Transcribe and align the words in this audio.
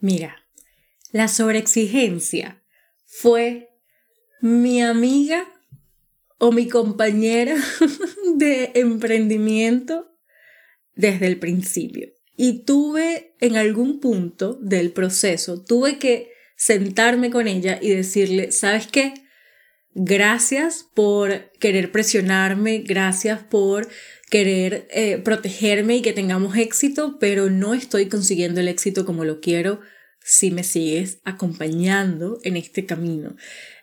Mira, 0.00 0.36
la 1.12 1.28
sobreexigencia 1.28 2.62
fue 3.06 3.70
mi 4.40 4.82
amiga 4.82 5.46
o 6.38 6.52
mi 6.52 6.68
compañera 6.68 7.56
de 8.36 8.72
emprendimiento 8.74 10.10
desde 10.94 11.26
el 11.26 11.38
principio. 11.38 12.08
Y 12.36 12.64
tuve 12.64 13.34
en 13.40 13.56
algún 13.56 14.00
punto 14.00 14.54
del 14.54 14.92
proceso, 14.92 15.62
tuve 15.62 15.98
que 15.98 16.30
sentarme 16.56 17.30
con 17.30 17.46
ella 17.48 17.78
y 17.80 17.90
decirle, 17.90 18.52
¿sabes 18.52 18.86
qué? 18.86 19.12
Gracias 19.92 20.86
por 20.94 21.50
querer 21.58 21.90
presionarme, 21.90 22.78
gracias 22.78 23.42
por 23.42 23.88
querer 24.30 24.86
eh, 24.92 25.18
protegerme 25.18 25.96
y 25.96 26.02
que 26.02 26.12
tengamos 26.12 26.56
éxito, 26.56 27.18
pero 27.18 27.50
no 27.50 27.74
estoy 27.74 28.06
consiguiendo 28.06 28.60
el 28.60 28.68
éxito 28.68 29.04
como 29.04 29.24
lo 29.24 29.40
quiero 29.40 29.80
si 30.22 30.52
me 30.52 30.62
sigues 30.62 31.18
acompañando 31.24 32.38
en 32.44 32.56
este 32.56 32.86
camino. 32.86 33.34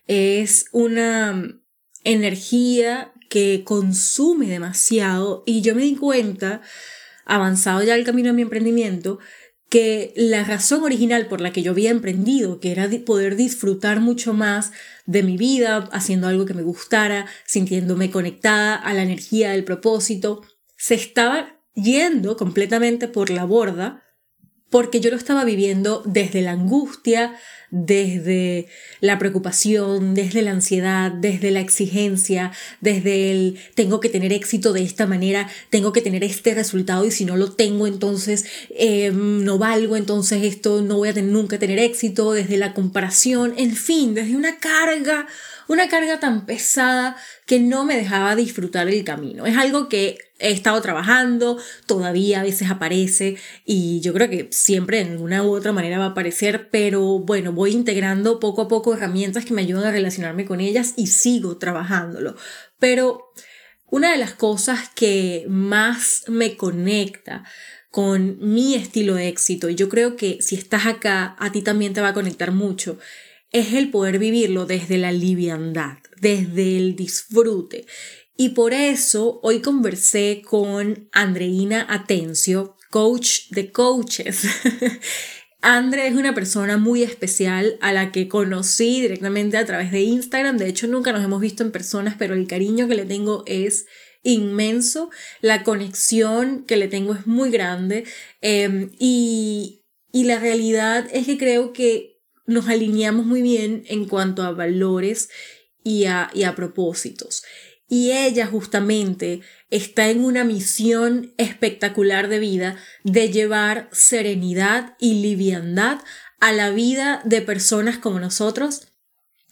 Es 0.07 0.67
una 0.71 1.59
energía 2.05 3.11
que 3.29 3.63
consume 3.65 4.47
demasiado 4.47 5.43
y 5.45 5.61
yo 5.61 5.75
me 5.75 5.81
di 5.81 5.95
cuenta, 5.95 6.61
avanzado 7.25 7.83
ya 7.83 7.95
el 7.95 8.05
camino 8.05 8.29
de 8.29 8.33
mi 8.33 8.43
emprendimiento, 8.43 9.19
que 9.69 10.13
la 10.15 10.43
razón 10.43 10.83
original 10.83 11.27
por 11.27 11.41
la 11.41 11.51
que 11.51 11.61
yo 11.61 11.71
había 11.71 11.91
emprendido, 11.91 12.59
que 12.59 12.71
era 12.71 12.89
poder 13.05 13.35
disfrutar 13.35 13.99
mucho 13.99 14.33
más 14.33 14.71
de 15.05 15.23
mi 15.23 15.37
vida, 15.37 15.89
haciendo 15.91 16.27
algo 16.27 16.45
que 16.45 16.53
me 16.53 16.61
gustara, 16.61 17.27
sintiéndome 17.45 18.09
conectada 18.09 18.75
a 18.75 18.93
la 18.93 19.03
energía 19.03 19.51
del 19.51 19.65
propósito, 19.65 20.41
se 20.77 20.95
estaba 20.95 21.59
yendo 21.73 22.37
completamente 22.37 23.07
por 23.07 23.29
la 23.29 23.45
borda 23.45 24.06
porque 24.69 24.99
yo 24.99 25.09
lo 25.09 25.15
estaba 25.15 25.45
viviendo 25.45 26.01
desde 26.05 26.41
la 26.41 26.51
angustia, 26.51 27.35
desde 27.69 28.67
la 29.01 29.19
preocupación, 29.19 30.13
desde 30.13 30.41
la 30.41 30.51
ansiedad, 30.51 31.11
desde 31.11 31.51
la 31.51 31.59
exigencia, 31.59 32.51
desde 32.79 33.31
el 33.31 33.59
tengo 33.75 33.99
que 33.99 34.09
tener 34.09 34.31
éxito 34.31 34.73
de 34.73 34.83
esta 34.83 35.05
manera, 35.05 35.49
tengo 35.69 35.91
que 35.91 36.01
tener 36.01 36.23
este 36.23 36.53
resultado 36.53 37.05
y 37.05 37.11
si 37.11 37.25
no 37.25 37.35
lo 37.35 37.51
tengo 37.51 37.87
entonces 37.87 38.45
eh, 38.69 39.11
no 39.13 39.57
valgo, 39.57 39.95
entonces 39.95 40.43
esto 40.43 40.81
no 40.81 40.97
voy 40.97 41.09
a 41.09 41.13
tener, 41.13 41.31
nunca 41.31 41.59
tener 41.59 41.79
éxito, 41.79 42.31
desde 42.31 42.57
la 42.57 42.73
comparación, 42.73 43.53
en 43.57 43.75
fin, 43.75 44.13
desde 44.13 44.35
una 44.35 44.59
carga 44.59 45.27
una 45.67 45.87
carga 45.87 46.19
tan 46.19 46.45
pesada 46.45 47.15
que 47.45 47.59
no 47.59 47.85
me 47.85 47.97
dejaba 47.97 48.35
disfrutar 48.35 48.87
el 48.87 49.03
camino. 49.03 49.45
Es 49.45 49.57
algo 49.57 49.89
que 49.89 50.17
he 50.39 50.51
estado 50.51 50.81
trabajando, 50.81 51.57
todavía 51.85 52.41
a 52.41 52.43
veces 52.43 52.69
aparece 52.69 53.37
y 53.65 53.99
yo 54.01 54.13
creo 54.13 54.29
que 54.29 54.47
siempre 54.51 54.99
en 54.99 55.19
una 55.19 55.43
u 55.43 55.55
otra 55.55 55.71
manera 55.71 55.97
va 55.97 56.05
a 56.05 56.09
aparecer, 56.09 56.69
pero 56.69 57.19
bueno, 57.19 57.51
voy 57.53 57.71
integrando 57.71 58.39
poco 58.39 58.63
a 58.63 58.67
poco 58.67 58.93
herramientas 58.93 59.45
que 59.45 59.53
me 59.53 59.61
ayudan 59.61 59.85
a 59.85 59.91
relacionarme 59.91 60.45
con 60.45 60.61
ellas 60.61 60.93
y 60.95 61.07
sigo 61.07 61.57
trabajándolo. 61.57 62.35
Pero 62.79 63.33
una 63.89 64.11
de 64.11 64.17
las 64.17 64.33
cosas 64.33 64.89
que 64.93 65.45
más 65.47 66.23
me 66.27 66.55
conecta 66.57 67.43
con 67.89 68.37
mi 68.39 68.75
estilo 68.75 69.15
de 69.15 69.27
éxito, 69.27 69.69
y 69.69 69.75
yo 69.75 69.89
creo 69.89 70.17
que 70.17 70.37
si 70.41 70.55
estás 70.55 70.85
acá, 70.85 71.35
a 71.39 71.51
ti 71.51 71.61
también 71.61 71.93
te 71.93 72.01
va 72.01 72.09
a 72.09 72.13
conectar 72.13 72.51
mucho, 72.51 72.99
es 73.59 73.73
el 73.73 73.89
poder 73.89 74.19
vivirlo 74.19 74.65
desde 74.65 74.97
la 74.97 75.11
liviandad, 75.11 75.97
desde 76.19 76.77
el 76.77 76.95
disfrute. 76.95 77.85
Y 78.35 78.49
por 78.49 78.73
eso 78.73 79.39
hoy 79.41 79.61
conversé 79.61 80.43
con 80.45 81.09
Andreina 81.11 81.85
Atencio, 81.89 82.75
coach 82.91 83.49
de 83.49 83.71
coaches. 83.71 84.43
Andre 85.61 86.07
es 86.07 86.15
una 86.15 86.35
persona 86.35 86.77
muy 86.77 87.01
especial 87.01 87.77
a 87.81 87.91
la 87.91 88.11
que 88.11 88.27
conocí 88.27 89.01
directamente 89.01 89.57
a 89.57 89.65
través 89.65 89.91
de 89.91 90.01
Instagram. 90.01 90.57
De 90.57 90.69
hecho, 90.69 90.87
nunca 90.87 91.11
nos 91.11 91.23
hemos 91.23 91.41
visto 91.41 91.63
en 91.63 91.71
personas, 91.71 92.15
pero 92.17 92.35
el 92.35 92.47
cariño 92.47 92.87
que 92.87 92.95
le 92.95 93.05
tengo 93.05 93.43
es 93.47 93.87
inmenso. 94.21 95.09
La 95.41 95.63
conexión 95.63 96.63
que 96.65 96.77
le 96.77 96.87
tengo 96.87 97.15
es 97.15 97.25
muy 97.25 97.49
grande. 97.49 98.05
Em, 98.41 98.91
y, 98.99 99.83
y 100.11 100.25
la 100.25 100.37
realidad 100.37 101.07
es 101.11 101.25
que 101.25 101.39
creo 101.39 101.73
que 101.73 102.16
nos 102.47 102.67
alineamos 102.67 103.25
muy 103.25 103.41
bien 103.41 103.83
en 103.87 104.05
cuanto 104.05 104.41
a 104.43 104.51
valores 104.51 105.29
y 105.83 106.05
a, 106.05 106.29
y 106.33 106.43
a 106.43 106.55
propósitos. 106.55 107.43
Y 107.89 108.11
ella 108.11 108.47
justamente 108.47 109.41
está 109.69 110.09
en 110.09 110.23
una 110.25 110.43
misión 110.43 111.33
espectacular 111.37 112.27
de 112.27 112.39
vida 112.39 112.77
de 113.03 113.29
llevar 113.29 113.89
serenidad 113.91 114.97
y 114.99 115.21
liviandad 115.21 115.99
a 116.39 116.51
la 116.51 116.71
vida 116.71 117.21
de 117.23 117.41
personas 117.41 117.97
como 117.97 118.19
nosotros 118.19 118.87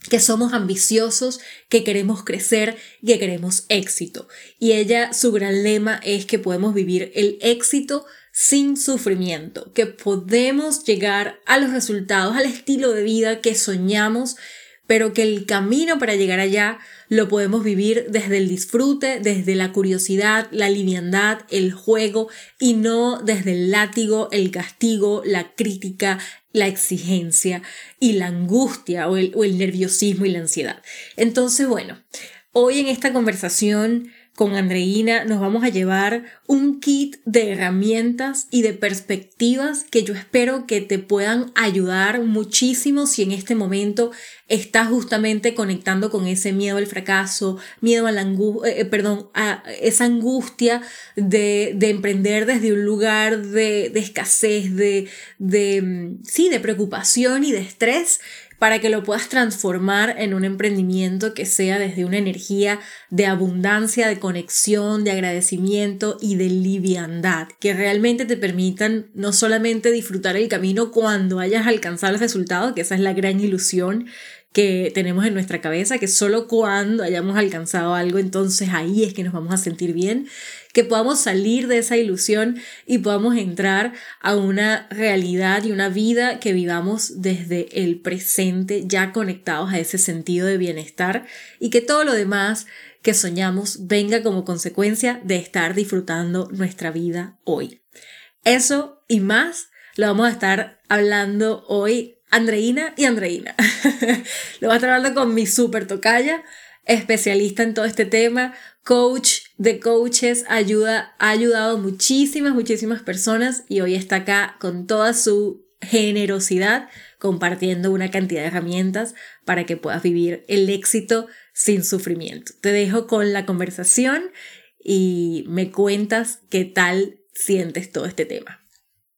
que 0.10 0.20
somos 0.20 0.54
ambiciosos, 0.54 1.40
que 1.70 1.84
queremos 1.84 2.24
crecer, 2.24 2.78
que 3.06 3.20
queremos 3.20 3.66
éxito. 3.70 4.28
Y 4.60 4.74
ella, 4.74 5.14
su 5.14 5.32
gran 5.32 5.64
lema 5.64 6.00
es 6.04 6.26
que 6.26 6.40
podemos 6.40 6.74
vivir 6.74 7.12
el 7.16 7.38
éxito 7.42 8.06
sin 8.38 8.76
sufrimiento, 8.76 9.72
que 9.72 9.86
podemos 9.86 10.84
llegar 10.84 11.40
a 11.46 11.58
los 11.58 11.72
resultados, 11.72 12.36
al 12.36 12.46
estilo 12.46 12.92
de 12.92 13.02
vida 13.02 13.40
que 13.40 13.56
soñamos, 13.56 14.36
pero 14.88 15.14
que 15.14 15.24
el 15.24 15.46
camino 15.46 16.00
para 16.00 16.16
llegar 16.16 16.42
allá 16.42 16.80
lo 17.08 17.30
podemos 17.30 17.64
vivir 17.64 18.08
desde 18.10 18.36
el 18.36 18.50
disfrute, 18.50 19.22
desde 19.22 19.56
la 19.56 19.72
curiosidad, 19.72 20.50
la 20.52 20.70
liviandad, 20.70 21.44
el 21.50 21.72
juego 21.72 22.28
y 22.60 22.74
no 22.74 23.22
desde 23.22 23.54
el 23.54 23.72
látigo, 23.72 24.28
el 24.34 24.52
castigo, 24.52 25.22
la 25.26 25.56
crítica, 25.56 26.20
la 26.52 26.68
exigencia 26.68 27.62
y 28.02 28.14
la 28.14 28.28
angustia 28.28 29.08
o 29.08 29.16
el, 29.16 29.32
o 29.34 29.46
el 29.46 29.58
nerviosismo 29.58 30.26
y 30.26 30.32
la 30.32 30.40
ansiedad. 30.40 30.84
Entonces, 31.16 31.68
bueno, 31.68 32.04
hoy 32.52 32.80
en 32.80 32.88
esta 32.88 33.14
conversación 33.14 34.12
con 34.36 34.56
Andreina 34.56 35.24
nos 35.24 35.40
vamos 35.40 35.64
a 35.64 35.70
llevar 35.70 36.26
un 36.46 36.82
kit 36.82 37.18
de 37.24 37.54
herramientas 37.54 38.48
y 38.52 38.62
de 38.64 38.74
perspectivas 38.74 39.86
que 39.90 40.04
yo 40.04 40.14
espero 40.14 40.68
que 40.68 40.82
te 40.82 41.00
puedan 41.00 41.52
ayudar 41.56 42.22
muchísimo 42.22 43.08
si 43.08 43.24
en 43.24 43.32
este 43.32 43.56
momento 43.56 44.12
estás 44.48 44.90
justamente 44.90 45.56
conectando 45.56 46.12
con 46.12 46.28
ese 46.28 46.52
miedo 46.52 46.78
al 46.78 46.86
fracaso, 46.86 47.58
miedo 47.82 48.08
a 48.08 48.12
la 48.12 48.22
angustia, 48.22 48.72
eh, 48.72 48.86
perdón, 48.86 49.30
a 49.34 49.64
esa 49.82 50.06
angustia 50.06 50.82
de, 51.16 51.74
de, 51.76 51.90
emprender 51.90 52.46
desde 52.46 52.74
un 52.74 52.86
lugar 52.86 53.42
de, 53.42 53.90
de 53.90 54.00
escasez, 54.00 54.76
de, 54.76 55.08
de, 55.40 55.82
mm, 55.82 56.24
sí, 56.24 56.50
de 56.50 56.60
preocupación 56.60 57.44
y 57.44 57.54
de 57.54 57.62
estrés 57.62 58.20
para 58.60 58.80
que 58.80 58.90
lo 58.90 59.04
puedas 59.04 59.30
transformar 59.30 60.16
en 60.18 60.34
un 60.34 60.46
emprendimiento 60.46 61.34
que 61.34 61.46
sea 61.46 61.80
desde 61.80 62.06
una 62.06 62.18
energía 62.18 62.80
de 63.10 63.26
abundancia, 63.26 64.08
de 64.08 64.20
conexión, 64.20 65.04
de 65.04 65.12
agradecimiento 65.12 66.18
y 66.22 66.36
de 66.36 66.50
liviandad, 66.50 67.48
que 67.60 67.74
realmente 67.74 68.26
te 68.26 68.38
permitan 68.38 69.10
no 69.14 69.34
solamente 69.34 69.92
disfrutar 69.92 70.36
el 70.36 70.48
camino 70.48 70.92
cuando 70.92 71.40
hayas 71.40 71.68
alcanzado 71.68 72.14
el 72.14 72.20
resultado, 72.20 72.74
que 72.74 72.82
esa 72.82 72.96
es 72.96 73.02
la 73.02 73.14
gran 73.14 73.40
ilusión 73.40 74.08
que 74.56 74.90
tenemos 74.96 75.26
en 75.26 75.34
nuestra 75.34 75.60
cabeza, 75.60 75.98
que 75.98 76.08
solo 76.08 76.48
cuando 76.48 77.04
hayamos 77.04 77.38
alcanzado 77.38 77.94
algo, 77.94 78.20
entonces 78.20 78.70
ahí 78.72 79.04
es 79.04 79.14
que 79.14 79.22
nos 79.22 79.34
vamos 79.34 79.54
a 79.54 79.58
sentir 79.58 79.92
bien, 79.92 80.30
que 80.72 80.86
podamos 80.86 81.20
salir 81.20 81.68
de 81.68 81.80
esa 81.80 81.98
ilusión 81.98 82.58
y 82.86 83.00
podamos 83.00 83.36
entrar 83.36 83.92
a 84.22 84.38
una 84.38 84.88
realidad 84.90 85.66
y 85.66 85.74
una 85.74 85.90
vida 85.90 86.40
que 86.40 86.54
vivamos 86.54 87.22
desde 87.22 87.84
el 87.84 88.00
presente, 88.00 88.86
ya 88.86 89.12
conectados 89.12 89.74
a 89.74 89.80
ese 89.80 89.98
sentido 89.98 90.48
de 90.48 90.58
bienestar 90.58 91.26
y 91.60 91.70
que 91.70 91.82
todo 91.82 92.06
lo 92.06 92.14
demás 92.14 92.66
que 93.02 93.14
soñamos 93.14 93.88
venga 93.88 94.24
como 94.24 94.46
consecuencia 94.46 95.20
de 95.26 95.36
estar 95.36 95.76
disfrutando 95.76 96.48
nuestra 96.54 96.92
vida 96.92 97.38
hoy. 97.44 97.82
Eso 98.46 99.04
y 99.10 99.20
más 99.20 99.68
lo 99.98 100.08
vamos 100.08 100.28
a 100.28 100.32
estar 100.32 100.82
hablando 100.88 101.66
hoy 101.68 102.15
Andreina 102.30 102.94
y 102.98 103.06
Andreina. 103.06 103.56
lo 104.60 104.68
voy 104.68 104.74
a 104.74 104.76
estar 104.76 104.90
hablando 104.90 105.20
con 105.20 105.34
mi 105.34 105.46
super 105.46 105.88
tocaya, 105.88 106.44
especialista 106.86 107.64
en 107.64 107.74
todo 107.74 107.86
este 107.86 108.06
tema, 108.06 108.54
coach 108.84 109.40
de 109.58 109.80
coaches, 109.80 110.46
ayuda, 110.48 111.16
ha 111.18 111.30
ayudado 111.30 111.78
muchísimas, 111.78 112.54
muchísimas 112.54 113.02
personas 113.02 113.64
y 113.68 113.82
hoy 113.82 113.96
está 113.96 114.18
acá 114.18 114.58
con 114.60 114.86
toda 114.86 115.14
su 115.14 115.66
generosidad 115.82 116.90
compartiendo 117.20 117.92
una 117.92 118.12
cantidad 118.12 118.42
de 118.42 118.48
herramientas 118.48 119.16
para 119.46 119.66
que 119.66 119.78
puedas 119.78 120.04
vivir 120.04 120.46
el 120.48 120.70
éxito 120.70 121.28
sin 121.54 121.84
sufrimiento. 121.84 122.54
Te 122.62 122.72
dejo 122.72 123.08
con 123.08 123.34
la 123.34 123.46
conversación 123.46 124.32
y 124.84 125.46
me 125.48 125.72
cuentas 125.72 126.42
qué 126.50 126.66
tal 126.66 127.20
sientes 127.34 127.92
todo 127.92 128.06
este 128.06 128.26
tema. 128.26 128.65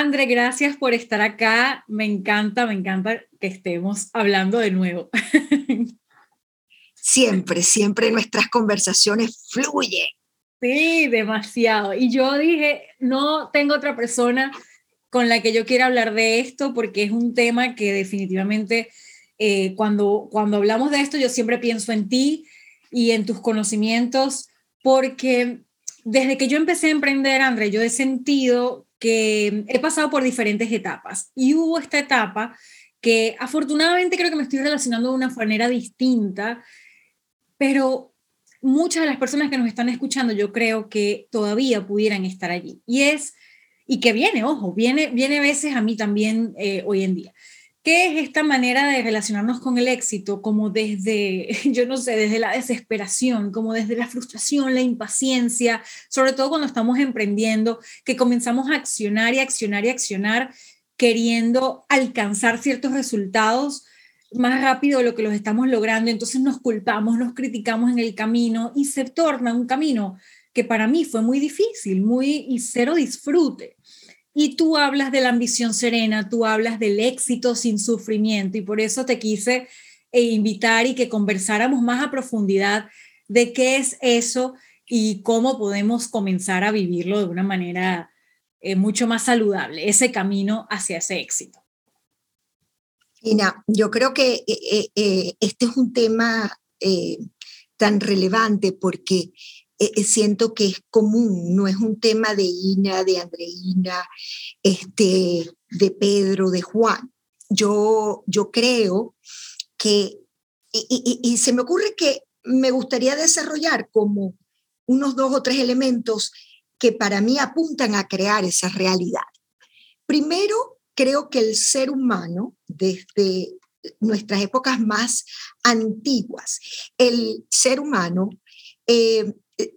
André, 0.00 0.24
gracias 0.24 0.78
por 0.78 0.94
estar 0.94 1.20
acá. 1.20 1.84
Me 1.86 2.06
encanta, 2.06 2.64
me 2.64 2.72
encanta 2.72 3.20
que 3.38 3.48
estemos 3.48 4.08
hablando 4.14 4.58
de 4.58 4.70
nuevo. 4.70 5.10
Siempre, 6.94 7.62
siempre 7.62 8.10
nuestras 8.10 8.48
conversaciones 8.48 9.46
fluyen. 9.50 10.06
Sí, 10.60 11.06
demasiado. 11.08 11.92
Y 11.92 12.10
yo 12.10 12.38
dije, 12.38 12.82
no 12.98 13.50
tengo 13.50 13.74
otra 13.74 13.94
persona 13.94 14.52
con 15.10 15.28
la 15.28 15.42
que 15.42 15.52
yo 15.52 15.66
quiera 15.66 15.86
hablar 15.86 16.14
de 16.14 16.40
esto 16.40 16.72
porque 16.72 17.02
es 17.02 17.10
un 17.10 17.34
tema 17.34 17.74
que 17.74 17.92
definitivamente 17.92 18.88
eh, 19.38 19.74
cuando, 19.74 20.28
cuando 20.30 20.58
hablamos 20.58 20.90
de 20.90 21.00
esto 21.00 21.18
yo 21.18 21.28
siempre 21.28 21.58
pienso 21.58 21.92
en 21.92 22.08
ti 22.08 22.46
y 22.90 23.10
en 23.10 23.26
tus 23.26 23.40
conocimientos 23.40 24.48
porque 24.82 25.60
desde 26.04 26.38
que 26.38 26.48
yo 26.48 26.56
empecé 26.56 26.86
a 26.86 26.90
emprender, 26.90 27.42
André, 27.42 27.70
yo 27.70 27.82
he 27.82 27.90
sentido 27.90 28.86
que 29.00 29.64
he 29.66 29.80
pasado 29.80 30.10
por 30.10 30.22
diferentes 30.22 30.70
etapas 30.70 31.32
y 31.34 31.54
hubo 31.54 31.78
esta 31.78 31.98
etapa 31.98 32.56
que 33.00 33.34
afortunadamente 33.40 34.16
creo 34.16 34.30
que 34.30 34.36
me 34.36 34.42
estoy 34.42 34.58
relacionando 34.60 35.08
de 35.08 35.14
una 35.16 35.30
manera 35.30 35.68
distinta, 35.68 36.62
pero 37.56 38.14
muchas 38.60 39.02
de 39.02 39.08
las 39.08 39.16
personas 39.16 39.50
que 39.50 39.58
nos 39.58 39.66
están 39.66 39.88
escuchando 39.88 40.32
yo 40.34 40.52
creo 40.52 40.88
que 40.88 41.26
todavía 41.30 41.86
pudieran 41.86 42.24
estar 42.26 42.50
allí. 42.50 42.82
Y 42.86 43.02
es, 43.02 43.34
y 43.86 44.00
que 44.00 44.12
viene, 44.12 44.44
ojo, 44.44 44.74
viene, 44.74 45.08
viene 45.08 45.38
a 45.38 45.42
veces 45.42 45.74
a 45.74 45.80
mí 45.80 45.96
también 45.96 46.54
eh, 46.58 46.84
hoy 46.86 47.02
en 47.02 47.14
día. 47.14 47.32
¿Qué 47.82 48.08
es 48.08 48.22
esta 48.22 48.42
manera 48.42 48.86
de 48.88 49.02
relacionarnos 49.02 49.60
con 49.60 49.78
el 49.78 49.88
éxito? 49.88 50.42
Como 50.42 50.68
desde, 50.68 51.48
yo 51.64 51.86
no 51.86 51.96
sé, 51.96 52.14
desde 52.14 52.38
la 52.38 52.52
desesperación, 52.52 53.52
como 53.52 53.72
desde 53.72 53.96
la 53.96 54.06
frustración, 54.06 54.74
la 54.74 54.82
impaciencia, 54.82 55.82
sobre 56.10 56.34
todo 56.34 56.50
cuando 56.50 56.66
estamos 56.66 56.98
emprendiendo, 56.98 57.80
que 58.04 58.16
comenzamos 58.16 58.70
a 58.70 58.76
accionar 58.76 59.32
y 59.32 59.38
accionar 59.38 59.86
y 59.86 59.88
accionar, 59.88 60.54
queriendo 60.96 61.86
alcanzar 61.88 62.58
ciertos 62.58 62.92
resultados 62.92 63.86
más 64.32 64.60
rápido 64.60 64.98
de 64.98 65.06
lo 65.06 65.14
que 65.14 65.22
los 65.22 65.32
estamos 65.32 65.66
logrando. 65.66 66.10
Entonces 66.10 66.42
nos 66.42 66.60
culpamos, 66.60 67.16
nos 67.16 67.32
criticamos 67.32 67.90
en 67.90 67.98
el 67.98 68.14
camino 68.14 68.72
y 68.76 68.84
se 68.84 69.04
torna 69.04 69.54
un 69.54 69.66
camino 69.66 70.18
que 70.52 70.64
para 70.64 70.86
mí 70.86 71.04
fue 71.04 71.22
muy 71.22 71.38
difícil, 71.40 72.02
muy 72.02 72.46
y 72.48 72.58
cero 72.58 72.94
disfrute. 72.94 73.76
Y 74.34 74.56
tú 74.56 74.76
hablas 74.76 75.10
de 75.10 75.20
la 75.20 75.30
ambición 75.30 75.74
serena, 75.74 76.28
tú 76.28 76.46
hablas 76.46 76.78
del 76.78 77.00
éxito 77.00 77.54
sin 77.54 77.78
sufrimiento 77.78 78.58
y 78.58 78.62
por 78.62 78.80
eso 78.80 79.04
te 79.04 79.18
quise 79.18 79.68
eh, 80.12 80.22
invitar 80.22 80.86
y 80.86 80.94
que 80.94 81.08
conversáramos 81.08 81.82
más 81.82 82.04
a 82.04 82.10
profundidad 82.10 82.88
de 83.28 83.52
qué 83.52 83.76
es 83.76 83.96
eso 84.00 84.54
y 84.86 85.22
cómo 85.22 85.58
podemos 85.58 86.08
comenzar 86.08 86.64
a 86.64 86.72
vivirlo 86.72 87.18
de 87.20 87.26
una 87.26 87.42
manera 87.42 88.10
eh, 88.60 88.76
mucho 88.76 89.06
más 89.06 89.24
saludable, 89.24 89.88
ese 89.88 90.10
camino 90.10 90.66
hacia 90.70 90.98
ese 90.98 91.20
éxito. 91.20 91.64
Ina, 93.22 93.64
yo 93.66 93.90
creo 93.90 94.14
que 94.14 94.44
eh, 94.46 95.34
este 95.40 95.66
es 95.66 95.76
un 95.76 95.92
tema 95.92 96.58
tan 97.76 98.00
relevante 98.00 98.72
porque 98.72 99.32
eh, 99.80 99.92
eh, 99.96 100.04
siento 100.04 100.52
que 100.52 100.66
es 100.66 100.82
común, 100.90 101.56
no 101.56 101.66
es 101.66 101.76
un 101.76 101.98
tema 101.98 102.34
de 102.34 102.44
Ina, 102.44 103.02
de 103.02 103.18
Andreina, 103.18 104.06
este, 104.62 105.50
de 105.70 105.90
Pedro, 105.90 106.50
de 106.50 106.60
Juan. 106.60 107.10
Yo, 107.48 108.22
yo 108.26 108.50
creo 108.50 109.16
que, 109.78 110.18
y, 110.70 111.36
se 111.38 111.54
me 111.54 111.62
ocurre 111.62 111.94
que 111.96 112.20
me 112.44 112.70
gustaría 112.70 113.16
desarrollar 113.16 113.88
como 113.90 114.34
unos 114.86 115.16
dos 115.16 115.34
o 115.34 115.42
tres 115.42 115.58
elementos 115.58 116.30
que 116.78 116.92
para 116.92 117.22
mí 117.22 117.38
apuntan 117.38 117.94
a 117.94 118.06
crear 118.06 118.44
esa 118.44 118.68
realidad. 118.68 119.22
Primero, 120.04 120.78
creo 120.94 121.30
que 121.30 121.38
el 121.38 121.56
ser 121.56 121.90
humano, 121.90 122.54
desde 122.68 123.56
nuestras 123.98 124.42
épocas 124.42 124.78
más 124.78 125.24
antiguas, 125.62 126.60
el 126.98 127.46
ser 127.48 127.80
humano 127.80 128.28
eh, 128.86 129.32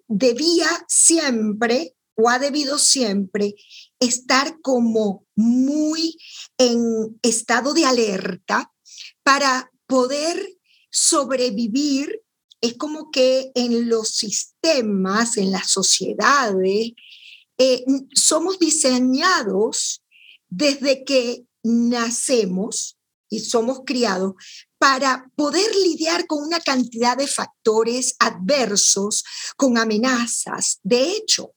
debía 0.07 0.67
siempre 0.87 1.95
o 2.15 2.29
ha 2.29 2.39
debido 2.39 2.77
siempre 2.77 3.55
estar 3.99 4.59
como 4.61 5.25
muy 5.35 6.17
en 6.57 7.19
estado 7.21 7.73
de 7.73 7.85
alerta 7.85 8.71
para 9.23 9.71
poder 9.87 10.57
sobrevivir. 10.91 12.21
Es 12.61 12.75
como 12.77 13.11
que 13.11 13.51
en 13.55 13.89
los 13.89 14.09
sistemas, 14.09 15.37
en 15.37 15.51
las 15.51 15.71
sociedades, 15.71 16.91
eh, 17.57 17.85
somos 18.13 18.59
diseñados 18.59 20.03
desde 20.49 21.03
que 21.03 21.45
nacemos 21.63 22.97
y 23.33 23.39
somos 23.39 23.81
criados 23.85 24.33
para 24.77 25.31
poder 25.35 25.73
lidiar 25.75 26.27
con 26.27 26.43
una 26.43 26.59
cantidad 26.59 27.17
de 27.17 27.25
factores 27.25 28.15
adversos, 28.19 29.23
con 29.55 29.77
amenazas. 29.77 30.79
De 30.83 31.11
hecho, 31.11 31.55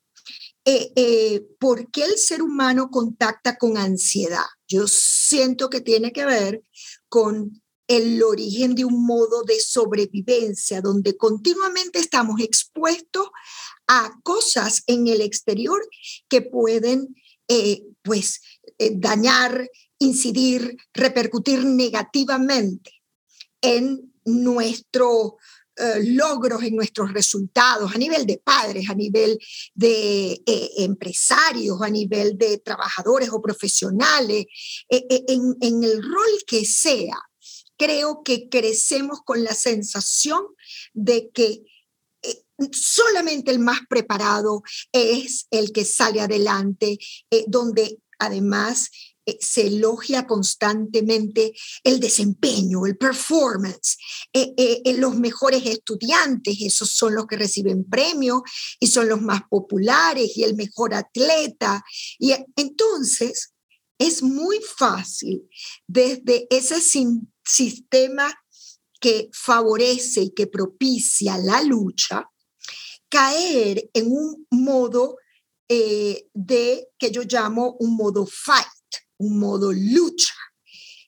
eh, 0.64 0.92
eh, 0.96 1.46
¿por 1.60 1.90
qué 1.90 2.04
el 2.04 2.18
ser 2.18 2.42
humano 2.42 2.90
contacta 2.90 3.56
con 3.56 3.76
ansiedad? 3.78 4.46
Yo 4.66 4.86
siento 4.88 5.68
que 5.70 5.80
tiene 5.80 6.12
que 6.12 6.24
ver 6.24 6.62
con 7.08 7.62
el 7.88 8.22
origen 8.22 8.74
de 8.74 8.84
un 8.84 9.06
modo 9.06 9.42
de 9.42 9.60
sobrevivencia 9.60 10.80
donde 10.80 11.16
continuamente 11.16 11.98
estamos 11.98 12.40
expuestos 12.40 13.28
a 13.86 14.10
cosas 14.24 14.82
en 14.86 15.06
el 15.06 15.20
exterior 15.20 15.80
que 16.28 16.42
pueden 16.42 17.14
eh, 17.48 17.84
pues 18.02 18.40
dañar, 18.78 19.68
incidir, 19.98 20.76
repercutir 20.92 21.64
negativamente 21.64 22.90
en 23.60 24.12
nuestros 24.24 25.32
eh, 25.78 26.02
logros, 26.04 26.62
en 26.62 26.74
nuestros 26.74 27.12
resultados, 27.12 27.94
a 27.94 27.98
nivel 27.98 28.24
de 28.24 28.38
padres, 28.38 28.88
a 28.88 28.94
nivel 28.94 29.38
de 29.74 30.32
eh, 30.46 30.70
empresarios, 30.78 31.82
a 31.82 31.90
nivel 31.90 32.38
de 32.38 32.56
trabajadores 32.58 33.28
o 33.30 33.42
profesionales, 33.42 34.46
eh, 34.88 35.06
en, 35.28 35.54
en 35.60 35.84
el 35.84 36.02
rol 36.02 36.30
que 36.46 36.64
sea. 36.64 37.18
Creo 37.76 38.22
que 38.24 38.48
crecemos 38.48 39.20
con 39.22 39.44
la 39.44 39.54
sensación 39.54 40.42
de 40.94 41.28
que 41.30 41.60
solamente 42.72 43.50
el 43.50 43.58
más 43.58 43.80
preparado 43.86 44.62
es 44.92 45.46
el 45.50 45.72
que 45.72 45.84
sale 45.84 46.22
adelante, 46.22 46.98
donde 47.48 47.98
además 48.18 48.90
eh, 49.28 49.38
se 49.40 49.66
elogia 49.66 50.24
constantemente 50.24 51.52
el 51.82 51.98
desempeño, 51.98 52.86
el 52.86 52.96
performance, 52.96 53.98
eh, 54.32 54.54
eh, 54.56 54.94
los 54.98 55.16
mejores 55.16 55.66
estudiantes, 55.66 56.58
esos 56.60 56.92
son 56.92 57.16
los 57.16 57.26
que 57.26 57.36
reciben 57.36 57.84
premios 57.84 58.42
y 58.78 58.86
son 58.86 59.08
los 59.08 59.20
más 59.20 59.42
populares 59.50 60.36
y 60.36 60.44
el 60.44 60.54
mejor 60.54 60.94
atleta. 60.94 61.84
Y 62.20 62.34
entonces 62.54 63.52
es 63.98 64.22
muy 64.22 64.60
fácil 64.60 65.48
desde 65.88 66.46
ese 66.48 66.80
sistema 67.44 68.32
que 69.00 69.28
favorece 69.32 70.22
y 70.22 70.30
que 70.30 70.46
propicia 70.46 71.36
la 71.36 71.62
lucha, 71.62 72.30
caer 73.08 73.90
en 73.92 74.06
un 74.06 74.46
modo 74.50 75.16
de 75.68 76.88
que 76.96 77.10
yo 77.10 77.22
llamo 77.24 77.76
un 77.80 77.96
modo 77.96 78.24
fight 78.24 78.75
un 79.18 79.38
modo 79.38 79.72
lucha. 79.72 80.34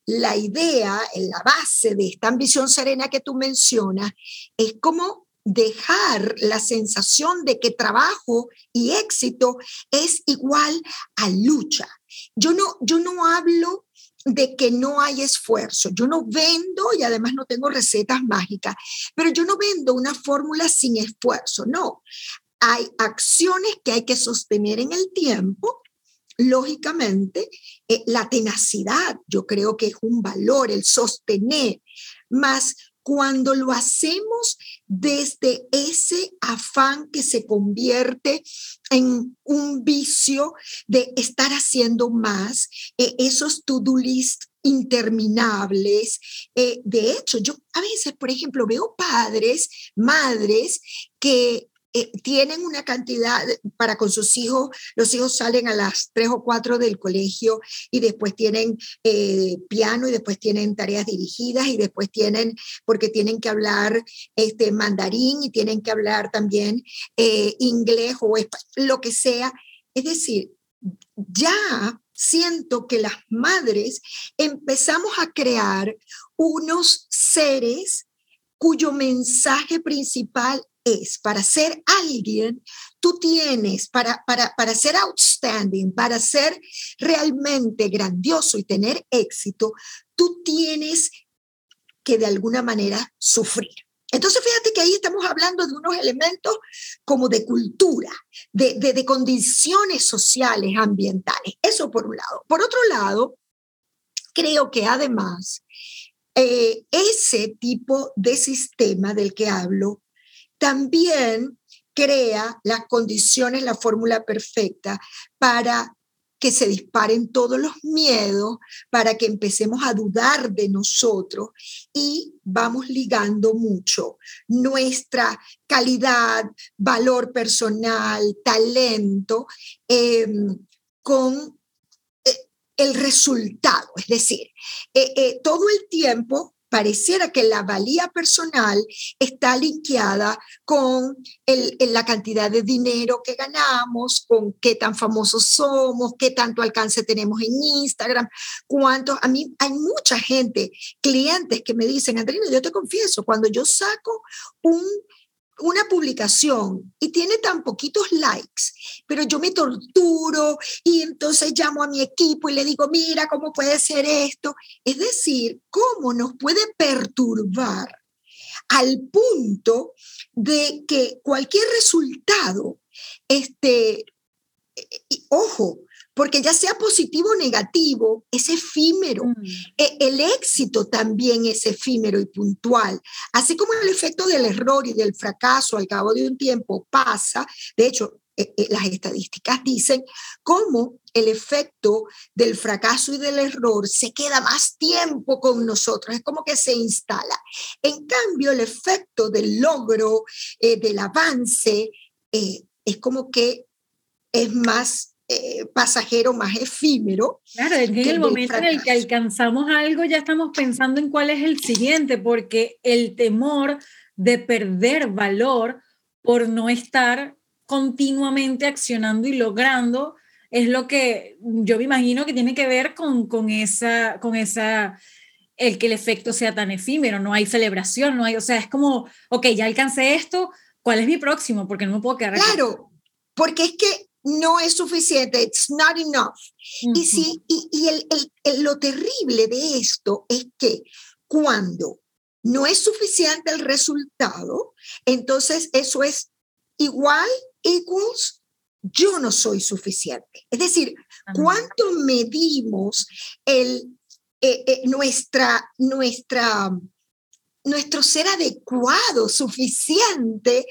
La 0.06 0.36
idea, 0.36 1.00
en 1.14 1.28
la 1.28 1.42
base 1.44 1.94
de 1.94 2.08
esta 2.08 2.28
ambición 2.28 2.68
serena 2.68 3.08
que 3.08 3.20
tú 3.20 3.34
mencionas, 3.34 4.12
es 4.56 4.74
como 4.80 5.28
dejar 5.44 6.34
la 6.38 6.60
sensación 6.60 7.44
de 7.44 7.58
que 7.58 7.70
trabajo 7.70 8.48
y 8.72 8.92
éxito 8.92 9.56
es 9.90 10.22
igual 10.26 10.80
a 11.16 11.28
lucha. 11.30 11.88
Yo 12.34 12.52
no, 12.52 12.76
yo 12.80 12.98
no 12.98 13.26
hablo 13.26 13.86
de 14.24 14.56
que 14.56 14.70
no 14.70 15.00
hay 15.00 15.22
esfuerzo. 15.22 15.90
Yo 15.92 16.06
no 16.06 16.24
vendo 16.26 16.90
y 16.98 17.02
además 17.02 17.32
no 17.34 17.44
tengo 17.44 17.70
recetas 17.70 18.22
mágicas, 18.22 18.74
pero 19.14 19.30
yo 19.30 19.44
no 19.44 19.56
vendo 19.56 19.94
una 19.94 20.14
fórmula 20.14 20.68
sin 20.68 20.96
esfuerzo, 20.96 21.64
no. 21.66 22.02
Hay 22.60 22.88
acciones 22.98 23.76
que 23.84 23.92
hay 23.92 24.04
que 24.04 24.16
sostener 24.16 24.80
en 24.80 24.92
el 24.92 25.12
tiempo 25.14 25.80
lógicamente, 26.38 27.50
eh, 27.88 28.02
la 28.06 28.28
tenacidad, 28.28 29.18
yo 29.26 29.44
creo 29.46 29.76
que 29.76 29.88
es 29.88 29.94
un 30.00 30.22
valor, 30.22 30.70
el 30.70 30.84
sostener, 30.84 31.82
más 32.30 32.76
cuando 33.02 33.54
lo 33.54 33.72
hacemos 33.72 34.58
desde 34.86 35.66
ese 35.72 36.30
afán 36.42 37.08
que 37.10 37.22
se 37.22 37.46
convierte 37.46 38.42
en 38.90 39.36
un 39.44 39.82
vicio 39.82 40.52
de 40.86 41.12
estar 41.16 41.50
haciendo 41.52 42.10
más, 42.10 42.68
eh, 42.98 43.14
esos 43.18 43.64
to-do 43.64 43.96
list 43.96 44.44
interminables. 44.62 46.20
Eh, 46.54 46.80
de 46.84 47.12
hecho, 47.12 47.38
yo 47.38 47.54
a 47.72 47.80
veces, 47.80 48.12
por 48.18 48.30
ejemplo, 48.30 48.66
veo 48.66 48.94
padres, 48.96 49.70
madres 49.96 50.80
que 51.18 51.67
eh, 51.94 52.12
tienen 52.22 52.64
una 52.64 52.84
cantidad 52.84 53.42
para 53.76 53.96
con 53.96 54.10
sus 54.10 54.36
hijos, 54.36 54.68
los 54.94 55.12
hijos 55.14 55.36
salen 55.36 55.68
a 55.68 55.74
las 55.74 56.10
tres 56.12 56.28
o 56.28 56.42
cuatro 56.42 56.78
del 56.78 56.98
colegio 56.98 57.60
y 57.90 58.00
después 58.00 58.34
tienen 58.34 58.76
eh, 59.04 59.56
piano 59.68 60.06
y 60.06 60.12
después 60.12 60.38
tienen 60.38 60.76
tareas 60.76 61.06
dirigidas 61.06 61.66
y 61.66 61.78
después 61.78 62.10
tienen, 62.10 62.56
porque 62.84 63.08
tienen 63.08 63.40
que 63.40 63.48
hablar 63.48 64.02
este, 64.36 64.70
mandarín 64.70 65.42
y 65.42 65.50
tienen 65.50 65.80
que 65.80 65.90
hablar 65.90 66.30
también 66.30 66.82
eh, 67.16 67.54
inglés 67.58 68.16
o 68.20 68.34
lo 68.76 69.00
que 69.00 69.12
sea. 69.12 69.52
Es 69.94 70.04
decir, 70.04 70.50
ya 71.16 72.00
siento 72.12 72.86
que 72.86 72.98
las 72.98 73.14
madres 73.28 74.02
empezamos 74.36 75.12
a 75.18 75.32
crear 75.32 75.96
unos 76.36 77.06
seres 77.08 78.06
cuyo 78.58 78.92
mensaje 78.92 79.80
principal 79.80 80.62
para 81.22 81.42
ser 81.42 81.82
alguien, 82.00 82.62
tú 83.00 83.18
tienes, 83.18 83.88
para, 83.88 84.22
para, 84.26 84.52
para 84.56 84.74
ser 84.74 84.96
outstanding, 84.96 85.92
para 85.92 86.18
ser 86.18 86.60
realmente 86.98 87.88
grandioso 87.88 88.58
y 88.58 88.64
tener 88.64 89.06
éxito, 89.10 89.72
tú 90.14 90.42
tienes 90.44 91.10
que 92.04 92.18
de 92.18 92.26
alguna 92.26 92.62
manera 92.62 93.12
sufrir. 93.18 93.74
Entonces, 94.10 94.42
fíjate 94.42 94.72
que 94.72 94.80
ahí 94.80 94.94
estamos 94.94 95.24
hablando 95.26 95.66
de 95.66 95.74
unos 95.74 95.96
elementos 95.96 96.56
como 97.04 97.28
de 97.28 97.44
cultura, 97.44 98.10
de, 98.52 98.78
de, 98.78 99.04
condiciones 99.04 100.06
sociales, 100.06 100.72
ambientales. 100.78 101.54
Eso 101.60 101.90
por 101.90 102.06
un 102.06 102.16
lado. 102.16 102.42
Por 102.48 102.62
otro 102.62 102.78
lado, 102.88 103.36
creo 104.32 104.70
que 104.70 104.86
además 104.86 105.62
eh, 106.34 106.84
ese 106.90 107.56
tipo 107.60 108.12
de 108.16 108.36
sistema 108.36 109.12
del 109.12 109.34
que 109.34 109.48
hablo 109.48 110.00
también 110.58 111.58
crea 111.94 112.60
las 112.62 112.86
condiciones, 112.86 113.62
la 113.62 113.74
fórmula 113.74 114.24
perfecta 114.24 115.00
para 115.38 115.92
que 116.38 116.52
se 116.52 116.68
disparen 116.68 117.32
todos 117.32 117.58
los 117.58 117.72
miedos, 117.82 118.58
para 118.90 119.16
que 119.16 119.26
empecemos 119.26 119.80
a 119.84 119.94
dudar 119.94 120.52
de 120.52 120.68
nosotros 120.68 121.48
y 121.92 122.34
vamos 122.44 122.88
ligando 122.88 123.54
mucho 123.54 124.18
nuestra 124.46 125.38
calidad, 125.66 126.44
valor 126.76 127.32
personal, 127.32 128.22
talento 128.44 129.46
em, 129.88 130.58
con 131.02 131.58
eh, 132.24 132.36
el 132.76 132.94
resultado. 132.94 133.88
Es 133.96 134.06
decir, 134.06 134.46
eh, 134.94 135.12
eh, 135.16 135.40
todo 135.42 135.68
el 135.68 135.88
tiempo 135.88 136.54
pareciera 136.68 137.30
que 137.30 137.44
la 137.44 137.62
valía 137.62 138.08
personal 138.08 138.78
está 139.18 139.56
linkeada 139.56 140.38
con 140.64 141.16
la 141.46 142.04
cantidad 142.04 142.50
de 142.50 142.62
dinero 142.62 143.20
que 143.24 143.34
ganamos, 143.34 144.24
con 144.26 144.52
qué 144.54 144.74
tan 144.74 144.94
famosos 144.94 145.46
somos, 145.46 146.12
qué 146.18 146.30
tanto 146.30 146.62
alcance 146.62 147.02
tenemos 147.02 147.40
en 147.42 147.52
Instagram, 147.82 148.28
cuántos, 148.66 149.18
a 149.22 149.28
mí 149.28 149.54
hay 149.58 149.70
mucha 149.70 150.18
gente, 150.18 150.70
clientes 151.00 151.62
que 151.64 151.74
me 151.74 151.86
dicen, 151.86 152.18
Andrina, 152.18 152.46
yo 152.50 152.62
te 152.62 152.72
confieso, 152.72 153.24
cuando 153.24 153.48
yo 153.48 153.64
saco 153.64 154.22
un 154.62 154.82
una 155.60 155.84
publicación 155.88 156.94
y 157.00 157.10
tiene 157.10 157.38
tan 157.38 157.62
poquitos 157.62 158.10
likes, 158.12 158.72
pero 159.06 159.22
yo 159.22 159.38
me 159.38 159.50
torturo 159.50 160.58
y 160.84 161.02
entonces 161.02 161.52
llamo 161.56 161.82
a 161.82 161.88
mi 161.88 162.00
equipo 162.00 162.48
y 162.48 162.54
le 162.54 162.64
digo, 162.64 162.88
mira, 162.88 163.26
¿cómo 163.28 163.52
puede 163.52 163.78
ser 163.78 164.04
esto? 164.06 164.54
Es 164.84 164.98
decir, 164.98 165.60
¿cómo 165.70 166.12
nos 166.12 166.34
puede 166.38 166.60
perturbar 166.76 167.88
al 168.68 169.00
punto 169.10 169.94
de 170.32 170.84
que 170.86 171.20
cualquier 171.22 171.64
resultado, 171.74 172.78
este, 173.26 174.04
ojo, 175.28 175.80
porque 176.18 176.42
ya 176.42 176.52
sea 176.52 176.76
positivo 176.76 177.30
o 177.30 177.36
negativo, 177.36 178.24
es 178.32 178.48
efímero. 178.48 179.24
Mm. 179.24 179.34
E, 179.76 179.96
el 180.00 180.18
éxito 180.18 180.88
también 180.88 181.46
es 181.46 181.64
efímero 181.64 182.18
y 182.18 182.26
puntual. 182.26 183.00
Así 183.32 183.56
como 183.56 183.72
el 183.74 183.88
efecto 183.88 184.26
del 184.26 184.44
error 184.44 184.84
y 184.84 184.94
del 184.94 185.14
fracaso 185.14 185.76
al 185.76 185.86
cabo 185.86 186.12
de 186.12 186.26
un 186.26 186.36
tiempo 186.36 186.88
pasa, 186.90 187.46
de 187.76 187.86
hecho, 187.86 188.18
e, 188.36 188.52
e, 188.56 188.66
las 188.68 188.86
estadísticas 188.86 189.62
dicen 189.62 190.02
cómo 190.42 190.98
el 191.14 191.28
efecto 191.28 192.06
del 192.34 192.56
fracaso 192.56 193.14
y 193.14 193.18
del 193.18 193.38
error 193.38 193.86
se 193.86 194.12
queda 194.12 194.40
más 194.40 194.76
tiempo 194.76 195.38
con 195.38 195.64
nosotros, 195.64 196.16
es 196.16 196.24
como 196.24 196.42
que 196.42 196.56
se 196.56 196.72
instala. 196.72 197.40
En 197.80 198.06
cambio, 198.06 198.50
el 198.50 198.58
efecto 198.58 199.30
del 199.30 199.60
logro, 199.60 200.24
eh, 200.58 200.80
del 200.80 200.98
avance, 200.98 201.90
eh, 202.32 202.62
es 202.84 202.96
como 202.96 203.30
que 203.30 203.66
es 204.32 204.52
más 204.52 205.14
eh, 205.30 205.66
pasajero, 205.74 206.32
más 206.32 206.56
efímero. 206.56 207.42
Claro, 207.52 207.74
es 207.74 207.90
que 207.90 208.02
en 208.02 208.08
el 208.08 208.20
momento 208.20 208.56
en 208.56 208.64
el 208.64 208.82
que 208.82 208.90
alcanzamos 208.90 209.70
algo 209.70 210.02
ya 210.04 210.16
estamos 210.16 210.50
pensando 210.56 211.00
en 211.00 211.10
cuál 211.10 211.28
es 211.28 211.42
el 211.42 211.58
siguiente, 211.58 212.16
porque 212.16 212.78
el 212.82 213.14
temor 213.14 213.78
de 214.16 214.38
perder 214.38 215.08
valor 215.08 215.82
por 216.22 216.48
no 216.48 216.70
estar 216.70 217.36
continuamente 217.66 218.66
accionando 218.66 219.28
y 219.28 219.34
logrando 219.34 220.16
es 220.50 220.66
lo 220.66 220.88
que 220.88 221.36
yo 221.40 221.76
me 221.76 221.84
imagino 221.84 222.24
que 222.24 222.32
tiene 222.32 222.54
que 222.54 222.66
ver 222.66 222.94
con, 222.94 223.28
con 223.28 223.50
esa, 223.50 224.18
con 224.20 224.34
esa, 224.34 224.98
el 225.56 225.76
que 225.76 225.86
el 225.86 225.92
efecto 225.92 226.32
sea 226.32 226.54
tan 226.54 226.70
efímero, 226.70 227.20
no 227.20 227.34
hay 227.34 227.44
celebración, 227.44 228.16
no 228.16 228.24
hay, 228.24 228.36
o 228.36 228.40
sea, 228.40 228.56
es 228.56 228.66
como, 228.66 229.06
ok, 229.28 229.48
ya 229.48 229.66
alcancé 229.66 230.14
esto, 230.14 230.50
¿cuál 230.80 231.00
es 231.00 231.06
mi 231.06 231.18
próximo? 231.18 231.68
Porque 231.68 231.84
no 231.84 231.96
me 231.96 232.00
puedo 232.00 232.16
quedar. 232.16 232.34
Claro, 232.34 232.90
porque 233.34 233.64
es 233.64 233.72
que 233.78 234.07
no 234.24 234.60
es 234.60 234.74
suficiente, 234.74 235.42
it's 235.42 235.70
not 235.70 235.96
enough. 235.98 236.36
Y, 236.94 237.04
sí, 237.04 237.42
y, 237.46 237.88
el, 237.88 238.62
lo 238.62 238.78
terrible 238.78 239.46
de 239.46 239.78
esto 239.78 240.26
es 240.28 240.46
que 240.58 240.82
cuando 241.26 242.00
no 242.42 242.66
es 242.66 242.78
suficiente 242.78 243.52
el 243.52 243.60
resultado, 243.60 244.74
entonces 245.04 245.70
eso 245.72 246.02
es 246.02 246.30
igual, 246.78 247.28
equals, 247.62 248.42
yo 248.82 249.18
no 249.18 249.32
soy 249.32 249.60
suficiente. 249.60 250.46
Es 250.50 250.58
decir, 250.58 250.94
¿cuánto 251.34 251.92
medimos 252.04 253.06
el, 253.44 253.98
eh, 254.40 254.64
eh, 254.66 254.82
nuestra, 254.84 255.68
nuestra, 255.78 256.70
nuestro 257.64 258.02
ser 258.02 258.28
adecuado, 258.28 259.28
suficiente 259.28 260.64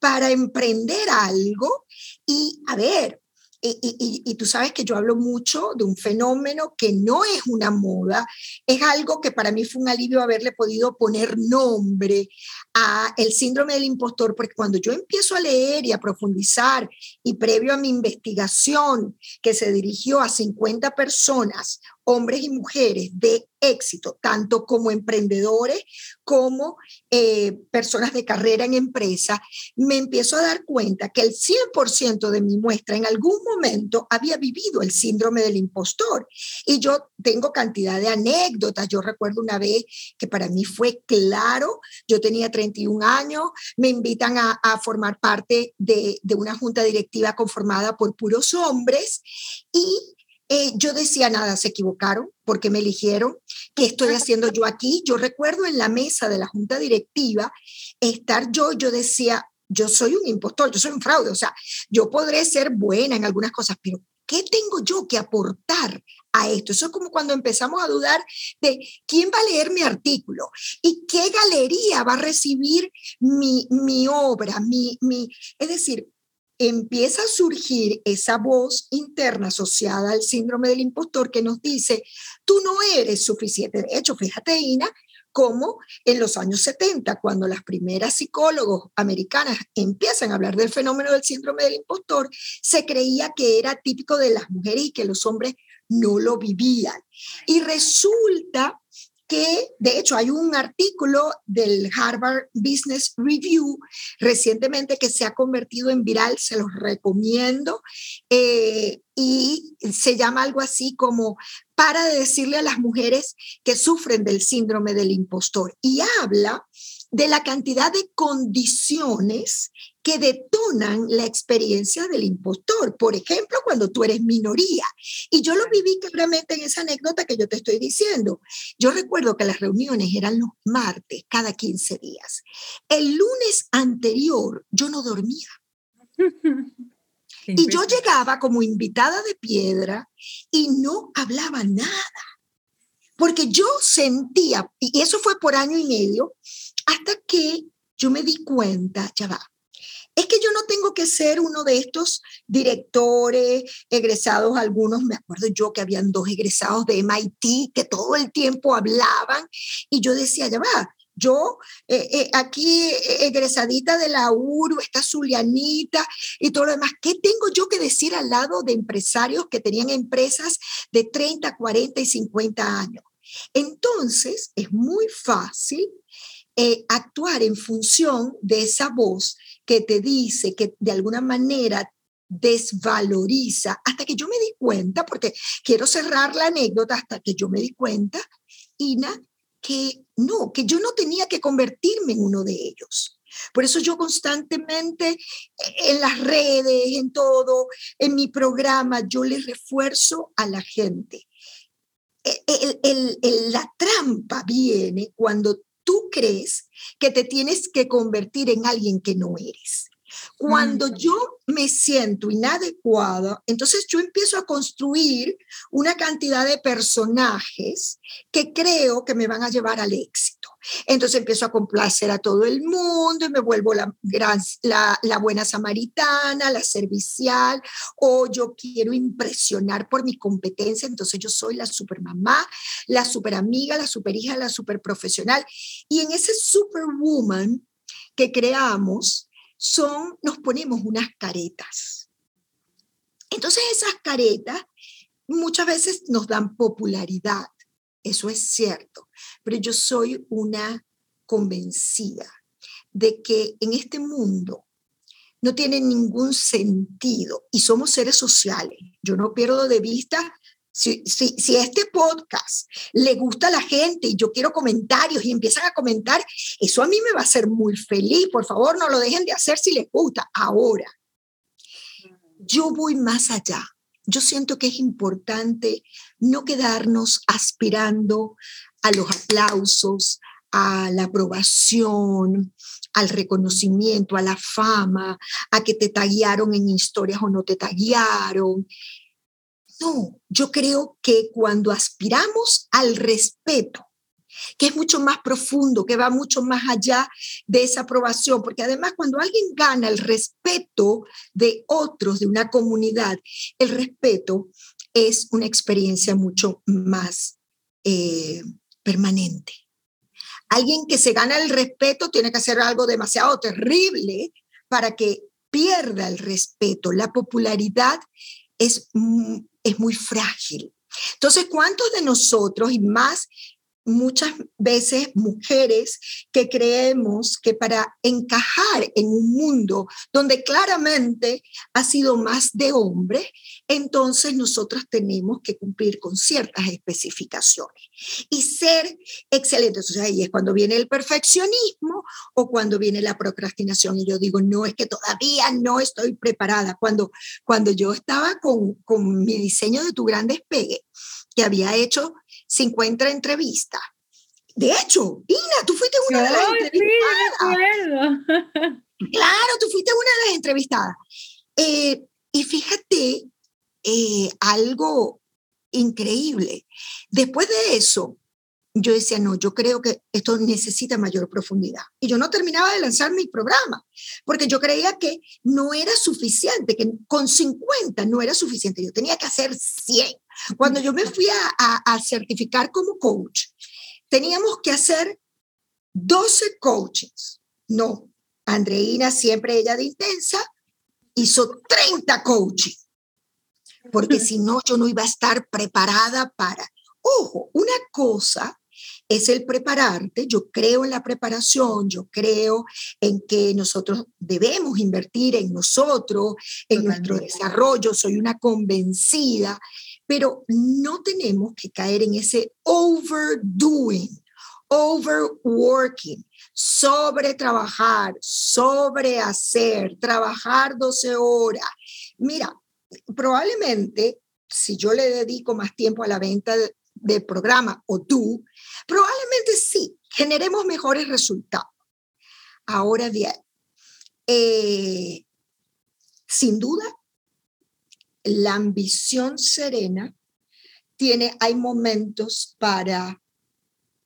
para 0.00 0.30
emprender 0.30 1.08
algo 1.08 1.86
y 2.26 2.62
a 2.68 2.76
ver, 2.76 3.22
y, 3.64 4.34
tú 4.34 4.44
sabes 4.44 4.72
que 4.72 4.84
yo 4.84 4.96
hablo 4.96 5.14
mucho 5.14 5.70
de 5.76 5.84
un 5.84 5.96
fenómeno 5.96 6.74
que 6.76 6.92
no 6.92 7.24
es 7.24 7.46
una 7.46 7.70
moda, 7.70 8.26
es 8.66 8.82
algo 8.82 9.20
que 9.20 9.30
para 9.30 9.52
mí 9.52 9.64
fue 9.64 9.82
un 9.82 9.88
alivio 9.88 10.20
haberle 10.20 10.50
podido 10.50 10.96
poner 10.96 11.36
nombre 11.38 12.28
a 12.74 13.14
el 13.16 13.32
síndrome 13.32 13.74
del 13.74 13.84
impostor, 13.84 14.34
porque 14.34 14.54
cuando 14.56 14.78
yo 14.78 14.92
empiezo 14.92 15.36
a 15.36 15.40
leer 15.40 15.86
y 15.86 15.92
a 15.92 15.98
profundizar 15.98 16.90
y 17.22 17.34
previo 17.34 17.72
a 17.72 17.76
mi 17.76 17.88
investigación 17.88 19.16
que 19.40 19.54
se 19.54 19.72
dirigió 19.72 20.20
a 20.20 20.28
50 20.28 20.90
personas, 20.96 21.80
hombres 22.04 22.42
y 22.42 22.50
mujeres 22.50 23.10
de 23.12 23.46
éxito, 23.62 24.18
tanto 24.20 24.66
como 24.66 24.90
emprendedores 24.90 25.84
como 26.24 26.76
eh, 27.10 27.52
personas 27.70 28.12
de 28.12 28.24
carrera 28.24 28.64
en 28.64 28.74
empresa, 28.74 29.40
me 29.76 29.96
empiezo 29.96 30.36
a 30.36 30.42
dar 30.42 30.64
cuenta 30.64 31.10
que 31.10 31.22
el 31.22 31.32
100% 31.32 32.30
de 32.30 32.42
mi 32.42 32.58
muestra 32.58 32.96
en 32.96 33.06
algún 33.06 33.38
momento 33.44 34.06
había 34.10 34.36
vivido 34.36 34.82
el 34.82 34.90
síndrome 34.90 35.42
del 35.42 35.56
impostor. 35.56 36.26
Y 36.66 36.80
yo 36.80 37.10
tengo 37.22 37.52
cantidad 37.52 38.00
de 38.00 38.08
anécdotas. 38.08 38.88
Yo 38.88 39.00
recuerdo 39.00 39.40
una 39.40 39.58
vez 39.58 39.84
que 40.18 40.26
para 40.26 40.48
mí 40.48 40.64
fue 40.64 41.02
claro, 41.06 41.80
yo 42.08 42.20
tenía 42.20 42.50
31 42.50 43.06
años, 43.06 43.50
me 43.76 43.88
invitan 43.88 44.38
a, 44.38 44.58
formar 44.82 45.20
parte 45.20 45.74
de, 45.78 46.18
de 46.22 46.34
una 46.34 46.56
junta 46.56 46.82
directiva 46.82 47.36
conformada 47.36 47.96
por 47.96 48.16
puros 48.16 48.54
hombres 48.54 49.22
y 49.72 50.14
eh, 50.54 50.72
yo 50.76 50.92
decía, 50.92 51.30
nada, 51.30 51.56
se 51.56 51.68
equivocaron 51.68 52.28
porque 52.44 52.68
me 52.68 52.80
eligieron. 52.80 53.38
¿Qué 53.74 53.86
estoy 53.86 54.12
haciendo 54.12 54.52
yo 54.52 54.66
aquí? 54.66 55.02
Yo 55.06 55.16
recuerdo 55.16 55.64
en 55.64 55.78
la 55.78 55.88
mesa 55.88 56.28
de 56.28 56.36
la 56.36 56.46
junta 56.46 56.78
directiva 56.78 57.50
estar 58.00 58.52
yo, 58.52 58.72
yo 58.72 58.90
decía, 58.90 59.46
yo 59.70 59.88
soy 59.88 60.14
un 60.14 60.26
impostor, 60.26 60.70
yo 60.70 60.78
soy 60.78 60.90
un 60.90 61.00
fraude, 61.00 61.30
o 61.30 61.34
sea, 61.34 61.54
yo 61.88 62.10
podré 62.10 62.44
ser 62.44 62.68
buena 62.68 63.16
en 63.16 63.24
algunas 63.24 63.50
cosas, 63.50 63.78
pero 63.82 64.02
¿qué 64.26 64.42
tengo 64.42 64.84
yo 64.84 65.08
que 65.08 65.16
aportar 65.16 66.04
a 66.32 66.50
esto? 66.50 66.72
Eso 66.72 66.86
es 66.86 66.92
como 66.92 67.10
cuando 67.10 67.32
empezamos 67.32 67.82
a 67.82 67.88
dudar 67.88 68.22
de 68.60 68.78
quién 69.06 69.30
va 69.32 69.38
a 69.38 69.50
leer 69.50 69.70
mi 69.70 69.80
artículo 69.80 70.50
y 70.82 71.06
qué 71.08 71.30
galería 71.30 72.04
va 72.04 72.12
a 72.12 72.20
recibir 72.20 72.92
mi, 73.20 73.66
mi 73.70 74.06
obra, 74.06 74.60
mi, 74.60 74.98
mi, 75.00 75.30
es 75.58 75.68
decir, 75.68 76.11
empieza 76.68 77.22
a 77.22 77.28
surgir 77.28 78.00
esa 78.04 78.38
voz 78.38 78.88
interna 78.90 79.48
asociada 79.48 80.12
al 80.12 80.22
síndrome 80.22 80.68
del 80.68 80.80
impostor 80.80 81.30
que 81.30 81.42
nos 81.42 81.60
dice, 81.62 82.02
tú 82.44 82.60
no 82.62 82.74
eres 82.96 83.24
suficiente. 83.24 83.82
De 83.82 83.98
hecho, 83.98 84.16
fíjate, 84.16 84.58
Ina, 84.58 84.90
como 85.32 85.78
en 86.04 86.20
los 86.20 86.36
años 86.36 86.60
70, 86.62 87.18
cuando 87.20 87.48
las 87.48 87.62
primeras 87.62 88.16
psicólogos 88.16 88.90
americanas 88.96 89.58
empiezan 89.74 90.30
a 90.30 90.34
hablar 90.34 90.56
del 90.56 90.68
fenómeno 90.68 91.10
del 91.10 91.22
síndrome 91.22 91.64
del 91.64 91.74
impostor, 91.74 92.28
se 92.60 92.84
creía 92.84 93.32
que 93.34 93.58
era 93.58 93.80
típico 93.82 94.18
de 94.18 94.30
las 94.30 94.50
mujeres 94.50 94.84
y 94.84 94.92
que 94.92 95.06
los 95.06 95.24
hombres 95.24 95.54
no 95.88 96.18
lo 96.18 96.38
vivían. 96.38 97.00
Y 97.46 97.60
resulta 97.60 98.81
que, 99.32 99.68
de 99.78 99.98
hecho, 99.98 100.14
hay 100.14 100.28
un 100.28 100.54
artículo 100.54 101.32
del 101.46 101.90
Harvard 101.96 102.48
Business 102.52 103.14
Review 103.16 103.78
recientemente 104.20 104.98
que 104.98 105.08
se 105.08 105.24
ha 105.24 105.32
convertido 105.32 105.88
en 105.88 106.04
viral, 106.04 106.36
se 106.36 106.58
los 106.58 106.66
recomiendo, 106.78 107.80
eh, 108.28 109.00
y 109.14 109.74
se 109.90 110.18
llama 110.18 110.42
algo 110.42 110.60
así 110.60 110.94
como 110.96 111.38
para 111.74 112.04
decirle 112.04 112.58
a 112.58 112.62
las 112.62 112.78
mujeres 112.78 113.34
que 113.64 113.74
sufren 113.74 114.22
del 114.22 114.42
síndrome 114.42 114.92
del 114.92 115.10
impostor 115.10 115.78
y 115.80 116.00
habla 116.20 116.66
de 117.10 117.28
la 117.28 117.42
cantidad 117.42 117.90
de 117.90 118.10
condiciones 118.14 119.70
que 120.02 120.18
detonan 120.18 121.06
la 121.08 121.24
experiencia 121.24 122.08
del 122.08 122.24
impostor. 122.24 122.96
Por 122.96 123.14
ejemplo, 123.14 123.58
cuando 123.64 123.90
tú 123.90 124.04
eres 124.04 124.20
minoría. 124.20 124.84
Y 125.30 125.42
yo 125.42 125.54
lo 125.54 125.68
viví 125.70 125.98
claramente 126.00 126.54
en 126.54 126.62
esa 126.62 126.82
anécdota 126.82 127.24
que 127.24 127.36
yo 127.36 127.48
te 127.48 127.56
estoy 127.56 127.78
diciendo. 127.78 128.40
Yo 128.78 128.90
recuerdo 128.90 129.36
que 129.36 129.44
las 129.44 129.60
reuniones 129.60 130.08
eran 130.14 130.38
los 130.38 130.50
martes, 130.64 131.22
cada 131.28 131.52
15 131.52 131.98
días. 131.98 132.42
El 132.88 133.16
lunes 133.16 133.68
anterior 133.70 134.66
yo 134.70 134.88
no 134.88 135.02
dormía. 135.02 135.48
Y 137.44 137.68
yo 137.68 137.82
llegaba 137.82 138.38
como 138.38 138.62
invitada 138.62 139.20
de 139.22 139.34
piedra 139.34 140.08
y 140.50 140.68
no 140.68 141.10
hablaba 141.14 141.64
nada. 141.64 142.22
Porque 143.16 143.48
yo 143.48 143.66
sentía, 143.80 144.70
y 144.78 145.00
eso 145.00 145.18
fue 145.18 145.38
por 145.38 145.54
año 145.54 145.76
y 145.76 145.84
medio, 145.84 146.34
hasta 146.86 147.16
que 147.26 147.64
yo 147.96 148.10
me 148.10 148.22
di 148.22 148.42
cuenta, 148.44 149.10
ya 149.14 149.26
va, 149.26 149.51
es 150.14 150.26
que 150.26 150.40
yo 150.42 150.52
no 150.52 150.64
tengo 150.66 150.94
que 150.94 151.06
ser 151.06 151.40
uno 151.40 151.64
de 151.64 151.78
estos 151.78 152.22
directores 152.46 153.64
egresados, 153.88 154.56
algunos, 154.56 155.02
me 155.02 155.14
acuerdo 155.14 155.46
yo 155.54 155.72
que 155.72 155.80
habían 155.80 156.12
dos 156.12 156.28
egresados 156.28 156.84
de 156.86 156.98
MIT 156.98 157.72
que 157.74 157.84
todo 157.84 158.16
el 158.16 158.30
tiempo 158.30 158.74
hablaban 158.74 159.46
y 159.88 160.00
yo 160.00 160.14
decía, 160.14 160.48
ya 160.48 160.58
va, 160.58 160.94
yo 161.14 161.58
eh, 161.88 162.08
eh, 162.12 162.30
aquí 162.32 162.90
eh, 162.90 163.26
egresadita 163.26 163.98
de 163.98 164.08
la 164.08 164.32
URU, 164.32 164.80
esta 164.80 165.02
Zulianita 165.02 166.06
y 166.38 166.50
todo 166.50 166.66
lo 166.66 166.72
demás, 166.72 166.92
¿qué 167.00 167.14
tengo 167.14 167.48
yo 167.54 167.68
que 167.68 167.78
decir 167.78 168.14
al 168.14 168.30
lado 168.30 168.62
de 168.62 168.72
empresarios 168.72 169.46
que 169.50 169.60
tenían 169.60 169.90
empresas 169.90 170.58
de 170.90 171.04
30, 171.04 171.56
40 171.56 172.00
y 172.00 172.06
50 172.06 172.80
años? 172.80 173.04
Entonces, 173.54 174.52
es 174.56 174.72
muy 174.72 175.06
fácil 175.08 175.86
actuar 176.88 177.42
en 177.42 177.56
función 177.56 178.36
de 178.42 178.62
esa 178.62 178.90
voz 178.94 179.38
que 179.64 179.80
te 179.80 180.00
dice, 180.00 180.54
que 180.54 180.74
de 180.78 180.92
alguna 180.92 181.20
manera 181.20 181.88
desvaloriza, 182.28 183.80
hasta 183.84 184.04
que 184.04 184.14
yo 184.14 184.26
me 184.26 184.38
di 184.38 184.54
cuenta, 184.58 185.04
porque 185.04 185.34
quiero 185.62 185.86
cerrar 185.86 186.34
la 186.34 186.46
anécdota, 186.46 186.94
hasta 186.94 187.20
que 187.20 187.34
yo 187.34 187.48
me 187.48 187.60
di 187.60 187.74
cuenta, 187.74 188.18
Ina, 188.78 189.20
que 189.60 190.04
no, 190.16 190.52
que 190.52 190.64
yo 190.64 190.80
no 190.80 190.92
tenía 190.92 191.26
que 191.26 191.40
convertirme 191.40 192.14
en 192.14 192.20
uno 192.20 192.42
de 192.42 192.52
ellos. 192.52 193.20
Por 193.52 193.64
eso 193.64 193.78
yo 193.78 193.96
constantemente 193.96 195.10
eh, 195.10 195.16
en 195.84 196.00
las 196.00 196.18
redes, 196.20 196.96
en 196.96 197.12
todo, 197.12 197.68
en 197.98 198.14
mi 198.14 198.28
programa, 198.28 199.02
yo 199.06 199.24
le 199.24 199.38
refuerzo 199.38 200.32
a 200.36 200.46
la 200.46 200.60
gente. 200.60 201.26
E, 202.24 203.50
la 203.50 203.68
trampa 203.76 204.44
viene 204.46 205.12
cuando 205.14 205.58
tú 205.84 206.08
crees 206.10 206.68
que 206.98 207.10
te 207.10 207.24
tienes 207.24 207.68
que 207.72 207.88
convertir 207.88 208.50
en 208.50 208.66
alguien 208.66 209.00
que 209.00 209.14
no 209.14 209.34
eres. 209.38 209.90
Cuando 210.36 210.88
yo 210.94 211.38
me 211.46 211.68
siento 211.68 212.30
inadecuada, 212.30 213.42
entonces 213.46 213.86
yo 213.88 213.98
empiezo 213.98 214.36
a 214.36 214.44
construir 214.44 215.36
una 215.70 215.94
cantidad 215.94 216.46
de 216.46 216.58
personajes 216.58 217.98
que 218.30 218.52
creo 218.52 219.04
que 219.04 219.14
me 219.14 219.26
van 219.26 219.42
a 219.42 219.50
llevar 219.50 219.80
al 219.80 219.92
éxito. 219.92 220.41
Entonces 220.86 221.18
empiezo 221.18 221.46
a 221.46 221.52
complacer 221.52 222.10
a 222.10 222.18
todo 222.18 222.44
el 222.44 222.62
mundo 222.62 223.26
y 223.26 223.30
me 223.30 223.40
vuelvo 223.40 223.72
la, 223.74 225.18
buena 225.20 225.44
samaritana, 225.44 226.50
la 226.50 226.62
servicial, 226.62 227.60
o 227.96 228.26
yo 228.30 228.54
quiero 228.54 228.92
impresionar 228.92 229.88
por 229.88 230.04
mi 230.04 230.16
competencia, 230.16 230.86
entonces 230.86 231.18
yo 231.20 231.28
soy 231.28 231.56
la 231.56 231.66
super 231.66 232.00
mamá, 232.00 232.46
la 232.86 233.04
super 233.04 233.34
amiga, 233.34 233.76
la 233.76 233.86
super 233.86 234.14
hija, 234.14 234.36
la 234.36 234.48
super 234.48 234.80
profesional. 234.80 235.44
Y 235.88 236.00
en 236.00 236.12
ese 236.12 236.32
superwoman 236.34 237.66
que 238.14 238.30
creamos, 238.30 239.28
son, 239.56 240.18
nos 240.22 240.38
ponemos 240.38 240.80
unas 240.82 241.06
caretas. 241.18 242.10
Entonces 243.30 243.62
esas 243.70 243.94
caretas 244.02 244.60
muchas 245.28 245.66
veces 245.66 246.02
nos 246.08 246.26
dan 246.26 246.56
popularidad, 246.56 247.46
eso 248.02 248.28
es 248.28 248.50
cierto, 248.50 249.08
pero 249.42 249.56
yo 249.56 249.72
soy 249.72 250.26
una 250.28 250.84
convencida 251.26 252.30
de 252.90 253.22
que 253.22 253.56
en 253.60 253.72
este 253.72 253.98
mundo 253.98 254.66
no 255.40 255.54
tiene 255.54 255.80
ningún 255.80 256.34
sentido 256.34 257.44
y 257.50 257.60
somos 257.60 257.90
seres 257.90 258.16
sociales. 258.16 258.78
Yo 259.02 259.16
no 259.16 259.34
pierdo 259.34 259.66
de 259.68 259.80
vista 259.80 260.32
si, 260.72 261.02
si, 261.04 261.56
este 261.56 261.86
podcast 261.92 262.66
le 262.94 263.14
gusta 263.14 263.48
a 263.48 263.50
la 263.50 263.60
gente 263.60 264.08
y 264.08 264.16
yo 264.16 264.32
quiero 264.32 264.52
comentarios 264.52 265.24
y 265.24 265.30
empiezan 265.30 265.66
a 265.66 265.74
comentar, 265.74 266.24
eso 266.58 266.82
a 266.82 266.88
mí 266.88 266.96
me 267.04 267.12
va 267.12 267.20
a 267.20 267.24
hacer 267.24 267.46
muy 267.46 267.76
feliz. 267.76 268.28
Por 268.32 268.46
favor, 268.46 268.78
no 268.78 268.88
lo 268.88 268.98
dejen 268.98 269.24
de 269.24 269.32
hacer 269.32 269.58
si 269.58 269.72
les 269.72 269.88
gusta. 269.92 270.30
Ahora, 270.32 270.86
yo 272.38 272.70
voy 272.70 272.96
más 272.96 273.30
allá. 273.30 273.62
Yo 274.06 274.20
siento 274.20 274.58
que 274.58 274.68
es 274.68 274.80
importante 274.80 275.82
no 276.18 276.44
quedarnos 276.44 277.20
aspirando 277.26 278.36
a 278.82 278.90
los 278.92 279.10
aplausos, 279.10 280.20
a 280.50 280.90
la 280.90 281.04
aprobación, 281.04 282.54
al 282.92 283.08
reconocimiento, 283.08 284.16
a 284.16 284.22
la 284.22 284.36
fama, 284.36 285.18
a 285.50 285.64
que 285.64 285.74
te 285.74 285.88
taguearon 285.88 286.54
en 286.54 286.68
historias 286.68 287.22
o 287.22 287.30
no 287.30 287.42
te 287.42 287.56
taguearon. 287.56 288.66
No, 289.80 290.20
yo 290.28 290.52
creo 290.52 290.98
que 291.00 291.30
cuando 291.32 291.70
aspiramos 291.70 292.68
al 292.70 292.96
respeto, 292.96 293.86
que 294.58 294.66
es 294.66 294.76
mucho 294.76 295.00
más 295.00 295.18
profundo, 295.24 295.84
que 295.84 295.96
va 295.96 296.10
mucho 296.10 296.42
más 296.42 296.62
allá 296.68 297.08
de 297.46 297.64
esa 297.64 297.82
aprobación, 297.82 298.42
porque 298.42 298.62
además 298.62 298.92
cuando 298.96 299.18
alguien 299.18 299.46
gana 299.54 299.88
el 299.88 299.98
respeto 299.98 301.04
de 301.34 301.64
otros, 301.66 302.20
de 302.20 302.26
una 302.26 302.50
comunidad, 302.50 303.18
el 303.58 303.68
respeto 303.70 304.48
es 304.94 305.28
una 305.32 305.46
experiencia 305.46 306.14
mucho 306.14 306.62
más 306.66 307.38
eh, 307.84 308.42
permanente. 308.82 309.52
Alguien 310.48 310.84
que 310.86 310.98
se 310.98 311.12
gana 311.12 311.38
el 311.38 311.50
respeto 311.50 312.10
tiene 312.10 312.30
que 312.30 312.38
hacer 312.38 312.60
algo 312.60 312.86
demasiado 312.86 313.38
terrible 313.40 314.32
para 314.68 314.96
que 314.96 315.22
pierda 315.50 316.08
el 316.08 316.18
respeto. 316.18 316.92
La 316.92 317.12
popularidad 317.12 317.98
es, 318.58 318.88
es 319.62 319.78
muy 319.78 319.94
frágil. 319.94 320.72
Entonces, 321.14 321.46
¿cuántos 321.50 321.90
de 321.92 322.02
nosotros, 322.02 322.70
y 322.72 322.80
más 322.80 323.28
muchas 323.84 324.32
veces 324.58 325.10
mujeres 325.14 325.98
que 326.32 326.48
creemos 326.48 327.38
que 327.40 327.54
para 327.54 327.96
encajar 328.02 328.90
en 328.94 329.06
un 329.06 329.32
mundo 329.32 329.86
donde 330.12 330.42
claramente 330.44 331.42
ha 331.72 331.84
sido 331.84 332.16
más 332.16 332.50
de 332.52 332.72
hombre, 332.72 333.30
entonces 333.68 334.34
nosotros 334.34 334.84
tenemos 334.88 335.38
que 335.42 335.56
cumplir 335.56 335.98
con 335.98 336.16
ciertas 336.16 336.68
especificaciones 336.68 337.82
y 338.30 338.42
ser 338.42 338.98
excelentes. 339.30 339.90
O 339.90 339.94
sea, 339.94 340.04
ahí 340.04 340.22
es 340.22 340.30
cuando 340.30 340.52
viene 340.52 340.76
el 340.76 340.88
perfeccionismo 340.88 342.04
o 342.34 342.48
cuando 342.48 342.78
viene 342.78 343.00
la 343.00 343.16
procrastinación. 343.16 343.98
Y 343.98 344.06
yo 344.06 344.18
digo, 344.18 344.40
no, 344.40 344.66
es 344.66 344.74
que 344.74 344.86
todavía 344.86 345.50
no 345.52 345.80
estoy 345.80 346.14
preparada. 346.14 346.76
Cuando, 346.78 347.10
cuando 347.44 347.70
yo 347.70 347.92
estaba 347.92 348.38
con, 348.40 348.74
con 348.84 349.24
mi 349.24 349.38
diseño 349.38 349.84
de 349.84 349.92
tu 349.92 350.04
gran 350.04 350.26
despegue, 350.26 350.82
que 351.34 351.44
había 351.44 351.74
hecho 351.74 352.14
50 352.52 353.08
entrevistas. 353.08 353.80
De 354.54 354.70
hecho, 354.70 355.22
Ina, 355.26 355.66
tú 355.66 355.72
fuiste 355.72 355.96
una 356.10 356.22
de 356.22 356.30
las 356.30 356.48
entrevistadas. 356.60 357.56
claro, 359.10 359.52
tú 359.58 359.70
fuiste 359.70 359.90
una 359.92 360.10
de 360.10 360.26
las 360.26 360.34
entrevistadas. 360.36 360.94
Eh, 361.56 362.02
y 362.30 362.44
fíjate 362.44 363.24
eh, 363.84 364.30
algo 364.40 365.22
increíble. 365.70 366.66
Después 367.08 367.48
de 367.48 367.76
eso, 367.76 368.18
yo 368.74 368.92
decía, 368.92 369.18
no, 369.18 369.34
yo 369.34 369.52
creo 369.52 369.82
que 369.82 370.02
esto 370.12 370.38
necesita 370.38 370.96
mayor 370.96 371.28
profundidad. 371.28 371.82
Y 372.00 372.08
yo 372.08 372.16
no 372.16 372.30
terminaba 372.30 372.72
de 372.72 372.80
lanzar 372.80 373.12
mi 373.12 373.26
programa, 373.26 373.84
porque 374.24 374.46
yo 374.46 374.60
creía 374.60 374.98
que 374.98 375.20
no 375.42 375.74
era 375.74 375.92
suficiente, 375.94 376.74
que 376.74 376.90
con 377.06 377.28
50 377.28 378.06
no 378.06 378.22
era 378.22 378.34
suficiente, 378.34 378.82
yo 378.82 378.92
tenía 378.92 379.18
que 379.18 379.26
hacer 379.26 379.54
100. 379.54 380.14
Cuando 380.56 380.80
yo 380.80 380.94
me 380.94 381.04
fui 381.04 381.26
a, 381.28 381.82
a, 381.84 382.00
certificar 382.02 382.70
como 382.70 382.98
coach, 382.98 383.48
teníamos 384.08 384.58
que 384.62 384.70
hacer 384.70 385.20
12 385.92 386.58
coaches. 386.58 387.40
No, 387.68 388.10
Andreina, 388.46 389.10
siempre 389.10 389.58
ella 389.58 389.76
de 389.76 389.84
intensa, 389.84 390.42
hizo 391.14 391.60
30 391.68 392.22
coaches, 392.22 392.88
porque 393.92 394.18
si 394.18 394.38
no, 394.38 394.60
yo 394.64 394.78
no 394.78 394.88
iba 394.88 395.02
a 395.02 395.06
estar 395.06 395.46
preparada 395.50 396.32
para... 396.34 396.66
Ojo, 397.04 397.50
una 397.52 397.72
cosa 397.90 398.60
es 399.16 399.28
el 399.28 399.44
prepararte. 399.44 400.26
Yo 400.26 400.50
creo 400.50 400.84
en 400.84 400.90
la 400.90 401.02
preparación, 401.02 401.88
yo 401.88 402.08
creo 402.10 402.64
en 403.00 403.20
que 403.20 403.54
nosotros 403.54 404.04
debemos 404.18 404.78
invertir 404.78 405.36
en 405.36 405.52
nosotros, 405.52 406.34
en 406.68 406.84
nuestro 406.84 407.18
desarrollo, 407.18 407.94
soy 407.94 408.16
una 408.16 408.38
convencida, 408.38 409.58
pero 410.06 410.44
no 410.48 411.02
tenemos 411.02 411.52
que 411.54 411.70
caer 411.70 412.02
en 412.02 412.14
ese 412.14 412.52
overdoing, 412.62 414.22
overworking, 414.68 416.24
sobre 416.52 417.34
trabajar, 417.34 418.14
sobre 418.20 419.18
hacer, 419.20 419.96
trabajar 419.98 420.76
12 420.78 421.16
horas. 421.16 421.68
Mira, 422.18 422.54
probablemente 423.14 424.18
si 424.48 424.76
yo 424.76 424.92
le 424.92 425.08
dedico 425.08 425.54
más 425.54 425.74
tiempo 425.74 426.02
a 426.02 426.08
la 426.08 426.18
venta 426.18 426.54
del 427.02 427.24
programa 427.24 427.82
o 427.86 428.02
tú, 428.02 428.44
Probablemente 428.86 429.56
sí, 429.56 429.98
generemos 430.10 430.64
mejores 430.64 431.08
resultados. 431.08 431.68
Ahora 432.66 433.08
bien, 433.08 433.32
eh, 434.26 435.24
sin 436.28 436.58
duda, 436.58 436.84
la 438.24 438.54
ambición 438.54 439.38
serena 439.38 440.14
tiene, 440.96 441.36
hay 441.40 441.54
momentos 441.54 442.56
para, 442.58 443.20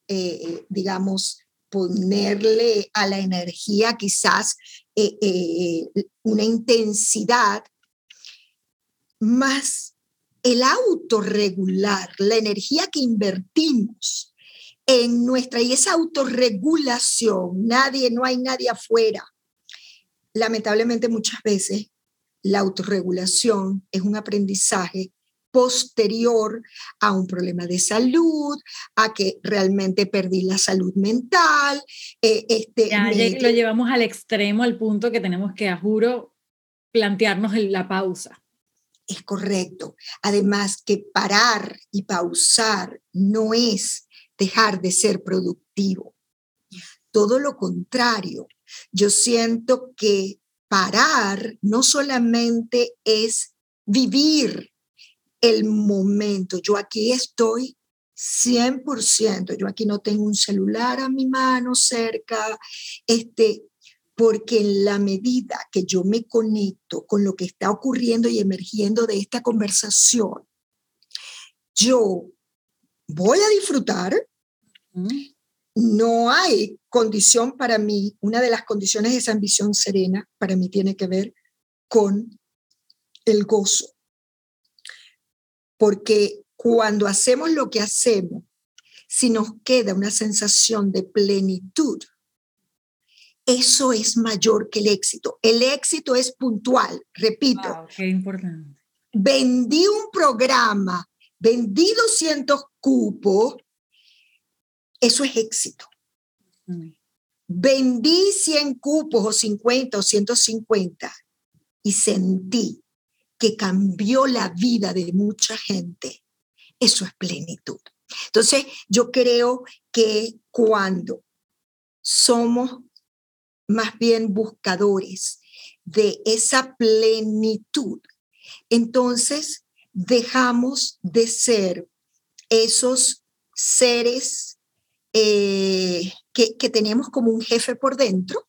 eh, 0.09 0.65
digamos, 0.69 1.41
ponerle 1.69 2.91
a 2.95 3.07
la 3.07 3.19
energía 3.19 3.97
quizás 3.97 4.57
eh, 4.95 5.91
una 6.23 6.45
intensidad 6.45 7.65
más 9.21 9.96
el 10.47 10.63
autorregular, 10.63 12.09
la 12.19 12.37
energía 12.37 12.87
que 12.87 13.01
invertimos 13.01 14.33
en 14.87 15.27
nuestra, 15.27 15.61
y 15.61 15.73
esa 15.73 15.95
autorregulación, 15.95 17.67
nadie, 17.67 18.13
no 18.13 18.25
hay 18.25 18.39
nadie 18.39 18.69
afuera. 18.69 19.25
Lamentablemente 20.35 21.09
muchas 21.09 21.43
veces 21.43 21.91
la 22.43 22.61
autorregulación 22.61 23.89
es 23.91 24.03
un 24.03 24.15
aprendizaje 24.15 25.11
posterior 25.51 26.63
a 27.01 27.11
un 27.11 27.27
problema 27.27 27.67
de 27.67 27.81
salud, 27.81 28.57
a 28.95 29.13
que 29.15 29.41
realmente 29.43 30.07
perdí 30.07 30.43
la 30.43 30.59
salud 30.59 30.95
mental. 30.95 31.83
Eh, 32.23 32.47
este, 32.49 32.91
ya, 32.91 33.11
lo 33.11 33.51
llevamos 33.51 33.91
al 33.91 34.03
extremo, 34.03 34.63
al 34.63 34.79
punto 34.79 35.11
que 35.11 35.21
tenemos 35.21 35.55
que, 35.57 35.69
a 35.69 35.77
juro, 35.77 36.37
plantearnos 36.93 37.53
la 37.55 37.89
pausa. 37.89 38.41
Es 39.07 39.23
correcto. 39.23 39.97
Además 40.23 40.83
que 40.85 40.99
parar 41.13 41.79
y 41.91 42.03
pausar 42.03 43.01
no 43.13 43.55
es 43.55 44.09
dejar 44.39 44.81
de 44.81 44.93
ser 44.93 45.23
productivo. 45.23 46.15
Todo 47.11 47.39
lo 47.39 47.57
contrario, 47.57 48.49
yo 48.93 49.11
siento 49.11 49.93
que 49.97 50.41
parar 50.69 51.57
no 51.63 51.83
solamente 51.83 52.95
es 53.05 53.55
vivir 53.87 54.73
el 55.41 55.65
momento, 55.65 56.59
yo 56.61 56.77
aquí 56.77 57.13
estoy 57.13 57.77
100%, 58.17 59.57
yo 59.57 59.69
aquí 59.69 59.85
no 59.85 60.01
tengo 60.01 60.25
un 60.25 60.35
celular 60.35 61.01
a 61.01 61.09
mi 61.09 61.27
mano 61.27 61.75
cerca, 61.75 62.59
este, 63.07 63.63
porque 64.17 64.61
en 64.61 64.85
la 64.85 64.99
medida 64.99 65.61
que 65.71 65.85
yo 65.85 66.03
me 66.03 66.25
conecto 66.25 67.07
con 67.07 67.23
lo 67.23 67.37
que 67.37 67.45
está 67.45 67.71
ocurriendo 67.71 68.29
y 68.29 68.39
emergiendo 68.39 69.07
de 69.07 69.19
esta 69.19 69.43
conversación, 69.43 70.49
yo 71.75 72.25
voy 73.07 73.39
a 73.39 73.49
disfrutar. 73.51 74.27
No 75.75 76.31
hay 76.31 76.81
condición 76.89 77.59
para 77.59 77.77
mí, 77.77 78.17
una 78.21 78.41
de 78.41 78.49
las 78.49 78.65
condiciones 78.65 79.13
de 79.13 79.19
esa 79.19 79.33
ambición 79.33 79.75
serena 79.75 80.27
para 80.39 80.57
mí 80.57 80.71
tiene 80.71 80.97
que 80.97 81.07
ver 81.07 81.35
con 81.87 82.41
el 83.27 83.45
gozo. 83.45 83.93
Porque 85.77 86.43
cuando 86.57 87.07
hacemos 87.07 87.51
lo 87.51 87.69
que 87.69 87.81
hacemos, 87.81 88.45
si 89.07 89.29
nos 89.29 89.51
queda 89.63 89.93
una 89.93 90.11
sensación 90.11 90.91
de 90.91 91.03
plenitud, 91.03 91.99
eso 93.47 93.93
es 93.93 94.17
mayor 94.17 94.69
que 94.69 94.81
el 94.81 94.89
éxito. 94.89 95.39
El 95.41 95.63
éxito 95.63 96.15
es 96.15 96.33
puntual, 96.33 97.01
repito. 97.15 97.87
qué 97.97 98.09
importante. 98.09 98.77
Vendí 99.13 99.87
un 99.87 100.11
programa 100.13 101.09
vendí 101.39 101.93
200 101.95 102.65
cupos, 102.81 103.57
eso 105.01 105.25
es 105.25 105.37
éxito. 105.37 105.87
Mm. 106.67 106.91
Vendí 107.49 108.33
100 108.33 108.75
cupos 108.75 109.27
o 109.27 109.33
50 109.33 109.99
o 109.99 110.03
150 110.03 111.15
y 111.83 111.93
sentí 111.93 112.83
que 113.39 113.55
cambió 113.57 114.27
la 114.27 114.49
vida 114.49 114.93
de 114.93 115.13
mucha 115.13 115.57
gente. 115.57 116.25
Eso 116.81 117.05
es 117.05 117.15
plenitud. 117.15 117.79
Entonces, 118.27 118.67
yo 118.89 119.11
creo 119.11 119.63
que 119.93 120.35
cuando 120.51 121.23
somos 122.01 122.79
más 123.69 123.99
bien 123.99 124.35
buscadores 124.35 125.41
de 125.85 126.21
esa 126.25 126.77
plenitud, 126.77 128.01
entonces 128.71 129.65
dejamos 129.93 130.99
de 131.03 131.27
ser 131.27 131.89
esos 132.49 133.25
seres 133.55 134.59
eh, 135.13 136.13
que, 136.33 136.57
que 136.57 136.69
tenemos 136.69 137.09
como 137.09 137.31
un 137.31 137.41
jefe 137.41 137.77
por 137.77 137.97
dentro. 137.97 138.47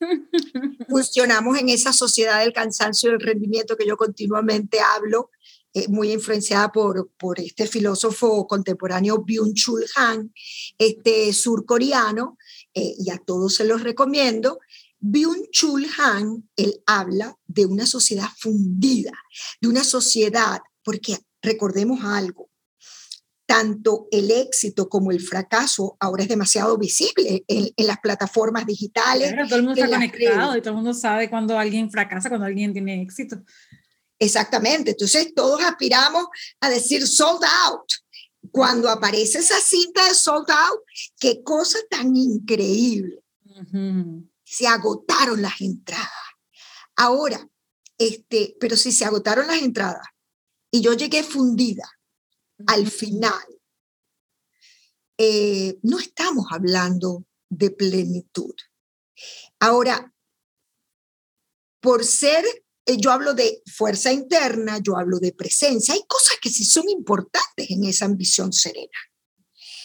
Funcionamos 0.88 1.58
en 1.58 1.68
esa 1.68 1.92
sociedad 1.92 2.40
del 2.40 2.52
cansancio 2.52 3.10
y 3.10 3.12
del 3.12 3.20
rendimiento 3.20 3.76
que 3.76 3.86
yo 3.86 3.96
continuamente 3.96 4.80
hablo, 4.80 5.30
eh, 5.74 5.86
muy 5.88 6.12
influenciada 6.12 6.72
por, 6.72 7.10
por 7.18 7.38
este 7.38 7.66
filósofo 7.66 8.46
contemporáneo 8.46 9.22
Byung-Chul 9.22 9.84
Han, 9.96 10.32
este 10.78 11.32
surcoreano, 11.34 12.38
eh, 12.78 12.94
y 12.98 13.10
a 13.10 13.18
todos 13.18 13.56
se 13.56 13.64
los 13.64 13.82
recomiendo, 13.82 14.60
Byung-Chul 15.00 15.86
Han, 15.98 16.48
él 16.56 16.82
habla 16.86 17.36
de 17.46 17.66
una 17.66 17.86
sociedad 17.86 18.28
fundida, 18.38 19.12
de 19.60 19.68
una 19.68 19.84
sociedad 19.84 20.60
porque 20.82 21.18
recordemos 21.42 22.04
algo, 22.04 22.50
tanto 23.46 24.08
el 24.10 24.30
éxito 24.30 24.88
como 24.88 25.10
el 25.10 25.20
fracaso 25.20 25.96
ahora 26.00 26.22
es 26.22 26.28
demasiado 26.28 26.76
visible 26.76 27.44
en, 27.48 27.86
las 27.86 27.98
plataformas 27.98 28.66
digitales. 28.66 29.34
todo 29.48 29.56
el 29.56 29.64
mundo 29.64 29.82
está 29.82 29.96
conectado 29.96 30.56
y 30.56 30.60
todo 30.60 30.70
el 30.70 30.76
mundo 30.76 30.94
sabe 30.94 31.30
cuando 31.30 31.58
alguien 31.58 31.90
fracasa, 31.90 32.28
cuando 32.28 32.46
alguien 32.46 32.72
tiene 32.72 33.02
éxito. 33.02 33.42
Exactamente, 34.18 34.90
entonces 34.90 35.32
todos 35.34 35.62
aspiramos 35.62 36.26
a 36.60 36.68
decir 36.68 37.06
sold 37.06 37.44
out. 37.64 37.90
Cuando 38.58 38.88
aparece 38.88 39.38
esa 39.38 39.60
cinta 39.60 40.04
de 40.08 40.14
sold 40.14 40.50
out, 40.50 40.82
qué 41.20 41.44
cosa 41.44 41.78
tan 41.88 42.16
increíble. 42.16 43.22
Se 44.42 44.66
agotaron 44.66 45.40
las 45.40 45.60
entradas. 45.60 46.08
Ahora, 46.96 47.48
este, 47.96 48.56
pero 48.58 48.76
si 48.76 48.90
se 48.90 49.04
agotaron 49.04 49.46
las 49.46 49.62
entradas, 49.62 50.04
y 50.72 50.80
yo 50.80 50.92
llegué 50.94 51.22
fundida 51.22 51.88
al 52.66 52.90
final. 52.90 53.46
Eh, 55.16 55.78
no 55.82 56.00
estamos 56.00 56.46
hablando 56.50 57.24
de 57.48 57.70
plenitud. 57.70 58.54
Ahora, 59.60 60.12
por 61.80 62.04
ser, 62.04 62.44
yo 62.96 63.10
hablo 63.10 63.34
de 63.34 63.62
fuerza 63.66 64.12
interna, 64.12 64.78
yo 64.82 64.96
hablo 64.96 65.18
de 65.18 65.32
presencia, 65.32 65.94
hay 65.94 66.02
cosas 66.08 66.38
que 66.40 66.48
sí 66.48 66.64
son 66.64 66.88
importantes 66.88 67.70
en 67.70 67.84
esa 67.84 68.06
ambición 68.06 68.52
serena. 68.52 68.98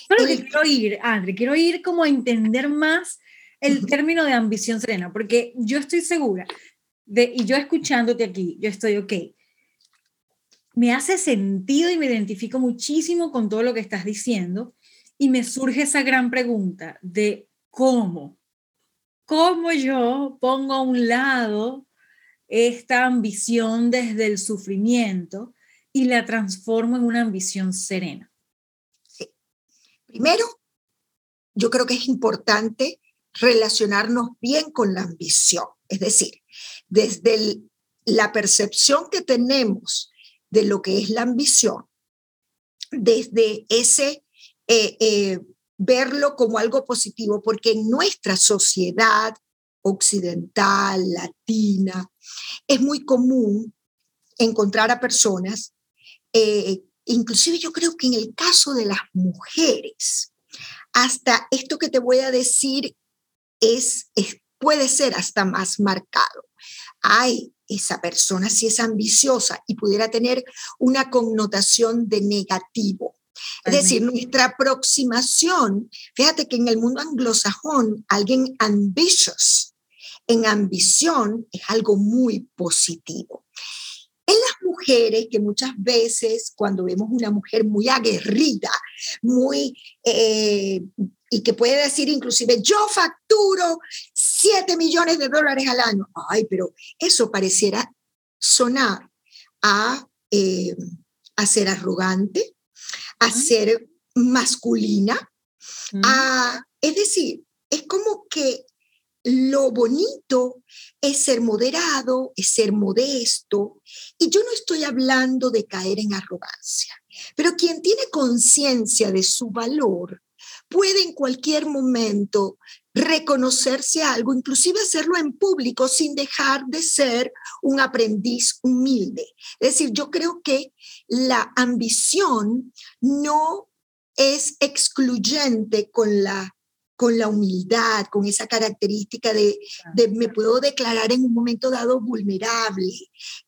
Pero 0.08 0.26
quiero 0.26 0.66
ir, 0.66 1.00
André, 1.02 1.36
quiero 1.36 1.56
ir 1.56 1.82
como 1.82 2.04
a 2.04 2.10
entender 2.10 2.70
más 2.70 3.20
el 3.60 3.86
término 3.86 4.24
de 4.26 4.34
ambición 4.34 4.80
serena, 4.80 5.12
porque 5.12 5.54
yo 5.56 5.78
estoy 5.78 6.02
segura 6.02 6.46
de, 7.06 7.32
y 7.36 7.46
yo 7.46 7.56
escuchándote 7.56 8.24
aquí, 8.24 8.58
yo 8.60 8.70
estoy, 8.70 8.98
ok, 8.98 9.14
me 10.76 10.94
hace 10.94 11.18
sentido 11.18 11.90
y 11.90 11.98
me 11.98 12.08
identifico 12.08 12.60
muchísimo 12.60 13.32
con 13.32 13.50
todo 13.50 13.64
lo 13.64 13.74
que 13.74 13.80
estás 13.80 14.06
diciendo 14.06 14.76
y 15.18 15.30
me 15.30 15.44
surge 15.44 15.84
esa 15.84 16.04
gran 16.04 16.32
pregunta 16.32 16.98
de 17.02 17.48
cómo, 17.70 18.38
cómo 19.26 19.72
yo 19.72 20.38
pongo 20.42 20.74
a 20.74 20.82
un 20.82 21.08
lado 21.08 21.86
esta 22.48 23.06
ambición 23.06 23.92
desde 23.92 24.26
el 24.26 24.38
sufrimiento 24.38 25.54
y 25.92 26.06
la 26.06 26.26
transformo 26.26 26.98
en 26.98 27.04
una 27.04 27.22
ambición 27.22 27.74
serena. 27.74 28.32
Sí. 29.08 29.30
Primero, 30.06 30.46
yo 31.56 31.70
creo 31.70 31.86
que 31.86 31.96
es 31.96 32.08
importante 32.08 33.00
relacionarnos 33.34 34.30
bien 34.42 34.72
con 34.72 34.94
la 34.94 35.04
ambición, 35.04 35.66
es 35.88 36.00
decir, 36.00 36.42
desde 36.88 37.62
la 38.06 38.32
percepción 38.32 39.10
que 39.12 39.22
tenemos 39.22 40.12
de 40.50 40.64
lo 40.64 40.82
que 40.82 41.00
es 41.00 41.10
la 41.10 41.22
ambición, 41.24 41.86
desde 42.92 43.66
ese 43.70 44.24
eh, 44.68 44.98
eh, 45.00 45.40
verlo 45.78 46.36
como 46.36 46.58
algo 46.58 46.86
positivo, 46.86 47.42
porque 47.42 47.72
en 47.72 47.90
nuestra 47.90 48.38
sociedad 48.38 49.36
occidental, 49.82 51.04
latina, 51.12 52.10
es 52.68 52.82
muy 52.82 53.06
común 53.06 53.74
encontrar 54.38 54.92
a 54.92 55.00
personas, 55.00 55.74
eh, 56.34 56.82
inclusive 57.06 57.60
yo 57.60 57.72
creo 57.72 57.96
que 57.96 58.08
en 58.08 58.14
el 58.16 58.34
caso 58.36 58.74
de 58.74 58.86
las 58.86 59.00
mujeres, 59.14 60.32
hasta 60.94 61.48
esto 61.52 61.78
que 61.78 61.90
te 61.90 62.00
voy 62.00 62.20
a 62.20 62.32
decir 62.32 62.96
es, 63.60 64.12
puede 64.60 64.88
ser 64.88 65.14
hasta 65.16 65.46
más 65.46 65.80
marcado. 65.80 66.46
Ay, 67.02 67.54
esa 67.68 68.00
persona 68.02 68.50
si 68.50 68.68
es 68.68 68.80
ambiciosa 68.80 69.62
y 69.68 69.76
pudiera 69.76 70.10
tener 70.10 70.44
una 70.80 71.10
connotación 71.10 72.08
de 72.08 72.22
negativo. 72.22 73.16
Es 73.66 73.74
decir, 73.74 74.02
nuestra 74.02 74.46
aproximación, 74.46 75.90
fíjate 76.16 76.48
que 76.48 76.58
en 76.58 76.68
el 76.68 76.78
mundo 76.78 77.02
anglosajón, 77.02 78.06
alguien 78.08 78.56
ambitious, 78.60 79.73
en 80.28 80.46
ambición, 80.46 81.48
es 81.52 81.62
algo 81.68 81.96
muy 81.96 82.50
positivo. 82.56 83.46
En 84.26 84.36
las 84.36 84.62
mujeres, 84.64 85.28
que 85.30 85.40
muchas 85.40 85.72
veces 85.78 86.54
cuando 86.56 86.86
vemos 86.86 87.10
una 87.12 87.30
mujer 87.30 87.66
muy 87.66 87.90
aguerrida, 87.90 88.72
muy, 89.22 89.78
eh, 90.04 90.82
y 91.30 91.44
que 91.44 91.54
puede 91.54 91.84
decir 91.84 92.08
inclusive, 92.08 92.62
yo 92.62 92.88
facturo 92.88 93.80
7 94.14 94.78
millones 94.78 95.20
de 95.20 95.28
dólares 95.28 95.68
al 95.68 95.80
año, 95.82 96.08
ay, 96.30 96.46
pero 96.50 96.74
eso 96.98 97.30
pareciera 97.30 97.92
sonar 98.40 99.10
a, 99.62 100.08
eh, 100.32 100.76
a 101.36 101.46
ser 101.46 101.68
arrogante, 101.68 102.56
a 103.20 103.30
ser 103.30 103.88
masculina, 104.16 105.18
es 106.82 106.96
decir, 106.96 107.44
es 107.70 107.84
como 107.84 108.26
que 108.30 108.66
lo 109.24 109.72
bonito 109.72 110.64
es 111.02 111.24
ser 111.24 111.42
moderado, 111.42 112.34
es 112.36 112.50
ser 112.50 112.72
modesto. 112.72 113.82
Y 114.18 114.30
yo 114.30 114.42
no 114.42 114.52
estoy 114.54 114.84
hablando 114.84 115.50
de 115.50 115.66
caer 115.66 116.00
en 116.00 116.14
arrogancia, 116.14 116.94
pero 117.36 117.56
quien 117.56 117.82
tiene 117.82 118.04
conciencia 118.12 119.12
de 119.12 119.24
su 119.24 119.50
valor 119.50 120.22
puede 120.68 121.04
en 121.04 121.14
cualquier 121.14 121.66
momento 121.66 122.58
reconocerse 122.94 124.04
algo, 124.04 124.34
inclusive 124.34 124.80
hacerlo 124.82 125.18
en 125.18 125.34
público 125.34 125.88
sin 125.88 126.16
dejar 126.16 126.66
de 126.68 126.82
ser 126.82 127.32
un 127.62 127.80
aprendiz 127.80 128.60
humilde. 128.62 129.26
Es 129.60 129.70
decir, 129.70 129.90
yo 129.94 130.12
creo 130.12 130.42
que 130.44 130.74
la 131.08 131.52
ambición 131.56 132.74
no 133.02 133.70
es 134.16 134.58
excluyente 134.60 135.90
con 135.92 136.24
la 136.24 136.56
con 136.96 137.18
la 137.18 137.28
humildad, 137.28 138.06
con 138.12 138.26
esa 138.26 138.48
característica 138.48 139.34
de, 139.34 139.58
me 140.12 140.30
puedo 140.30 140.60
declarar 140.60 141.12
en 141.12 141.24
un 141.24 141.34
momento 141.34 141.70
dado 141.70 142.00
vulnerable. 142.00 142.92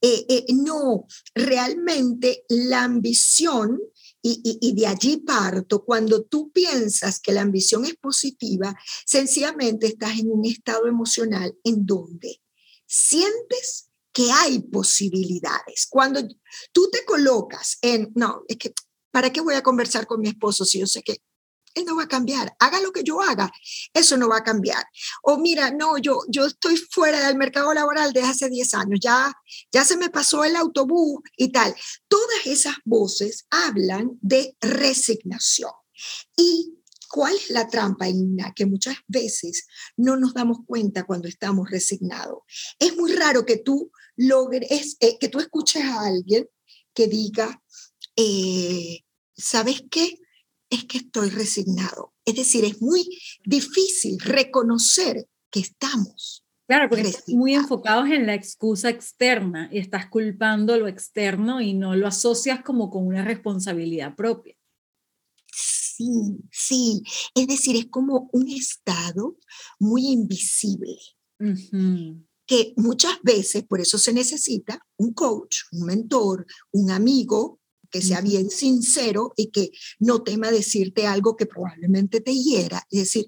Eh, 0.01 0.25
eh, 0.27 0.45
no, 0.53 1.05
realmente 1.34 2.43
la 2.49 2.84
ambición, 2.84 3.79
y, 4.21 4.58
y, 4.60 4.73
de 4.73 4.88
allí 4.88 5.17
parto, 5.17 5.86
cuando 5.86 6.23
tú 6.23 6.51
piensas 6.51 7.19
que 7.19 7.31
la 7.31 7.41
ambición 7.41 7.86
es 7.86 7.93
positiva, 7.95 8.75
sencillamente 9.05 9.86
estás 9.86 10.17
en 10.17 10.31
un 10.31 10.43
estado 10.45 10.88
emocional 10.88 11.55
en 11.63 11.86
donde 11.86 12.41
sientes 12.88 13.89
que 14.12 14.31
hay 14.31 14.60
posibilidades. 14.62 15.88
Cuando 15.89 16.21
tú 16.71 16.89
te 16.89 17.03
colocas 17.05 17.77
en, 17.81 18.12
no, 18.15 18.43
es 18.47 18.58
que, 18.58 18.73
¿para 19.12 19.31
qué 19.31 19.41
voy 19.41 19.55
a 19.55 19.62
conversar 19.62 20.08
con 20.08 20.21
mi 20.21 20.29
esposo 20.29 20.63
si 20.63 20.79
yo 20.79 20.88
sé 20.88 21.03
que 21.03 21.17
él 21.76 21.86
no 21.86 21.96
va 21.96 22.04
a 22.04 22.08
cambiar. 22.08 22.56
Haga 22.60 22.82
lo 22.82 22.92
que 22.92 23.04
yo 23.04 23.22
haga, 23.22 23.52
eso 23.94 24.18
no 24.18 24.30
va 24.30 24.38
a 24.38 24.44
cambiar. 24.44 24.84
O 25.22 25.38
mira, 25.38 25.72
no, 25.72 25.98
yo, 25.98 26.22
yo 26.30 26.46
estoy 26.46 26.78
fuera 26.78 27.28
del 27.28 27.38
mercado 27.38 27.74
laboral 27.74 28.14
desde 28.14 28.28
hace 28.28 28.50
10 28.50 28.74
años, 28.74 29.00
ya, 29.02 29.34
ya 29.72 29.84
se 29.84 29.98
me 29.98 30.10
pasó 30.10 30.44
el 30.44 30.56
autobús 30.56 31.20
y 31.38 31.52
tal. 31.52 31.76
Todas 32.08 32.46
esas 32.46 32.76
voces 32.86 33.46
hablan 33.50 34.18
de 34.22 34.56
resignación. 34.62 35.72
¿Y 36.36 36.80
cuál 37.10 37.36
es 37.36 37.50
la 37.50 37.68
trampa, 37.68 38.08
Inna? 38.08 38.54
Que 38.56 38.66
muchas 38.66 38.98
veces 39.08 39.68
no 39.98 40.18
nos 40.18 40.34
damos 40.34 40.60
cuenta 40.66 41.04
cuando 41.04 41.28
estamos 41.28 41.70
resignados. 41.70 42.40
Es 42.80 42.96
muy 42.96 43.14
raro 43.14 43.46
que 43.46 43.58
tú 43.58 43.92
logres, 44.16 44.98
eh, 45.00 45.18
que 45.20 45.30
tú 45.30 45.40
escuches 45.40 45.84
a 45.84 46.06
alguien 46.06 46.48
que 46.94 47.08
diga, 47.08 47.62
eh, 48.16 49.00
¿sabes 49.36 49.84
qué? 49.92 50.18
Es 50.76 50.86
que 50.86 51.00
estoy 51.00 51.30
resignado. 51.30 52.14
Es 52.26 52.36
decir, 52.36 52.66
es 52.66 52.82
muy 52.82 53.08
difícil 53.44 54.20
reconocer 54.20 55.28
que 55.50 55.60
estamos. 55.60 56.44
Claro, 56.68 56.90
porque 56.90 57.10
estás 57.10 57.30
muy 57.30 57.54
enfocados 57.54 58.10
en 58.10 58.26
la 58.26 58.34
excusa 58.34 58.90
externa 58.90 59.70
y 59.72 59.78
estás 59.78 60.10
culpando 60.10 60.78
lo 60.78 60.88
externo 60.88 61.62
y 61.62 61.76
no 61.76 61.96
lo 61.96 62.08
asocias 62.08 62.64
como 62.64 62.90
con 62.90 63.06
una 63.06 63.24
responsabilidad 63.24 64.16
propia. 64.16 64.56
Sí, 65.52 66.40
sí. 66.52 67.04
Es 67.36 67.48
decir, 67.48 67.76
es 67.76 67.86
como 67.86 68.30
un 68.34 68.50
estado 68.50 69.38
muy 69.80 70.08
invisible. 70.08 70.98
Que 72.48 72.74
muchas 72.78 73.18
veces, 73.24 73.64
por 73.64 73.80
eso 73.80 73.98
se 73.98 74.14
necesita 74.14 74.80
un 74.98 75.14
coach, 75.14 75.58
un 75.72 75.86
mentor, 75.86 76.46
un 76.72 76.92
amigo 76.92 77.60
que 77.95 78.01
sea 78.01 78.19
bien 78.19 78.49
sincero 78.49 79.31
y 79.38 79.51
que 79.51 79.71
no 79.99 80.21
tema 80.21 80.51
decirte 80.51 81.08
algo 81.08 81.38
que 81.38 81.45
probablemente 81.45 82.19
te 82.19 82.34
hiera. 82.34 82.86
Es 82.91 82.99
decir, 82.99 83.27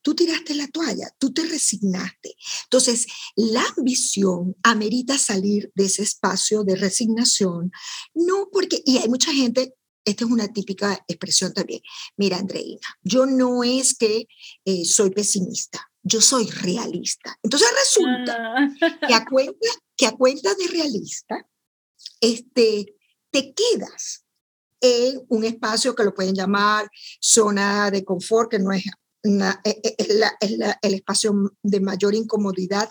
tú 0.00 0.14
tiraste 0.14 0.54
la 0.54 0.66
toalla, 0.68 1.14
tú 1.18 1.30
te 1.34 1.44
resignaste. 1.44 2.34
Entonces, 2.64 3.06
la 3.36 3.62
ambición 3.76 4.56
amerita 4.62 5.18
salir 5.18 5.70
de 5.74 5.84
ese 5.84 6.04
espacio 6.04 6.64
de 6.64 6.76
resignación, 6.76 7.70
no 8.14 8.48
porque, 8.50 8.82
y 8.86 8.96
hay 8.96 9.10
mucha 9.10 9.30
gente, 9.30 9.74
esta 10.06 10.24
es 10.24 10.30
una 10.30 10.50
típica 10.50 11.04
expresión 11.06 11.52
también, 11.52 11.82
mira, 12.16 12.38
Andreina, 12.38 12.88
yo 13.02 13.26
no 13.26 13.62
es 13.62 13.94
que 13.94 14.26
eh, 14.64 14.86
soy 14.86 15.10
pesimista, 15.10 15.92
yo 16.02 16.22
soy 16.22 16.46
realista. 16.46 17.38
Entonces 17.42 17.68
resulta 17.78 18.54
ah. 18.56 19.06
que, 19.06 19.12
a 19.12 19.26
cuenta, 19.26 19.68
que 19.98 20.06
a 20.06 20.12
cuenta 20.12 20.54
de 20.54 20.66
realista, 20.68 21.46
este, 22.22 22.96
te 23.32 23.54
quedas 23.54 24.24
en 24.80 25.24
un 25.28 25.44
espacio 25.44 25.94
que 25.94 26.04
lo 26.04 26.14
pueden 26.14 26.34
llamar 26.34 26.90
zona 27.20 27.90
de 27.90 28.04
confort, 28.04 28.50
que 28.50 28.58
no 28.58 28.72
es, 28.72 28.84
e, 29.64 29.80
e, 29.82 30.76
el 30.82 30.94
espacio 30.94 31.34
de 31.62 31.80
mayor 31.80 32.14
incomodidad, 32.14 32.88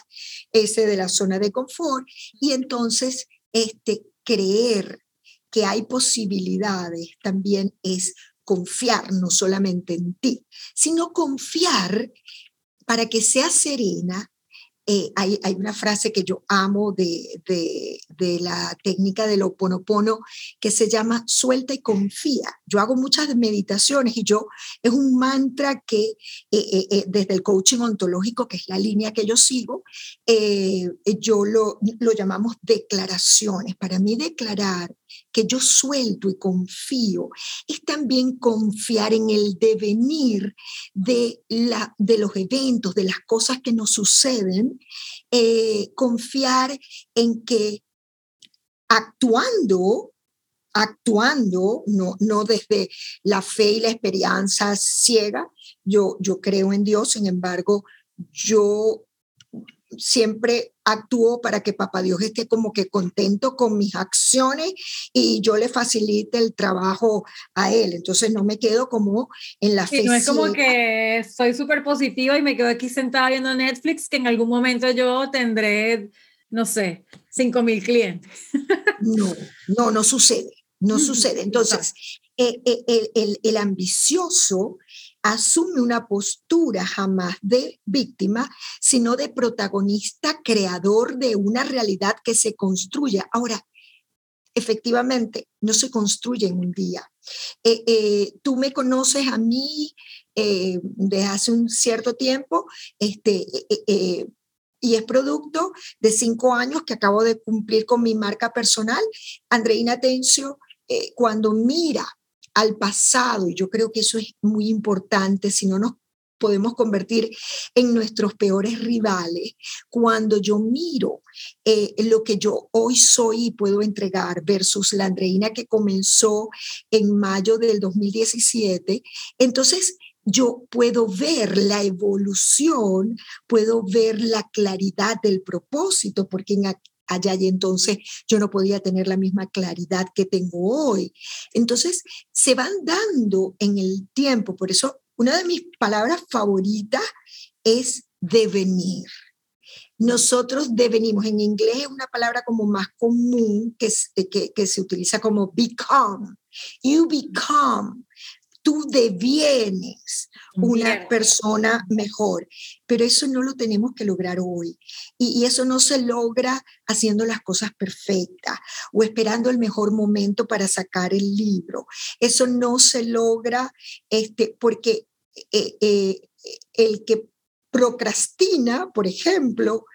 ese 0.51 0.85
de 0.85 0.97
la 0.97 1.09
zona 1.09 1.37
de 1.37 1.51
confort, 1.51 2.07
y 2.39 2.53
entonces 2.53 3.27
este, 3.53 4.03
creer 4.23 5.03
que 5.49 5.65
hay 5.65 5.83
posibilidades 5.83 7.11
también 7.21 7.77
es 7.83 8.15
confiar 8.45 9.11
no 9.11 9.29
solamente 9.29 9.93
en 9.93 10.15
ti, 10.15 10.45
sino 10.73 11.11
confiar 11.11 12.11
para 12.85 13.07
que 13.07 13.21
seas 13.21 13.53
serena 13.53 14.30
eh, 14.87 15.11
hay, 15.15 15.39
una 15.55 15.73
frase 15.73 16.11
que 16.11 16.23
yo 16.23 16.43
amo 16.47 16.91
de, 16.91 17.99
la 18.39 18.75
técnica 18.83 19.27
del 19.27 19.43
oponopono 19.43 20.19
que 20.59 20.71
se 20.71 20.89
llama 20.89 21.23
suelta 21.27 21.73
y 21.73 21.81
confía. 21.81 22.49
Yo 22.65 22.79
hago 22.79 22.95
muchas 22.95 23.35
meditaciones 23.35 24.17
y 24.17 24.23
yo 24.23 24.47
es 24.81 24.91
un 24.91 25.17
mantra 25.17 25.83
que 25.85 26.13
eh, 26.51 26.87
eh, 26.91 27.05
desde 27.07 27.33
el 27.33 27.43
coaching 27.43 27.79
ontológico, 27.79 28.47
que 28.47 28.57
es 28.57 28.67
la 28.67 28.79
línea 28.79 29.13
que 29.13 29.25
yo 29.25 29.37
sigo, 29.37 29.83
yo 31.19 31.43
lo 31.45 32.11
llamamos 32.17 32.55
declaraciones. 32.61 33.75
Para 33.75 33.99
mí 33.99 34.15
declarar 34.15 34.95
que 35.31 35.45
yo 35.45 35.59
suelto 35.59 36.29
y 36.29 36.37
confío, 36.37 37.29
es 37.67 37.83
también 37.83 38.37
confiar 38.37 39.13
en 39.13 39.29
el 39.29 39.57
devenir 39.59 40.55
de, 40.93 41.41
la, 41.49 41.93
de 41.97 42.17
los 42.17 42.35
eventos, 42.35 42.95
de 42.95 43.05
las 43.05 43.19
cosas 43.25 43.59
que 43.63 43.73
nos 43.73 43.91
suceden, 43.91 44.79
eh, 45.31 45.91
confiar 45.95 46.77
en 47.15 47.43
que 47.43 47.83
actuando 48.89 50.11
actuando, 50.73 51.83
no, 51.87 52.15
no 52.19 52.43
desde 52.43 52.89
la 53.23 53.41
fe 53.41 53.71
y 53.71 53.79
la 53.79 53.89
esperanza 53.89 54.75
ciega. 54.75 55.47
Yo, 55.83 56.17
yo 56.19 56.39
creo 56.39 56.73
en 56.73 56.83
Dios, 56.83 57.11
sin 57.11 57.27
embargo, 57.27 57.83
yo 58.31 59.05
siempre 59.97 60.73
actúo 60.83 61.41
para 61.41 61.61
que 61.61 61.73
Papá 61.73 62.01
Dios 62.01 62.21
esté 62.21 62.47
como 62.47 62.73
que 62.73 62.87
contento 62.87 63.55
con 63.55 63.77
mis 63.77 63.95
acciones 63.95 64.73
y 65.13 65.41
yo 65.41 65.57
le 65.57 65.69
facilite 65.69 66.37
el 66.37 66.53
trabajo 66.53 67.25
a 67.55 67.73
él. 67.73 67.93
Entonces 67.93 68.31
no 68.31 68.43
me 68.43 68.57
quedo 68.57 68.89
como 68.89 69.29
en 69.59 69.75
la 69.75 69.87
fe. 69.87 70.03
no 70.03 70.13
es 70.13 70.25
como 70.25 70.51
que 70.53 71.25
soy 71.35 71.53
súper 71.53 71.83
positiva 71.83 72.37
y 72.37 72.41
me 72.41 72.55
quedo 72.55 72.69
aquí 72.69 72.89
sentada 72.89 73.29
viendo 73.29 73.53
Netflix, 73.53 74.09
que 74.09 74.17
en 74.17 74.27
algún 74.27 74.49
momento 74.49 74.89
yo 74.91 75.29
tendré, 75.31 76.09
no 76.49 76.65
sé, 76.65 77.05
5 77.29 77.63
mil 77.63 77.83
clientes. 77.83 78.31
No, 79.01 79.33
no, 79.77 79.91
no 79.91 80.03
sucede, 80.03 80.51
no 80.79 80.99
sucede. 80.99 81.41
Entonces, 81.41 81.93
eh, 82.37 82.61
eh, 82.65 83.09
el, 83.13 83.39
el 83.43 83.57
ambicioso 83.57 84.77
asume 85.23 85.81
una 85.81 86.07
postura 86.07 86.85
jamás 86.85 87.35
de 87.41 87.79
víctima, 87.85 88.49
sino 88.79 89.15
de 89.15 89.29
protagonista 89.29 90.41
creador 90.43 91.17
de 91.17 91.35
una 91.35 91.63
realidad 91.63 92.15
que 92.23 92.35
se 92.35 92.55
construye. 92.55 93.21
Ahora, 93.31 93.65
efectivamente, 94.53 95.47
no 95.61 95.73
se 95.73 95.89
construye 95.89 96.47
en 96.47 96.59
un 96.59 96.71
día. 96.71 97.09
Eh, 97.63 97.83
eh, 97.85 98.33
tú 98.41 98.55
me 98.55 98.73
conoces 98.73 99.27
a 99.27 99.37
mí 99.37 99.93
eh, 100.35 100.79
desde 100.81 101.25
hace 101.25 101.51
un 101.51 101.69
cierto 101.69 102.15
tiempo, 102.15 102.65
este, 102.99 103.45
y 104.79 104.95
es 104.95 105.03
producto 105.03 105.71
de 105.99 106.11
cinco 106.11 106.53
años 106.53 106.83
que 106.83 106.93
acabo 106.93 107.23
de 107.23 107.39
cumplir 107.39 107.85
con 107.85 108.01
mi 108.01 108.15
marca 108.15 108.51
personal. 108.51 109.03
Andreina 109.49 109.99
Tencio, 109.99 110.57
cuando 111.15 111.53
mira 111.53 112.05
al 112.53 112.77
pasado, 112.77 113.49
y 113.49 113.55
yo 113.55 113.69
creo 113.69 113.91
que 113.91 114.01
eso 114.01 114.17
es 114.17 114.33
muy 114.41 114.69
importante, 114.69 115.51
si 115.51 115.67
no 115.67 115.79
nos 115.79 115.93
podemos 116.41 116.73
convertir 116.73 117.29
en 117.75 117.93
nuestros 117.93 118.33
peores 118.33 118.83
rivales. 118.83 119.53
Cuando 119.89 120.37
yo 120.41 120.59
miro 120.59 121.21
eh, 121.63 121.93
lo 122.03 122.23
que 122.23 122.37
yo 122.37 122.67
hoy 122.71 122.97
soy 122.97 123.45
y 123.45 123.51
puedo 123.51 123.81
entregar 123.81 124.43
versus 124.43 124.91
la 124.91 125.05
Andreina 125.05 125.51
que 125.51 125.67
comenzó 125.67 126.49
en 126.89 127.15
mayo 127.17 127.57
del 127.57 127.79
2017, 127.79 129.03
entonces 129.37 129.97
yo 130.23 130.63
puedo 130.69 131.07
ver 131.07 131.57
la 131.57 131.83
evolución, 131.83 133.17
puedo 133.47 133.83
ver 133.83 134.21
la 134.21 134.47
claridad 134.51 135.17
del 135.23 135.41
propósito, 135.41 136.27
porque 136.27 136.53
en, 136.53 136.73
allá 137.13 137.35
y 137.35 137.47
entonces 137.47 137.97
yo 138.27 138.39
no 138.39 138.49
podía 138.49 138.79
tener 138.79 139.07
la 139.07 139.17
misma 139.17 139.49
claridad 139.49 140.07
que 140.13 140.25
tengo 140.25 140.89
hoy. 140.89 141.13
Entonces, 141.53 142.03
se 142.31 142.55
van 142.55 142.71
dando 142.83 143.55
en 143.59 143.77
el 143.77 144.09
tiempo, 144.13 144.55
por 144.55 144.71
eso 144.71 145.01
una 145.15 145.37
de 145.37 145.45
mis 145.45 145.63
palabras 145.77 146.23
favoritas 146.29 147.03
es 147.63 148.05
devenir. 148.19 149.05
Nosotros 149.97 150.75
devenimos, 150.75 151.25
en 151.25 151.39
inglés 151.39 151.77
es 151.77 151.87
una 151.87 152.07
palabra 152.07 152.41
como 152.43 152.65
más 152.65 152.87
común 152.97 153.75
que, 153.77 153.89
que, 154.31 154.51
que 154.51 154.65
se 154.65 154.81
utiliza 154.81 155.19
como 155.19 155.53
become. 155.55 156.35
You 156.81 157.07
become 157.07 158.03
tú 158.61 158.85
devienes 158.87 160.29
una 160.55 161.07
persona 161.07 161.85
mejor, 161.89 162.47
pero 162.85 163.03
eso 163.03 163.27
no 163.27 163.41
lo 163.41 163.55
tenemos 163.55 163.91
que 163.95 164.05
lograr 164.05 164.37
hoy. 164.39 164.77
Y, 165.17 165.45
eso 165.45 165.65
no 165.65 165.79
se 165.79 166.01
logra 166.01 166.63
haciendo 166.87 167.25
las 167.25 167.41
cosas 167.41 167.71
perfectas 167.77 168.59
o 168.93 169.03
esperando 169.03 169.49
el 169.49 169.57
mejor 169.57 169.91
momento 169.91 170.47
para 170.47 170.67
sacar 170.67 171.13
el 171.13 171.35
libro. 171.35 171.87
Eso 172.19 172.47
no 172.47 172.79
se 172.79 173.03
logra 173.03 173.73
este, 174.09 174.55
porque 174.59 175.07
eh, 175.51 175.77
eh, 175.81 176.21
el 176.73 177.03
que 177.05 177.27
procrastina, 177.71 178.91
por 178.91 179.07
ejemplo, 179.07 179.85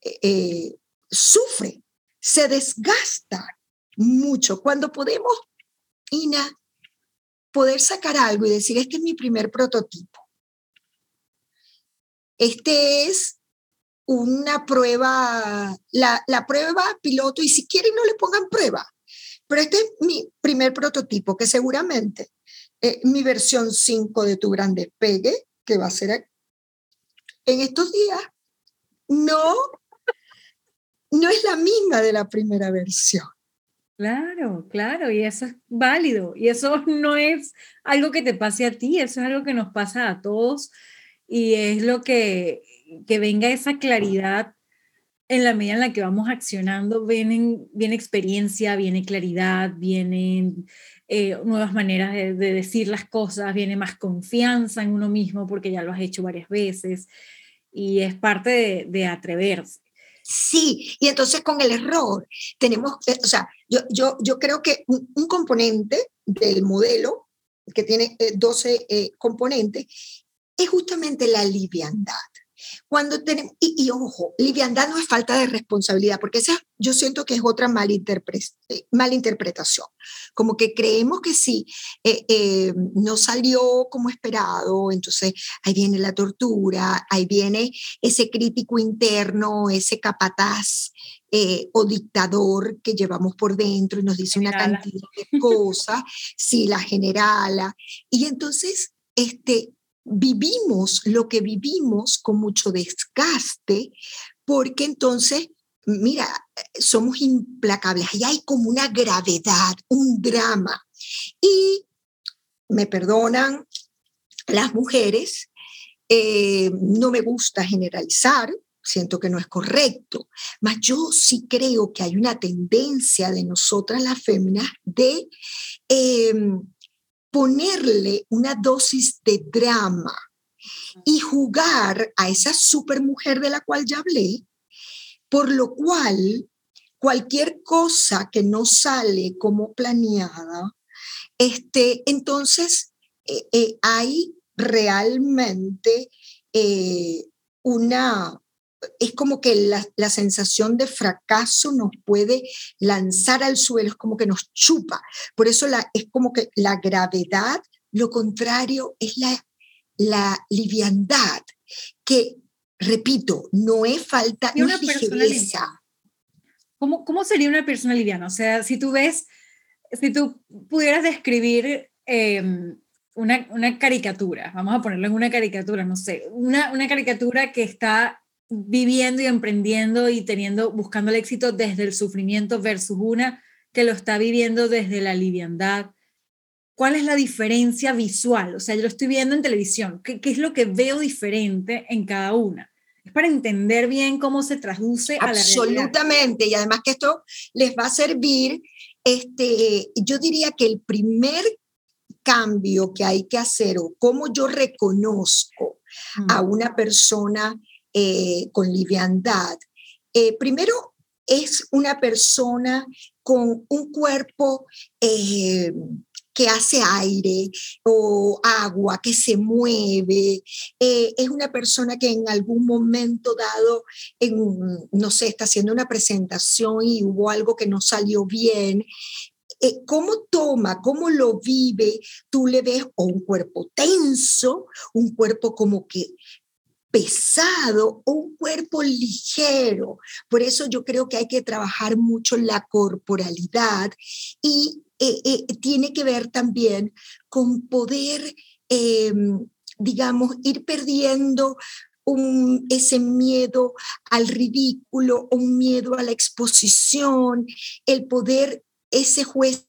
eh, 0.00 0.76
sufre, 1.10 1.82
se 2.20 2.48
desgasta 2.48 3.46
mucho. 3.96 4.60
Cuando 4.60 4.92
podemos, 4.92 5.32
Ina, 6.10 6.48
poder 7.54 7.80
sacar 7.80 8.16
algo 8.16 8.44
y 8.44 8.50
decir, 8.50 8.76
este 8.76 8.96
es 8.96 9.02
mi 9.02 9.14
primer 9.14 9.48
prototipo. 9.48 10.20
Este 12.36 13.06
es 13.06 13.38
una 14.06 14.66
prueba, 14.66 15.78
la, 15.92 16.46
prueba 16.48 16.82
piloto, 17.00 17.42
y 17.42 17.48
si 17.48 17.66
quieren 17.68 17.94
no 17.94 18.04
le 18.04 18.16
pongan 18.16 18.48
prueba, 18.50 18.84
pero 19.46 19.62
este 19.62 19.76
es 19.76 19.92
mi 20.00 20.28
primer 20.40 20.74
prototipo, 20.74 21.36
que 21.36 21.46
seguramente 21.46 22.32
eh, 22.80 23.00
mi 23.04 23.22
versión 23.22 23.72
5 23.72 24.24
de 24.24 24.36
tu 24.36 24.50
gran 24.50 24.74
despegue, 24.74 25.46
que 25.64 25.78
va 25.78 25.86
a 25.86 25.90
ser 25.92 26.28
en 27.46 27.60
estos 27.60 27.92
días, 27.92 28.20
no, 29.06 29.54
no 31.12 31.28
es 31.28 31.44
la 31.44 31.54
misma 31.54 32.02
de 32.02 32.12
la 32.12 32.28
primera 32.28 32.72
versión. 32.72 33.33
Claro, 33.96 34.66
claro, 34.68 35.10
y 35.12 35.22
eso 35.22 35.46
es 35.46 35.56
válido. 35.68 36.34
Y 36.36 36.48
eso 36.48 36.78
no 36.86 37.16
es 37.16 37.54
algo 37.84 38.10
que 38.10 38.22
te 38.22 38.34
pase 38.34 38.66
a 38.66 38.72
ti, 38.72 38.98
eso 39.00 39.20
es 39.20 39.26
algo 39.26 39.44
que 39.44 39.54
nos 39.54 39.72
pasa 39.72 40.08
a 40.08 40.20
todos. 40.20 40.70
Y 41.26 41.54
es 41.54 41.82
lo 41.82 42.02
que, 42.02 42.62
que 43.06 43.18
venga 43.18 43.48
esa 43.48 43.78
claridad 43.78 44.54
en 45.28 45.44
la 45.44 45.54
medida 45.54 45.74
en 45.74 45.80
la 45.80 45.92
que 45.92 46.02
vamos 46.02 46.28
accionando, 46.28 47.06
vienen, 47.06 47.66
viene 47.72 47.94
experiencia, 47.94 48.76
viene 48.76 49.04
claridad, 49.04 49.72
vienen 49.74 50.66
eh, 51.08 51.38
nuevas 51.44 51.72
maneras 51.72 52.12
de, 52.12 52.34
decir 52.34 52.88
las 52.88 53.06
cosas, 53.06 53.54
viene 53.54 53.76
más 53.76 53.96
confianza 53.96 54.82
en 54.82 54.90
uno 54.92 55.08
mismo 55.08 55.46
porque 55.46 55.70
ya 55.70 55.82
lo 55.82 55.92
has 55.92 56.00
hecho 56.00 56.22
varias 56.22 56.48
veces 56.48 57.08
y 57.72 58.00
es 58.00 58.14
parte 58.14 58.50
de, 58.50 58.86
de 58.88 59.06
atreverse. 59.06 59.83
Sí, 60.26 60.96
y 61.00 61.08
entonces 61.08 61.42
con 61.42 61.60
el 61.60 61.70
error 61.70 62.26
tenemos, 62.58 62.92
eh, 63.06 63.18
o 63.22 63.26
sea, 63.26 63.46
yo, 63.68 63.80
yo, 63.90 64.16
yo 64.22 64.38
creo 64.38 64.62
que 64.62 64.82
un, 64.86 65.26
componente 65.28 66.12
del 66.24 66.62
modelo, 66.62 67.28
que 67.74 67.82
tiene 67.82 68.16
12 68.34 68.74
eh, 68.74 68.86
eh, 68.88 69.10
componentes, 69.18 69.84
es 70.56 70.68
justamente 70.70 71.26
la 71.26 71.44
liviandad. 71.44 72.14
Cuando 72.88 73.22
tenemos, 73.22 73.52
y, 73.60 73.90
ojo, 73.90 74.34
liviandad 74.38 74.88
no 74.88 74.98
es 74.98 75.06
falta 75.06 75.38
de 75.38 75.46
responsabilidad, 75.46 76.20
porque 76.20 76.38
esa 76.38 76.58
yo 76.78 76.92
siento 76.92 77.24
que 77.24 77.34
es 77.34 77.40
otra 77.42 77.66
eh, 77.66 78.86
malinterpretación. 78.90 79.86
Como 80.34 80.56
que 80.56 80.74
creemos 80.74 81.20
que 81.20 81.34
si 81.34 81.66
eh, 82.02 82.24
eh, 82.28 82.74
no 82.94 83.16
salió 83.16 83.88
como 83.90 84.10
esperado, 84.10 84.90
entonces 84.90 85.32
ahí 85.62 85.72
viene 85.72 85.98
la 85.98 86.12
tortura, 86.12 87.06
ahí 87.10 87.26
viene 87.26 87.70
ese 88.00 88.28
crítico 88.30 88.78
interno, 88.78 89.70
ese 89.70 90.00
capataz 90.00 90.92
o 91.72 91.84
dictador 91.84 92.80
que 92.80 92.94
llevamos 92.94 93.34
por 93.34 93.56
dentro 93.56 93.98
y 93.98 94.04
nos 94.04 94.16
dice 94.16 94.38
una 94.38 94.52
cantidad 94.52 95.08
de 95.16 95.40
cosas, 95.40 96.04
sí, 96.36 96.68
la 96.68 96.78
generala. 96.78 97.74
Y 98.08 98.26
entonces, 98.26 98.92
este, 99.16 99.74
vivimos 100.04 101.02
lo 101.04 101.28
que 101.28 101.40
vivimos 101.40 102.18
con 102.18 102.38
mucho 102.38 102.70
desgaste, 102.70 103.90
porque 104.44 104.84
entonces, 104.84 105.48
mira, 105.86 106.28
somos 106.78 107.20
implacables, 107.20 108.06
ahí 108.12 108.24
hay 108.24 108.42
como 108.44 108.68
una 108.68 108.88
gravedad, 108.88 109.74
un 109.88 110.20
drama. 110.20 110.86
Y 111.40 111.84
me 112.68 112.86
perdonan 112.86 113.66
las 114.46 114.74
mujeres, 114.74 115.50
eh, 116.08 116.70
no 116.74 117.10
me 117.10 117.22
gusta 117.22 117.64
generalizar, 117.64 118.52
siento 118.82 119.18
que 119.18 119.30
no 119.30 119.38
es 119.38 119.46
correcto, 119.46 120.28
mas 120.60 120.76
yo 120.80 121.10
sí 121.10 121.46
creo 121.48 121.92
que 121.92 122.02
hay 122.02 122.16
una 122.16 122.38
tendencia 122.38 123.30
de 123.30 123.44
nosotras 123.44 124.02
las 124.02 124.22
féminas 124.22 124.66
de... 124.84 125.26
Em, 125.88 126.60
ponerle 127.34 128.24
una 128.28 128.54
dosis 128.54 129.20
de 129.24 129.44
drama 129.52 130.16
y 131.04 131.18
jugar 131.18 132.12
a 132.16 132.28
esa 132.28 132.54
supermujer 132.54 133.40
de 133.40 133.50
la 133.50 133.60
cual 133.60 133.84
ya 133.84 133.98
hablé, 133.98 134.46
por 135.28 135.50
lo 135.50 135.74
cual 135.74 136.48
cualquier 137.00 137.60
cosa 137.64 138.30
que 138.30 138.44
no 138.44 138.64
sale 138.64 139.34
como 139.36 139.74
planeada, 139.74 140.76
este, 141.36 142.04
entonces 142.06 142.92
eh, 143.24 143.48
eh, 143.50 143.78
hay 143.82 144.36
realmente 144.56 146.12
eh, 146.52 147.24
una 147.64 148.40
es 148.98 149.12
como 149.12 149.40
que 149.40 149.54
la, 149.54 149.84
la, 149.96 150.10
sensación 150.10 150.76
de 150.76 150.86
fracaso 150.86 151.72
nos 151.72 151.90
puede 152.04 152.42
lanzar 152.78 153.42
al 153.42 153.56
suelo, 153.56 153.88
es 153.88 153.94
como 153.94 154.16
que 154.16 154.26
nos 154.26 154.52
chupa. 154.52 155.02
Por 155.34 155.48
eso 155.48 155.66
la, 155.66 155.90
es 155.94 156.06
como 156.10 156.32
que 156.32 156.48
la 156.56 156.76
gravedad, 156.76 157.60
lo 157.92 158.10
contrario 158.10 158.96
es 158.98 159.16
la, 159.16 159.44
la 159.96 160.38
liviandad, 160.50 161.42
que, 162.04 162.36
repito, 162.78 163.48
no 163.52 163.84
es 163.86 164.06
falta, 164.06 164.52
de 164.54 164.64
una 164.64 164.78
¿Cómo, 166.78 167.04
¿Cómo 167.04 167.24
sería 167.24 167.48
una 167.48 167.64
persona 167.64 167.94
liviana? 167.94 168.26
O 168.26 168.30
sea, 168.30 168.62
si 168.62 168.78
tú 168.78 168.92
ves 168.92 169.26
si 169.96 170.12
tú 170.12 170.40
pudieras 170.68 171.02
describir 171.02 171.90
em, 172.06 172.78
una, 173.14 173.46
una, 173.50 173.78
caricatura, 173.78 174.52
vamos 174.54 174.74
a 174.74 174.82
ponerlo 174.82 175.06
en 175.06 175.12
una 175.12 175.30
caricatura, 175.30 175.84
no 175.84 175.96
sé, 175.96 176.24
una, 176.30 176.72
una 176.72 176.88
caricatura 176.88 177.52
que 177.52 177.62
está 177.62 178.23
viviendo 178.48 179.22
y 179.22 179.26
emprendiendo 179.26 180.08
y 180.08 180.22
teniendo, 180.22 180.70
buscando 180.72 181.10
el 181.10 181.16
éxito 181.16 181.52
desde 181.52 181.84
el 181.84 181.92
sufrimiento 181.92 182.60
versus 182.60 182.96
una 183.00 183.42
que 183.72 183.84
lo 183.84 183.92
está 183.92 184.18
viviendo 184.18 184.68
desde 184.68 185.00
la 185.00 185.14
liviandad. 185.14 185.90
¿Cuál 186.74 186.96
es 186.96 187.04
la 187.04 187.16
diferencia 187.16 187.92
visual? 187.92 188.56
O 188.56 188.60
sea, 188.60 188.74
yo 188.74 188.82
lo 188.82 188.88
estoy 188.88 189.08
viendo 189.08 189.34
en 189.34 189.42
televisión. 189.42 190.00
¿Qué, 190.02 190.20
qué 190.20 190.30
es 190.30 190.38
lo 190.38 190.52
que 190.52 190.64
veo 190.64 190.98
diferente 190.98 191.86
en 191.88 192.04
cada 192.04 192.34
una? 192.34 192.70
Es 193.04 193.12
para 193.12 193.26
entender 193.26 193.86
bien 193.88 194.18
cómo 194.18 194.42
se 194.42 194.56
traduce 194.56 195.18
a 195.18 195.26
la 195.26 195.30
Absolutamente. 195.38 196.46
Y 196.46 196.54
además 196.54 196.80
que 196.84 196.92
esto 196.92 197.22
les 197.52 197.72
va 197.72 197.86
a 197.86 197.90
servir, 197.90 198.62
este, 199.04 199.88
yo 199.94 200.18
diría 200.18 200.52
que 200.52 200.66
el 200.66 200.80
primer 200.80 201.44
cambio 202.22 202.92
que 202.94 203.04
hay 203.04 203.24
que 203.28 203.38
hacer 203.38 203.78
o 203.78 203.94
cómo 203.98 204.32
yo 204.32 204.48
reconozco 204.48 205.80
a 206.28 206.42
mm. 206.42 206.50
una 206.50 206.74
persona 206.74 207.60
eh, 207.96 208.50
con 208.50 208.72
liviandad, 208.72 209.56
eh, 210.12 210.36
primero 210.36 210.94
es 211.28 211.68
una 211.70 212.00
persona 212.00 212.84
con 213.22 213.64
un 213.68 213.92
cuerpo 213.92 214.66
eh, 215.00 215.72
que 216.34 216.48
hace 216.48 216.82
aire 216.82 217.50
o 217.84 218.40
agua, 218.42 218.98
que 219.00 219.14
se 219.14 219.36
mueve. 219.36 220.42
es 220.80 221.30
una 221.30 221.52
persona 221.52 221.96
que 221.96 222.10
en 222.10 222.28
algún 222.28 222.66
momento 222.66 223.36
dado, 223.36 223.84
no 224.90 225.10
sé, 225.12 225.28
está 225.28 225.44
haciendo 225.44 225.72
una 225.72 225.86
presentación 225.86 226.78
y 226.82 227.04
hubo 227.04 227.30
algo 227.30 227.54
que 227.54 227.68
no 227.68 227.80
salió 227.80 228.26
bien. 228.26 228.84
¿Cómo 229.86 230.26
toma, 230.28 230.80
cómo 230.82 231.08
lo 231.08 231.38
vive? 231.38 232.00
Tú 232.28 232.48
le 232.48 232.62
ves 232.62 232.84
o 232.96 233.04
un 233.04 233.20
cuerpo 233.20 233.70
tenso, 233.72 234.66
un 234.92 235.14
cuerpo 235.14 235.54
como 235.54 235.86
que 235.86 236.16
pesado 236.94 238.02
o 238.04 238.12
un 238.12 238.36
cuerpo 238.36 238.80
ligero. 238.80 239.98
Por 240.28 240.42
eso 240.42 240.66
yo 240.70 240.84
creo 240.84 241.08
que 241.08 241.16
hay 241.16 241.26
que 241.26 241.42
trabajar 241.42 241.96
mucho 241.96 242.36
la 242.36 242.64
corporalidad 242.70 243.90
y 244.40 244.84
eh, 245.00 245.20
eh, 245.24 245.44
tiene 245.60 245.92
que 245.92 246.04
ver 246.04 246.28
también 246.28 246.94
con 247.28 247.66
poder, 247.66 248.36
em, 248.68 249.44
digamos, 249.76 250.36
ir 250.44 250.64
perdiendo 250.64 251.56
un, 252.04 252.64
ese 252.70 253.00
miedo 253.00 253.74
al 254.08 254.28
ridículo, 254.28 255.26
un 255.32 255.58
miedo 255.58 255.94
a 255.94 256.02
la 256.04 256.12
exposición, 256.12 257.44
el 257.86 258.06
poder, 258.06 258.62
ese 258.92 259.24
juez 259.24 259.66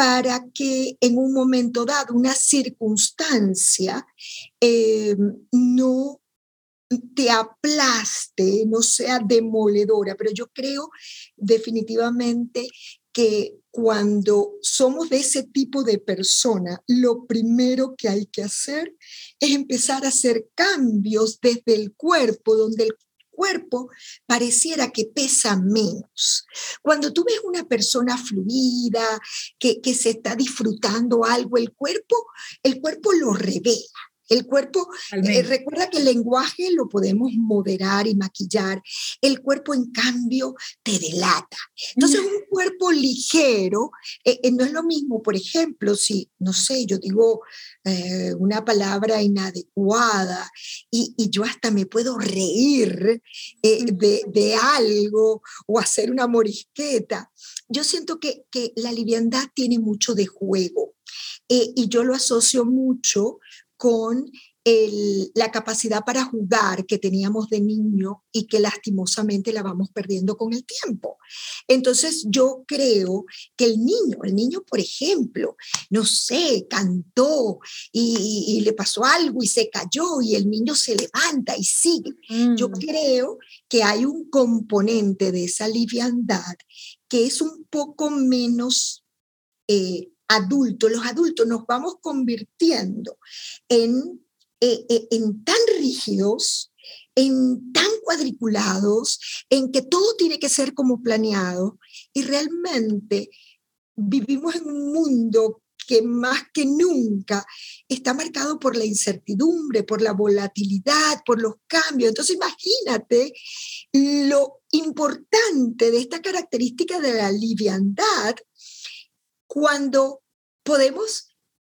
para 0.00 0.46
que 0.54 0.96
en 0.98 1.18
un 1.18 1.34
momento 1.34 1.84
dado, 1.84 2.14
una 2.14 2.34
circunstancia, 2.34 4.06
eh, 4.58 5.14
no 5.52 6.22
te 7.14 7.28
aplaste, 7.28 8.64
no 8.66 8.80
sea 8.80 9.18
demoledora, 9.22 10.14
pero 10.14 10.30
yo 10.32 10.46
creo 10.54 10.88
definitivamente 11.36 12.66
que 13.12 13.58
cuando 13.70 14.54
somos 14.62 15.10
de 15.10 15.18
ese 15.18 15.42
tipo 15.42 15.82
de 15.82 15.98
persona, 15.98 16.82
lo 16.86 17.26
primero 17.26 17.94
que 17.94 18.08
hay 18.08 18.24
que 18.24 18.42
hacer 18.42 18.96
es 19.38 19.50
empezar 19.50 20.06
a 20.06 20.08
hacer 20.08 20.48
cambios 20.54 21.40
desde 21.42 21.74
el 21.74 21.94
cuerpo, 21.94 22.56
donde 22.56 22.84
el 22.84 22.96
cuerpo 23.40 23.88
pareciera 24.26 24.90
que 24.90 25.06
pesa 25.06 25.56
menos. 25.56 26.44
Cuando 26.82 27.10
tú 27.10 27.24
ves 27.24 27.40
una 27.42 27.64
persona 27.64 28.18
fluida, 28.18 29.18
que, 29.58 29.80
que 29.80 29.94
se 29.94 30.10
está 30.10 30.36
disfrutando 30.36 31.24
algo, 31.24 31.56
el 31.56 31.72
cuerpo, 31.72 32.16
el 32.62 32.82
cuerpo 32.82 33.14
lo 33.14 33.32
revela. 33.32 34.09
El 34.30 34.46
cuerpo, 34.46 34.88
eh, 35.10 35.42
recuerda 35.42 35.90
que 35.90 35.98
el 35.98 36.04
lenguaje 36.04 36.70
lo 36.70 36.88
podemos 36.88 37.32
moderar 37.34 38.06
y 38.06 38.14
maquillar. 38.14 38.80
El 39.20 39.42
cuerpo, 39.42 39.74
en 39.74 39.90
cambio, 39.90 40.54
te 40.84 41.00
delata. 41.00 41.56
Entonces, 41.96 42.20
un 42.20 42.44
cuerpo 42.48 42.92
ligero 42.92 43.90
eh, 44.24 44.38
eh, 44.40 44.52
no 44.52 44.64
es 44.64 44.70
lo 44.70 44.84
mismo, 44.84 45.20
por 45.20 45.34
ejemplo, 45.34 45.96
si, 45.96 46.30
no 46.38 46.52
sé, 46.52 46.86
yo 46.86 46.98
digo 46.98 47.40
una 48.38 48.64
palabra 48.64 49.20
inadecuada 49.20 50.48
y, 50.90 51.12
yo 51.30 51.42
hasta 51.44 51.70
me 51.70 51.86
puedo 51.86 52.18
reír 52.18 53.20
de, 53.62 54.22
de, 54.28 54.54
algo 54.54 55.42
o 55.66 55.78
hacer 55.80 56.10
una 56.10 56.28
morisqueta. 56.28 57.32
Yo 57.68 57.82
siento 57.82 58.20
que, 58.20 58.44
que 58.50 58.72
la 58.76 58.92
liviandad 58.92 59.48
tiene 59.54 59.78
mucho 59.80 60.14
de 60.14 60.26
juego. 60.26 60.94
y 61.48 61.88
yo 61.88 62.04
lo 62.04 62.14
asocio 62.14 62.64
mucho 62.64 63.40
con 63.80 64.30
la 65.34 65.50
capacidad 65.50 66.04
para 66.04 66.26
jugar 66.26 66.84
que 66.84 66.98
teníamos 66.98 67.48
de 67.48 67.62
niño 67.62 68.24
y 68.30 68.46
que 68.46 68.60
lastimosamente 68.60 69.54
la 69.54 69.62
vamos 69.62 69.88
perdiendo 69.88 70.36
con 70.36 70.52
el 70.52 70.66
tiempo. 70.66 71.16
Entonces 71.66 72.26
yo 72.28 72.62
creo 72.66 73.24
que 73.56 73.64
el 73.64 73.78
niño, 73.82 74.18
el 74.22 74.34
niño 74.34 74.62
por 74.68 74.78
ejemplo, 74.78 75.56
no 75.88 76.04
sé, 76.04 76.66
cantó 76.68 77.60
y, 77.90 78.60
le 78.60 78.74
pasó 78.74 79.02
algo 79.02 79.42
y 79.42 79.46
se 79.46 79.70
cayó 79.70 80.20
y 80.20 80.34
el 80.34 80.50
niño 80.50 80.74
se 80.74 80.94
levanta 80.94 81.56
y 81.56 81.64
sigue. 81.64 82.12
Yo 82.54 82.68
mm. 82.68 82.72
creo 82.72 83.38
que 83.66 83.82
hay 83.82 84.04
un 84.04 84.28
componente 84.28 85.32
de 85.32 85.44
esa 85.44 85.68
liviandad 85.68 86.54
que 87.08 87.24
es 87.24 87.40
un 87.40 87.64
poco 87.70 88.10
menos... 88.10 89.06
Eh, 89.66 90.10
adultos, 90.30 90.90
los 90.92 91.04
adultos 91.04 91.46
nos 91.46 91.66
vamos 91.66 91.96
convirtiendo 92.00 93.18
en, 93.68 94.24
eh, 94.60 94.86
eh, 94.88 95.08
en 95.10 95.42
tan 95.42 95.56
rígidos, 95.78 96.72
en 97.16 97.72
tan 97.72 97.90
cuadriculados, 98.04 99.18
en 99.50 99.72
que 99.72 99.82
todo 99.82 100.14
tiene 100.16 100.38
que 100.38 100.48
ser 100.48 100.72
como 100.72 101.02
planeado 101.02 101.78
y 102.12 102.22
realmente 102.22 103.28
vivimos 103.96 104.54
en 104.54 104.68
un 104.68 104.92
mundo 104.92 105.62
que 105.88 106.02
más 106.02 106.42
que 106.54 106.64
nunca 106.64 107.44
está 107.88 108.14
marcado 108.14 108.60
por 108.60 108.76
la 108.76 108.84
incertidumbre, 108.84 109.82
por 109.82 110.00
la 110.00 110.12
volatilidad, 110.12 111.22
por 111.26 111.42
los 111.42 111.54
cambios. 111.66 112.10
Entonces 112.10 112.36
imagínate 112.36 113.32
lo 114.28 114.60
importante 114.70 115.90
de 115.90 115.98
esta 115.98 116.22
característica 116.22 117.00
de 117.00 117.14
la 117.14 117.32
liviandad 117.32 118.36
cuando 119.50 120.22
podemos, 120.62 121.34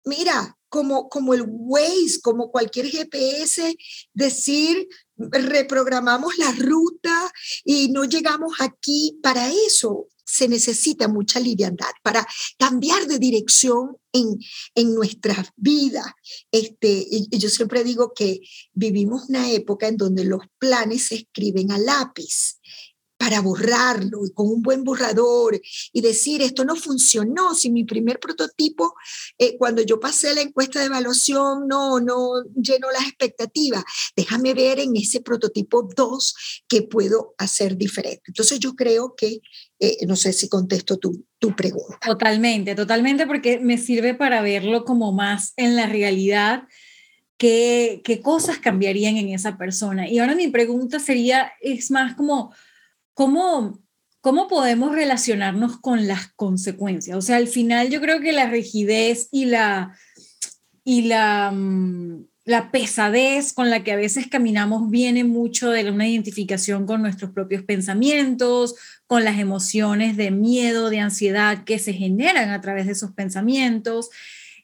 mira, 0.05 0.59
como, 0.69 1.09
como 1.09 1.35
el 1.35 1.45
Waze, 1.47 2.21
como 2.21 2.51
cualquier 2.51 2.87
GPS, 2.91 3.77
decir, 4.13 4.89
reprogramamos 5.17 6.37
la 6.39 6.51
ruta 6.51 7.33
y 7.65 7.91
no 7.91 8.05
llegamos 8.05 8.55
aquí. 8.59 9.21
Para 9.23 9.53
eso 9.53 10.09
se 10.25 10.49
necesita 10.49 11.07
mucha 11.07 11.39
liviandad, 11.39 11.91
para 12.03 12.27
cambiar 12.59 13.07
de 13.07 13.21
dirección 13.21 13.97
en, 14.13 14.39
en 14.75 14.95
nuestras 14.95 15.51
vidas. 15.55 16.07
Este, 16.51 17.07
y 17.09 17.39
yo 17.39 17.51
siempre 17.51 17.85
digo 17.85 18.13
que 18.15 18.41
vivimos 18.73 19.29
una 19.29 19.49
época 19.51 19.87
en 19.87 19.97
donde 19.97 20.25
los 20.25 20.43
planes 20.59 21.07
se 21.07 21.17
escriben 21.17 21.71
a 21.71 21.79
lápiz 21.79 22.61
para 23.21 23.43
borrarlo 23.43 24.25
y 24.25 24.33
con 24.33 24.47
un 24.47 24.63
buen 24.63 24.83
borrador 24.83 25.61
y 25.93 26.01
decir, 26.01 26.41
esto 26.41 26.65
no 26.65 26.75
funcionó, 26.75 27.55
si 27.55 27.71
mi 27.71 27.85
primer 27.85 28.19
prototipo, 28.19 28.95
eh, 29.37 29.59
cuando 29.59 29.83
yo 29.83 30.01
pasé 30.01 30.35
la 30.35 30.41
encuesta 30.41 30.81
de 30.81 30.87
evaluación, 30.87 31.69
no, 31.69 32.01
no 32.01 32.43
llenó 32.55 32.91
las 32.91 33.03
expectativas, 33.03 33.85
déjame 34.17 34.55
ver 34.55 34.81
en 34.81 34.97
ese 34.97 35.21
prototipo 35.21 35.87
2 35.95 36.35
que 36.67 36.81
puedo 36.81 37.35
hacer 37.37 37.77
diferente. 37.77 38.23
Entonces 38.29 38.59
yo 38.59 38.75
creo 38.75 39.15
que, 39.15 39.41
eh, 39.81 39.99
no 40.07 40.17
sé 40.17 40.33
si 40.33 40.49
contesto 40.49 40.97
tu, 40.97 41.27
tu 41.39 41.55
pregunta. 41.55 41.99
Totalmente, 42.03 42.75
totalmente, 42.75 43.27
porque 43.27 43.61
me 43.61 43.77
sirve 43.77 44.15
para 44.15 44.41
verlo 44.41 44.87
como 44.87 45.13
más 45.13 45.53
en 45.59 45.77
la 45.77 45.85
realidad. 45.85 46.63
¿Qué, 47.37 48.01
qué 48.03 48.23
cosas 48.23 48.59
cambiarían 48.59 49.19
en 49.19 49.29
esa 49.29 49.59
persona? 49.59 50.09
Y 50.09 50.19
ahora 50.21 50.35
mi 50.35 50.49
pregunta 50.49 50.99
sería, 50.99 51.53
es 51.61 51.91
más 51.91 52.15
como, 52.15 52.55
¿cómo, 53.21 53.79
¿cómo 54.23 54.49
podemos 54.49 54.95
relacionarnos 54.95 55.79
con 55.79 56.09
las 56.09 56.33
consecuencias? 56.37 57.19
O 57.19 57.21
sea, 57.21 57.37
al 57.37 57.49
final 57.49 57.91
yo 57.91 58.01
creo 58.01 58.19
que 58.19 58.33
la 58.33 58.49
rigidez 58.49 59.29
y 59.31 59.45
la, 59.45 59.95
y 60.85 61.03
la, 61.03 61.51
mm, 61.51 62.25
la 62.47 62.71
pesadez 62.71 63.53
con 63.53 63.69
la 63.69 63.85
que 63.85 63.93
a 63.93 63.97
veces 63.97 64.27
caminamos 64.29 64.89
viene 64.89 65.25
mucho 65.25 65.69
de 65.69 65.91
una 65.91 66.09
identificación 66.09 66.87
con 66.87 67.03
nuestros 67.03 67.33
propios 67.33 67.63
pensamientos, 67.63 68.77
con 69.07 69.23
las 69.23 69.39
emociones 69.39 70.17
de 70.17 70.31
miedo, 70.31 70.89
de 70.89 71.01
ansiedad 71.01 71.65
que 71.65 71.79
se 71.79 71.93
generan 71.93 72.49
a 72.49 72.63
través 72.63 72.87
de 72.87 72.93
esos 72.93 73.13
pensamientos. 73.13 74.09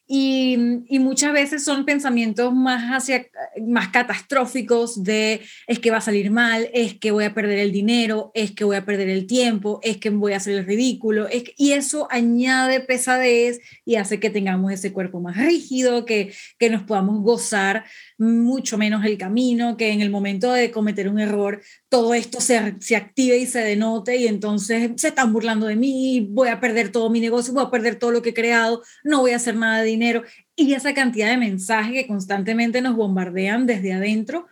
Y, 0.08 0.56
muchas 1.00 1.32
veces 1.32 1.64
son 1.64 1.84
pensamientos 1.84 2.54
más, 2.54 2.82
hacia, 2.92 3.26
más 3.66 3.88
catastróficos 3.88 5.02
de 5.02 5.40
es 5.66 5.78
que 5.78 5.90
va 5.90 5.98
a 5.98 6.00
salir 6.00 6.30
mal, 6.30 6.68
es 6.72 6.94
que 6.94 7.10
voy 7.10 7.24
a 7.24 7.34
perder 7.34 7.58
el 7.58 7.72
dinero, 7.72 8.30
es 8.34 8.52
que 8.52 8.64
voy 8.64 8.76
a 8.76 8.84
perder 8.84 9.08
el 9.08 9.26
tiempo, 9.26 9.80
es 9.82 9.96
que 9.96 10.10
voy 10.10 10.32
a 10.32 10.36
hacer 10.36 10.54
el 10.54 10.66
ridículo. 10.66 11.28
y 11.56 11.72
eso 11.72 12.06
añade 12.10 12.80
pesadez 12.80 13.60
y 13.84 13.96
hace 13.96 14.20
que 14.20 14.30
tengamos 14.30 14.72
ese 14.72 14.92
cuerpo 14.92 15.20
más 15.20 15.36
rígido, 15.36 16.04
que, 16.04 16.32
que 16.58 16.70
nos 16.70 16.82
podamos 16.82 17.22
gozar 17.22 17.84
mucho 18.18 18.78
menos 18.78 19.04
el 19.04 19.18
camino, 19.18 19.76
que 19.76 19.90
en 19.90 20.00
el 20.00 20.10
momento 20.10 20.52
de 20.52 20.70
cometer 20.70 21.08
un 21.08 21.18
error 21.18 21.60
todo 21.88 22.14
esto 22.14 22.40
se, 22.40 22.76
se 22.80 22.96
active 22.96 23.36
y 23.36 23.46
se 23.46 23.60
denote 23.60 24.16
y 24.16 24.26
entonces 24.26 24.92
se 24.96 25.08
están 25.08 25.32
burlando 25.32 25.66
de 25.66 25.76
mí, 25.76 26.26
voy 26.30 26.48
a 26.48 26.60
perder 26.60 26.90
todo 26.90 27.10
mi 27.10 27.20
negocio, 27.20 27.52
voy 27.52 27.64
a 27.64 27.70
perder 27.70 27.96
todo 27.96 28.10
lo 28.10 28.22
que 28.22 28.30
he 28.30 28.34
creado, 28.34 28.82
no 29.04 29.20
voy 29.20 29.32
a 29.32 29.36
hacer 29.36 29.56
nada 29.56 29.80
de 29.80 29.88
dinero. 29.88 30.22
Y 30.54 30.72
esa 30.72 30.94
cantidad 30.94 31.28
de 31.28 31.36
mensajes 31.36 31.92
que 31.92 32.06
constantemente 32.06 32.80
nos 32.80 32.96
bombardean 32.96 33.66
desde 33.66 33.92
adentro 33.92 34.46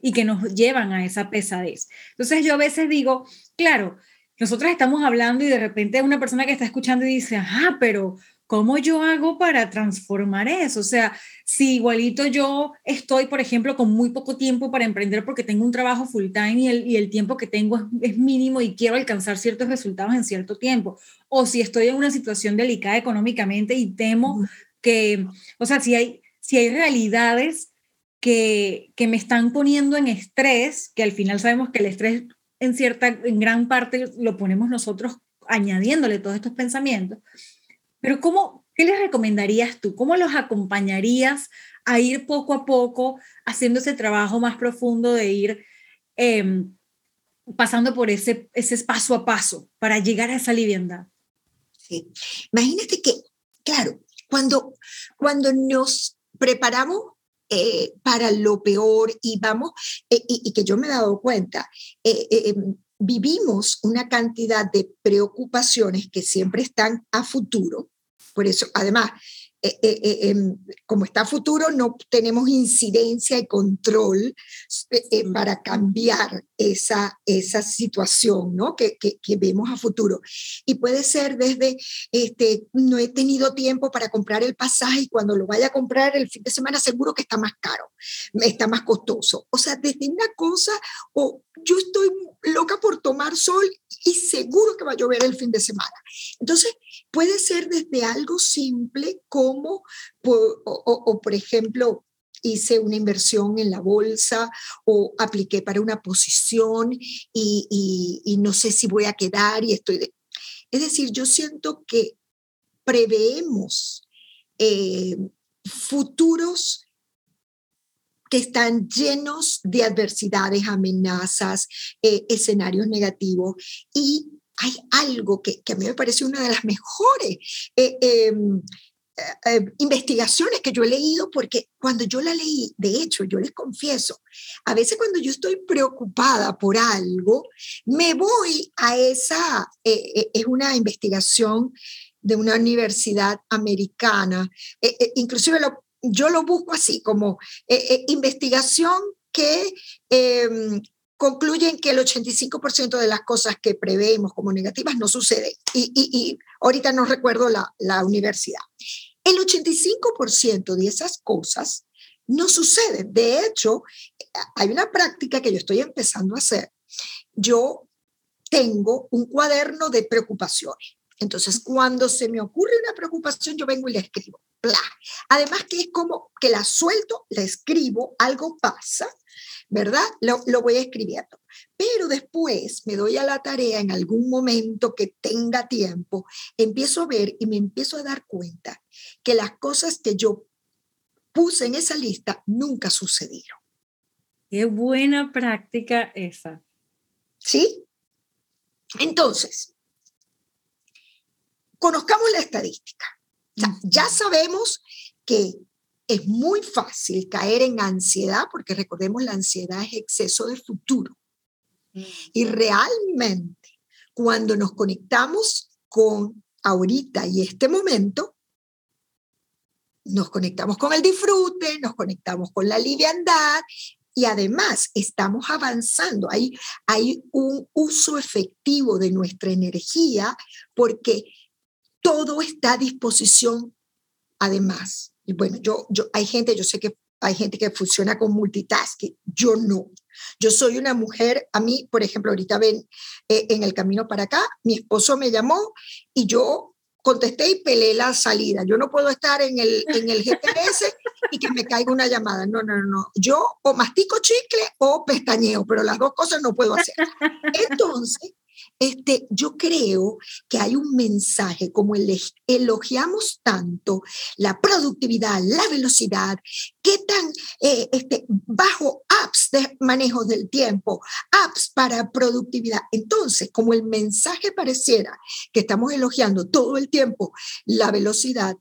y 0.00 0.12
que 0.12 0.24
nos 0.24 0.54
llevan 0.54 0.92
a 0.92 1.04
esa 1.04 1.30
pesadez. 1.30 1.88
Entonces 2.12 2.44
yo 2.44 2.54
a 2.54 2.58
veces 2.58 2.88
digo, 2.88 3.26
claro, 3.56 3.98
nosotros 4.38 4.70
estamos 4.70 5.04
hablando 5.04 5.44
y 5.44 5.48
de 5.48 5.58
repente 5.58 6.00
una 6.00 6.18
persona 6.18 6.46
que 6.46 6.52
está 6.52 6.64
escuchando 6.64 7.04
y 7.04 7.08
dice, 7.08 7.36
ajá, 7.36 7.76
pero 7.78 8.16
¿cómo 8.50 8.78
yo 8.78 9.00
hago 9.00 9.38
para 9.38 9.70
transformar 9.70 10.48
eso? 10.48 10.80
O 10.80 10.82
sea, 10.82 11.16
si 11.44 11.76
igualito 11.76 12.26
yo 12.26 12.72
estoy, 12.84 13.26
por 13.26 13.40
ejemplo, 13.40 13.76
con 13.76 13.92
muy 13.92 14.10
poco 14.10 14.36
tiempo 14.36 14.72
para 14.72 14.84
emprender 14.84 15.24
porque 15.24 15.44
tengo 15.44 15.64
un 15.64 15.70
trabajo 15.70 16.04
full 16.04 16.32
time 16.32 16.54
y 16.54 16.66
el, 16.66 16.84
y 16.84 16.96
el 16.96 17.10
tiempo 17.10 17.36
que 17.36 17.46
tengo 17.46 17.88
es, 18.02 18.18
mínimo 18.18 18.60
y 18.60 18.74
quiero 18.74 18.96
alcanzar 18.96 19.38
ciertos 19.38 19.68
resultados 19.68 20.14
en 20.14 20.24
cierto 20.24 20.58
tiempo, 20.58 20.98
o 21.28 21.46
si 21.46 21.60
estoy 21.60 21.86
en 21.86 21.94
una 21.94 22.10
situación 22.10 22.56
delicada 22.56 22.96
económicamente 22.96 23.74
y 23.74 23.92
temo 23.92 24.44
que, 24.80 25.28
o 25.58 25.64
sea, 25.64 25.78
si 25.78 25.94
hay, 25.94 26.20
si 26.40 26.56
hay 26.56 26.70
realidades 26.70 27.70
que, 28.18 28.90
que 28.96 29.06
me 29.06 29.16
están 29.16 29.52
poniendo 29.52 29.96
en 29.96 30.08
estrés, 30.08 30.90
que 30.92 31.04
al 31.04 31.12
final 31.12 31.38
sabemos 31.38 31.70
que 31.70 31.78
el 31.78 31.86
estrés 31.86 32.24
en 32.58 32.74
cierta, 32.74 33.06
en 33.06 33.38
gran 33.38 33.68
parte 33.68 34.06
lo 34.18 34.36
ponemos 34.36 34.68
nosotros 34.68 35.18
añadiéndole 35.46 36.18
todos 36.18 36.34
estos 36.34 36.52
pensamientos, 36.52 37.20
pero 38.00 38.20
¿cómo, 38.20 38.66
¿qué 38.74 38.84
les 38.84 38.98
recomendarías 38.98 39.80
tú? 39.80 39.94
¿Cómo 39.94 40.16
los 40.16 40.34
acompañarías 40.34 41.48
a 41.84 42.00
ir 42.00 42.26
poco 42.26 42.54
a 42.54 42.64
poco 42.64 43.20
haciendo 43.44 43.80
ese 43.80 43.94
trabajo 43.94 44.40
más 44.40 44.56
profundo 44.56 45.12
de 45.12 45.32
ir 45.32 45.64
em, 46.16 46.76
pasando 47.56 47.94
por 47.94 48.10
ese, 48.10 48.48
ese 48.52 48.84
paso 48.84 49.14
a 49.14 49.24
paso 49.24 49.68
para 49.78 49.98
llegar 49.98 50.30
a 50.30 50.36
esa 50.36 50.52
liviandad? 50.52 51.06
Sí. 51.76 52.10
Imagínate 52.52 53.00
que, 53.02 53.14
claro, 53.64 54.00
cuando, 54.28 54.74
cuando 55.16 55.52
nos 55.52 56.16
preparamos 56.38 57.02
eh, 57.48 57.92
para 58.02 58.30
lo 58.30 58.62
peor 58.62 59.12
y 59.20 59.40
vamos, 59.40 59.72
eh, 60.08 60.22
y, 60.28 60.52
que 60.52 60.62
yo 60.62 60.76
me 60.76 60.86
he 60.86 60.90
dado 60.90 61.20
cuenta, 61.20 61.68
eh, 62.04 62.28
em, 62.30 62.76
vivimos 63.00 63.78
una 63.82 64.08
cantidad 64.08 64.70
de 64.70 64.90
preocupaciones 65.02 66.08
que 66.12 66.22
siempre 66.22 66.62
están 66.62 67.06
a 67.10 67.24
futuro. 67.24 67.90
Por 68.34 68.46
eso, 68.46 68.66
además, 68.74 69.10
eh, 69.62 69.78
eh, 69.82 70.00
eh, 70.02 70.18
em, 70.30 70.56
como 70.86 71.04
está 71.04 71.26
futuro, 71.26 71.70
no 71.70 71.94
tenemos 72.08 72.48
incidencia 72.48 73.36
y 73.38 73.46
control 73.46 74.34
para 75.34 75.60
cambiar 75.60 76.44
esa, 76.56 77.20
esa 77.26 77.60
situación 77.60 78.56
¿no? 78.56 78.74
que, 78.74 78.96
que, 78.98 79.36
vemos 79.36 79.68
a 79.68 79.76
futuro. 79.76 80.22
Y 80.64 80.76
puede 80.76 81.02
ser 81.04 81.36
desde, 81.36 81.76
este, 82.10 82.68
no 82.72 82.96
he 82.96 83.08
tenido 83.08 83.52
tiempo 83.52 83.90
para 83.90 84.08
comprar 84.08 84.42
el 84.42 84.54
pasaje 84.54 85.02
y 85.02 85.08
cuando 85.08 85.36
lo 85.36 85.46
vaya 85.46 85.66
a 85.66 85.72
comprar 85.72 86.16
el 86.16 86.30
fin 86.30 86.42
de 86.42 86.50
semana 86.50 86.80
seguro 86.80 87.12
que 87.12 87.22
está 87.22 87.36
más 87.36 87.52
caro, 87.60 87.92
está 88.32 88.66
más 88.66 88.82
costoso. 88.82 89.46
O 89.50 89.58
sea, 89.58 89.76
desde 89.76 90.08
una 90.08 90.26
cosa, 90.36 90.72
o 91.12 91.42
yo 91.64 91.76
estoy 91.76 92.08
loca 92.42 92.78
por 92.80 93.02
tomar 93.02 93.36
sol 93.36 93.64
y 94.06 94.14
seguro 94.14 94.76
que 94.78 94.84
va 94.84 94.92
a 94.92 94.96
llover 94.96 95.22
el 95.22 95.36
fin 95.36 95.50
de 95.50 95.60
semana. 95.60 95.92
Entonces, 96.38 96.74
puede 97.10 97.38
ser 97.38 97.68
desde 97.68 98.04
algo 98.04 98.38
simple 98.38 99.20
como, 99.28 99.82
o, 100.22 101.20
por 101.22 101.34
ejemplo, 101.34 102.04
hice 102.42 102.78
una 102.78 102.96
inversión 102.96 103.58
en 103.58 103.70
la 103.70 103.80
bolsa 103.80 104.50
o 104.84 105.12
apliqué 105.18 105.62
para 105.62 105.80
una 105.80 106.00
posición 106.00 106.90
y, 107.32 108.36
no 108.38 108.52
sé 108.52 108.72
si 108.72 108.86
voy 108.86 109.04
a 109.04 109.12
quedar 109.12 109.64
y 109.64 109.72
estoy... 109.72 110.12
Es 110.70 110.80
decir, 110.80 111.10
yo 111.10 111.26
siento 111.26 111.84
que 111.86 112.12
preveemos 112.84 114.08
eh, 114.58 115.16
futuros 115.64 116.84
que 118.30 118.36
están 118.36 118.88
llenos 118.88 119.58
de 119.64 119.82
adversidades, 119.82 120.68
amenazas, 120.68 121.66
eh, 122.02 122.24
escenarios 122.28 122.86
negativos 122.86 123.56
y 123.92 124.39
hay 124.60 124.76
algo 124.90 125.42
que, 125.42 125.62
a 125.70 125.74
mí 125.74 125.86
me 125.86 125.94
parece 125.94 126.24
una 126.24 126.42
de 126.42 126.50
las 126.50 126.64
mejores 126.64 127.38
eh, 127.76 127.96
em, 128.00 128.62
eh, 129.46 129.72
investigaciones 129.78 130.60
que 130.60 130.72
yo 130.72 130.82
he 130.82 130.88
leído, 130.88 131.30
porque 131.30 131.68
cuando 131.78 132.04
yo 132.04 132.20
la 132.20 132.34
leí, 132.34 132.72
de 132.78 132.90
hecho, 133.02 133.24
yo 133.24 133.38
les 133.38 133.52
confieso, 133.52 134.20
a 134.64 134.74
veces 134.74 134.96
cuando 134.96 135.20
yo 135.20 135.30
estoy 135.30 135.56
preocupada 135.66 136.56
por 136.56 136.78
algo, 136.78 137.48
me 137.84 138.14
voy 138.14 138.72
a 138.76 138.96
esa, 138.96 139.66
es 139.84 140.46
una 140.46 140.74
investigación 140.74 141.72
de 142.22 142.36
una 142.36 142.54
universidad 142.54 143.40
americana, 143.50 144.48
inclusive 145.14 145.58
yo 146.02 146.28
lo 146.28 146.44
busco 146.44 146.72
así, 146.72 147.02
como 147.02 147.38
eh, 147.68 147.86
eh, 147.90 148.04
investigación 148.08 149.00
que 149.32 149.72
em, 150.08 150.80
concluyen 151.20 151.78
que 151.78 151.90
el 151.90 151.98
85% 151.98 152.96
de 152.96 153.06
las 153.06 153.20
cosas 153.26 153.56
que 153.60 153.74
preveemos 153.74 154.32
como 154.32 154.54
negativas 154.54 154.96
no 154.96 155.06
suceden. 155.06 155.52
Y, 155.74 156.38
ahorita 156.62 156.92
no 156.92 157.04
recuerdo 157.04 157.50
la, 157.50 157.74
la 157.78 158.02
universidad. 158.06 158.62
El 159.22 159.36
85% 159.36 160.76
de 160.76 160.86
esas 160.86 161.20
cosas 161.22 161.84
no 162.26 162.48
suceden. 162.48 163.12
De 163.12 163.44
hecho, 163.44 163.82
hay 164.56 164.70
una 164.70 164.90
práctica 164.90 165.42
que 165.42 165.52
yo 165.52 165.58
estoy 165.58 165.80
empezando 165.80 166.36
a 166.36 166.38
hacer. 166.38 166.72
Yo 167.34 167.86
tengo 168.48 169.06
un 169.10 169.26
cuaderno 169.26 169.90
de 169.90 170.04
preocupaciones. 170.04 170.96
Entonces, 171.18 171.60
cuando 171.62 172.08
se 172.08 172.30
me 172.30 172.40
ocurre 172.40 172.72
una 172.82 172.94
preocupación, 172.94 173.58
yo 173.58 173.66
vengo 173.66 173.90
y 173.90 173.92
la 173.92 174.00
escribo. 174.00 174.40
Además 175.28 175.64
que 175.68 175.80
es 175.80 175.88
como 175.92 176.32
que 176.40 176.48
la 176.48 176.64
suelto, 176.64 177.26
la 177.28 177.42
escribo, 177.42 178.14
algo 178.18 178.56
pasa, 178.56 179.06
¿verdad? 179.70 180.04
Lo, 180.20 180.42
lo, 180.46 180.62
voy 180.62 180.76
escribiendo. 180.76 181.40
Pero 181.76 182.08
después 182.08 182.86
me 182.86 182.96
doy 182.96 183.16
a 183.16 183.24
la 183.24 183.40
tarea 183.40 183.80
en 183.80 183.90
algún 183.90 184.28
momento 184.28 184.94
que 184.94 185.16
tenga 185.20 185.68
tiempo, 185.68 186.26
empiezo 186.56 187.02
a 187.02 187.06
ver 187.06 187.36
y 187.38 187.46
me 187.46 187.56
empiezo 187.56 187.96
a 187.96 188.02
dar 188.02 188.26
cuenta 188.26 188.82
que 189.22 189.34
las 189.34 189.52
cosas 189.58 190.00
que 190.00 190.16
yo 190.16 190.46
puse 191.32 191.66
en 191.66 191.76
esa 191.76 191.96
lista 191.96 192.42
nunca 192.46 192.90
sucedieron. 192.90 193.58
Qué 194.50 194.64
buena 194.64 195.30
práctica 195.32 196.10
esa. 196.14 196.62
¿Sí? 197.38 197.84
Entonces, 198.98 199.74
conozcamos 201.78 202.30
la 202.32 202.40
estadísca. 202.40 203.06
ya 203.82 204.08
sabemos 204.08 204.82
que 205.24 205.52
es 206.10 206.26
muy 206.26 206.60
fácil 206.62 207.28
caer 207.28 207.62
en 207.62 207.80
ansiedad, 207.80 208.44
porque 208.50 208.74
recordemos, 208.74 209.22
la 209.22 209.32
ansiedad 209.32 209.82
es 209.82 209.92
exceso 209.92 210.46
de 210.46 210.56
futuro. 210.56 211.16
Y 212.32 212.44
realmente, 212.44 213.78
cuando 214.12 214.56
nos 214.56 214.72
conectamos 214.72 215.70
con 215.88 216.42
ahorita 216.64 217.26
y 217.28 217.42
este 217.42 217.68
momento, 217.68 218.36
nos 220.04 220.30
conectamos 220.30 220.76
con 220.78 220.92
el 220.92 221.00
disfrute, 221.00 221.78
nos 221.78 221.94
conectamos 221.94 222.50
con 222.52 222.68
la 222.68 222.78
liviandad 222.78 223.60
y 224.12 224.24
además 224.24 224.90
estamos 224.94 225.48
avanzando. 225.48 226.28
Hay, 226.30 226.50
hay 226.86 227.22
un 227.30 227.68
uso 227.72 228.18
efectivo 228.18 228.98
de 228.98 229.12
nuestra 229.12 229.52
energía 229.52 230.36
porque 230.74 231.24
todo 232.00 232.42
está 232.42 232.72
a 232.72 232.78
disposición 232.78 233.76
además. 234.40 235.12
Bueno, 235.34 235.58
yo, 235.60 235.86
yo, 235.90 236.08
hay 236.12 236.26
gente, 236.26 236.54
yo 236.54 236.64
sé 236.64 236.78
que 236.78 236.96
hay 237.20 237.34
gente 237.34 237.58
que 237.58 237.70
funciona 237.70 238.18
con 238.18 238.32
multitasking, 238.32 239.16
yo 239.24 239.56
no. 239.56 239.90
Yo 240.38 240.50
soy 240.50 240.78
una 240.78 240.94
mujer, 240.94 241.48
a 241.52 241.60
mí, 241.60 241.88
por 241.90 242.02
ejemplo, 242.02 242.32
ahorita 242.32 242.58
ven 242.58 242.88
eh, 243.28 243.46
en 243.50 243.62
el 243.62 243.74
camino 243.74 244.08
para 244.08 244.24
acá, 244.24 244.42
mi 244.64 244.74
esposo 244.74 245.16
me 245.16 245.30
llamó 245.30 245.72
y 246.14 246.26
yo 246.26 246.74
contesté 247.02 247.50
y 247.50 247.62
pelé 247.62 247.94
la 247.94 248.14
salida. 248.14 248.62
Yo 248.66 248.76
no 248.76 248.90
puedo 248.90 249.08
estar 249.08 249.40
en 249.42 249.58
el, 249.58 249.84
en 249.88 250.10
el 250.10 250.22
GPS 250.22 250.92
y 251.30 251.38
que 251.38 251.50
me 251.50 251.64
caiga 251.64 251.92
una 251.92 252.06
llamada. 252.06 252.46
No, 252.46 252.62
no, 252.62 252.82
no. 252.82 253.10
Yo 253.14 253.42
o 253.62 253.74
mastico 253.74 254.18
chicle 254.20 254.62
o 254.78 255.04
pestañeo, 255.04 255.64
pero 255.66 255.82
las 255.82 255.98
dos 255.98 256.12
cosas 256.14 256.42
no 256.42 256.54
puedo 256.54 256.74
hacer. 256.74 256.94
Entonces, 257.70 258.34
este, 258.78 259.26
yo 259.30 259.56
creo 259.56 260.18
que 260.48 260.58
hay 260.58 260.76
un 260.76 260.94
mensaje, 260.94 261.70
como 261.72 261.94
el, 261.94 262.20
elogiamos 262.46 263.40
tanto 263.42 264.02
la 264.36 264.60
productividad, 264.60 265.40
la 265.42 265.68
velocidad, 265.68 266.38
qué 266.82 266.98
tan 267.06 267.30
eh, 267.60 267.88
este, 267.92 268.24
bajo 268.28 269.04
apps 269.22 269.48
de 269.52 269.76
manejo 269.80 270.24
del 270.24 270.48
tiempo, 270.48 271.00
apps 271.44 271.70
para 271.74 272.10
productividad. 272.10 272.80
Entonces, 272.92 273.50
como 273.52 273.72
el 273.72 273.82
mensaje 273.82 274.52
pareciera 274.52 275.18
que 275.52 275.60
estamos 275.60 275.92
elogiando 275.92 276.48
todo 276.48 276.76
el 276.76 276.88
tiempo 276.88 277.32
la 277.66 277.90
velocidad, 277.90 278.56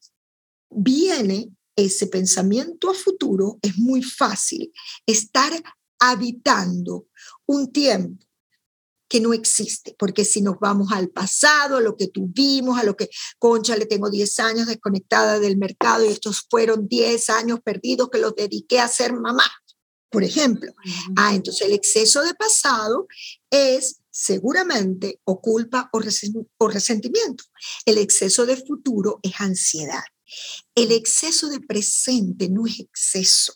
viene 0.69 1.49
ese 1.75 2.07
pensamiento 2.07 2.89
a 2.89 2.93
futuro, 2.93 3.57
es 3.61 3.77
muy 3.77 4.03
fácil 4.03 4.71
estar 5.05 5.51
habitando 5.99 7.07
un 7.45 7.71
tiempo 7.71 8.28
que 9.09 9.19
no 9.19 9.33
existe, 9.33 9.95
porque 9.97 10.23
si 10.23 10.41
nos 10.41 10.59
vamos 10.59 10.91
al 10.91 11.09
pasado, 11.09 11.77
a 11.77 11.81
lo 11.81 11.97
que 11.97 12.07
tuvimos, 12.07 12.77
a 12.79 12.83
lo 12.83 12.95
que, 12.95 13.09
concha, 13.39 13.75
le 13.75 13.87
tengo 13.87 14.09
10 14.09 14.39
años 14.39 14.67
desconectada 14.67 15.39
del 15.39 15.57
mercado 15.57 16.05
y 16.05 16.09
estos 16.09 16.45
fueron 16.47 16.87
10 16.87 17.29
años 17.31 17.59
perdidos 17.61 18.09
que 18.11 18.19
los 18.19 18.35
dediqué 18.35 18.79
a 18.79 18.87
ser 18.87 19.13
mamá, 19.13 19.43
por 20.11 20.23
ejemplo. 20.23 20.71
Ah, 21.17 21.33
entonces 21.33 21.67
el 21.67 21.73
exceso 21.73 22.21
de 22.21 22.35
pasado 22.35 23.07
es 23.49 23.99
seguramente 24.11 25.19
o 25.23 25.41
culpa 25.41 25.89
o, 25.91 25.99
o 26.57 26.67
resentimiento. 26.67 27.43
El 27.85 27.97
exceso 27.97 28.45
de 28.45 28.57
futuro 28.57 29.19
es 29.23 29.33
ansiedad. 29.39 30.03
El 30.75 30.91
exceso 30.91 31.49
de 31.49 31.59
presente 31.59 32.47
no 32.47 32.67
es 32.67 32.79
exceso, 32.79 33.53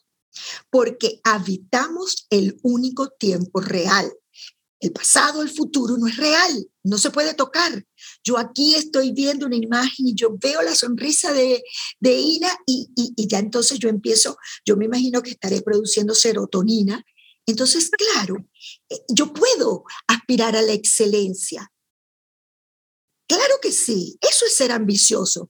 porque 0.72 1.22
habitamos 1.24 2.26
el 2.32 2.58
único 2.64 3.10
tiempo 3.10 3.62
real 3.62 4.12
el 4.84 4.92
pasado, 4.92 5.42
el 5.42 5.50
futuro 5.50 5.98
no 5.98 6.08
es 6.08 6.18
real, 6.18 6.68
no 6.84 6.98
se 6.98 7.10
puede 7.10 7.34
tocar. 7.34 7.86
Yo 8.22 8.38
aquí 8.38 8.76
estoy 8.76 9.14
viendo 9.14 9.46
una 9.46 9.56
imagen 9.56 10.08
y 10.08 10.14
yo 10.14 10.36
veo 10.38 10.62
la 10.62 10.76
sonrisa 10.76 11.32
de, 11.32 11.64
de 12.02 12.14
Ina 12.20 12.50
y, 12.66 12.90
y, 12.96 13.28
ya 13.28 13.40
entonces 13.40 13.80
yo 13.80 13.88
empiezo, 13.88 14.38
yo 14.66 14.76
me 14.76 14.86
imagino 14.86 15.22
que 15.22 15.32
estaré 15.32 15.62
produciendo 15.62 16.14
serotonina. 16.14 17.02
Entonces, 17.46 17.90
claro, 17.92 18.46
eh, 18.90 19.00
yo 19.08 19.32
puedo 19.32 19.86
aspirar 20.08 20.58
a 20.58 20.62
la 20.62 20.74
excelencia. 20.74 21.72
Claro 23.26 23.56
que 23.62 23.72
sí, 23.72 24.18
eso 24.20 24.46
es 24.46 24.54
ser 24.54 24.74
ambicioso, 24.74 25.50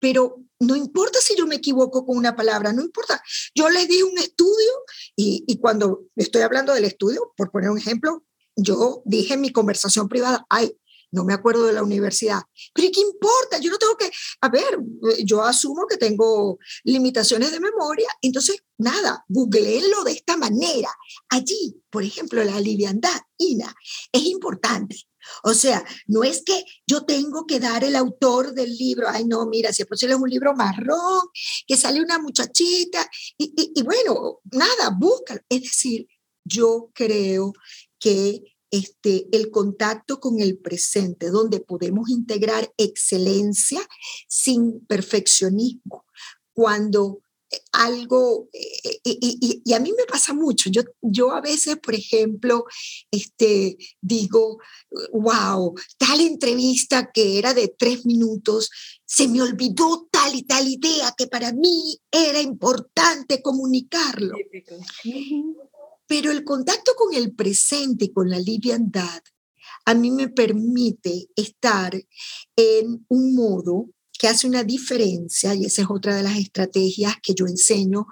pero 0.00 0.44
no 0.58 0.74
importa 0.74 1.20
si 1.20 1.36
yo 1.36 1.46
me 1.46 1.54
equivoco 1.54 2.04
con 2.04 2.16
una 2.16 2.34
palabra, 2.34 2.72
no 2.72 2.82
importa. 2.82 3.22
Yo 3.54 3.70
les 3.70 3.86
di 3.86 4.02
un 4.02 4.18
estudio 4.18 4.72
y, 5.14 5.44
y 5.46 5.58
cuando 5.58 6.08
estoy 6.16 6.42
hablando 6.42 6.74
del 6.74 6.84
estudio, 6.84 7.32
por 7.36 7.52
poner 7.52 7.70
un 7.70 7.78
ejemplo, 7.78 8.24
yo 8.56 9.02
dije 9.04 9.34
en 9.34 9.40
mi 9.40 9.50
conversación 9.50 10.08
privada, 10.08 10.46
ay, 10.48 10.76
no 11.12 11.24
me 11.24 11.34
acuerdo 11.34 11.66
de 11.66 11.74
la 11.74 11.82
universidad, 11.82 12.40
pero 12.72 12.88
¿qué 12.92 13.00
importa? 13.00 13.58
Yo 13.58 13.70
no 13.70 13.78
tengo 13.78 13.96
que, 13.96 14.10
a 14.40 14.48
ver, 14.48 14.78
yo 15.24 15.42
asumo 15.42 15.86
que 15.86 15.98
tengo 15.98 16.58
limitaciones 16.84 17.52
de 17.52 17.60
memoria, 17.60 18.08
entonces, 18.22 18.64
nada, 18.78 19.22
googleenlo 19.28 20.04
de 20.04 20.12
esta 20.12 20.38
manera. 20.38 20.90
Allí, 21.28 21.82
por 21.90 22.02
ejemplo, 22.02 22.42
la 22.42 22.58
liviandad, 22.58 23.20
Ina, 23.36 23.74
es 24.10 24.22
importante. 24.24 24.96
O 25.44 25.54
sea, 25.54 25.84
no 26.06 26.24
es 26.24 26.42
que 26.44 26.64
yo 26.86 27.04
tengo 27.04 27.46
que 27.46 27.60
dar 27.60 27.84
el 27.84 27.94
autor 27.94 28.54
del 28.54 28.74
libro, 28.76 29.06
ay 29.08 29.24
no, 29.24 29.46
mira, 29.46 29.72
si 29.72 29.82
es 29.82 29.88
posible 29.88 30.14
es 30.14 30.20
un 30.20 30.30
libro 30.30 30.54
marrón, 30.54 31.28
que 31.66 31.76
sale 31.76 32.00
una 32.00 32.18
muchachita, 32.18 33.08
y, 33.36 33.52
y 33.74 33.82
bueno, 33.82 34.40
nada, 34.50 34.96
búscalo. 34.98 35.40
Es 35.48 35.62
decir, 35.62 36.06
yo 36.44 36.90
creo 36.94 37.52
que 38.02 38.42
este, 38.72 39.28
el 39.30 39.50
contacto 39.50 40.18
con 40.18 40.40
el 40.40 40.58
presente, 40.58 41.30
donde 41.30 41.60
podemos 41.60 42.10
integrar 42.10 42.72
excelencia 42.76 43.80
sin 44.26 44.84
perfeccionismo. 44.86 46.04
Cuando 46.52 47.20
eh, 47.50 47.60
algo, 47.70 48.48
eh, 48.52 48.98
y, 49.04 49.60
y, 49.64 49.72
a 49.74 49.78
mí 49.78 49.92
me 49.96 50.04
pasa 50.04 50.34
mucho, 50.34 50.68
yo, 50.68 50.82
yo 51.00 51.30
a 51.30 51.40
veces, 51.40 51.76
por 51.76 51.94
ejemplo, 51.94 52.64
este, 53.10 53.76
digo, 54.00 54.58
wow, 55.12 55.74
tal 55.98 56.20
entrevista 56.20 57.10
que 57.12 57.38
era 57.38 57.54
de 57.54 57.68
tres 57.68 58.04
minutos, 58.04 58.70
se 59.04 59.28
me 59.28 59.42
olvidó 59.42 60.08
tal 60.10 60.34
y 60.34 60.42
tal 60.44 60.66
idea 60.66 61.14
que 61.16 61.26
para 61.26 61.52
mí 61.52 62.00
era 62.10 62.40
importante 62.40 63.42
comunicarlo. 63.42 64.34
Pero 66.12 66.30
el 66.30 66.44
contacto 66.44 66.92
con 66.94 67.14
el 67.14 67.34
presente, 67.34 68.04
y 68.04 68.12
con 68.12 68.28
la 68.28 68.38
liviandad, 68.38 69.22
a 69.86 69.94
mí 69.94 70.10
me 70.10 70.28
permite 70.28 71.30
estar 71.34 71.98
en 72.54 73.06
un 73.08 73.34
modo 73.34 73.88
que 74.18 74.28
hace 74.28 74.46
una 74.46 74.62
diferencia, 74.62 75.54
y 75.54 75.64
esa 75.64 75.80
es 75.80 75.88
otra 75.88 76.14
de 76.14 76.22
las 76.22 76.36
estrategias 76.36 77.14
que 77.22 77.32
yo 77.32 77.46
enseño 77.46 78.08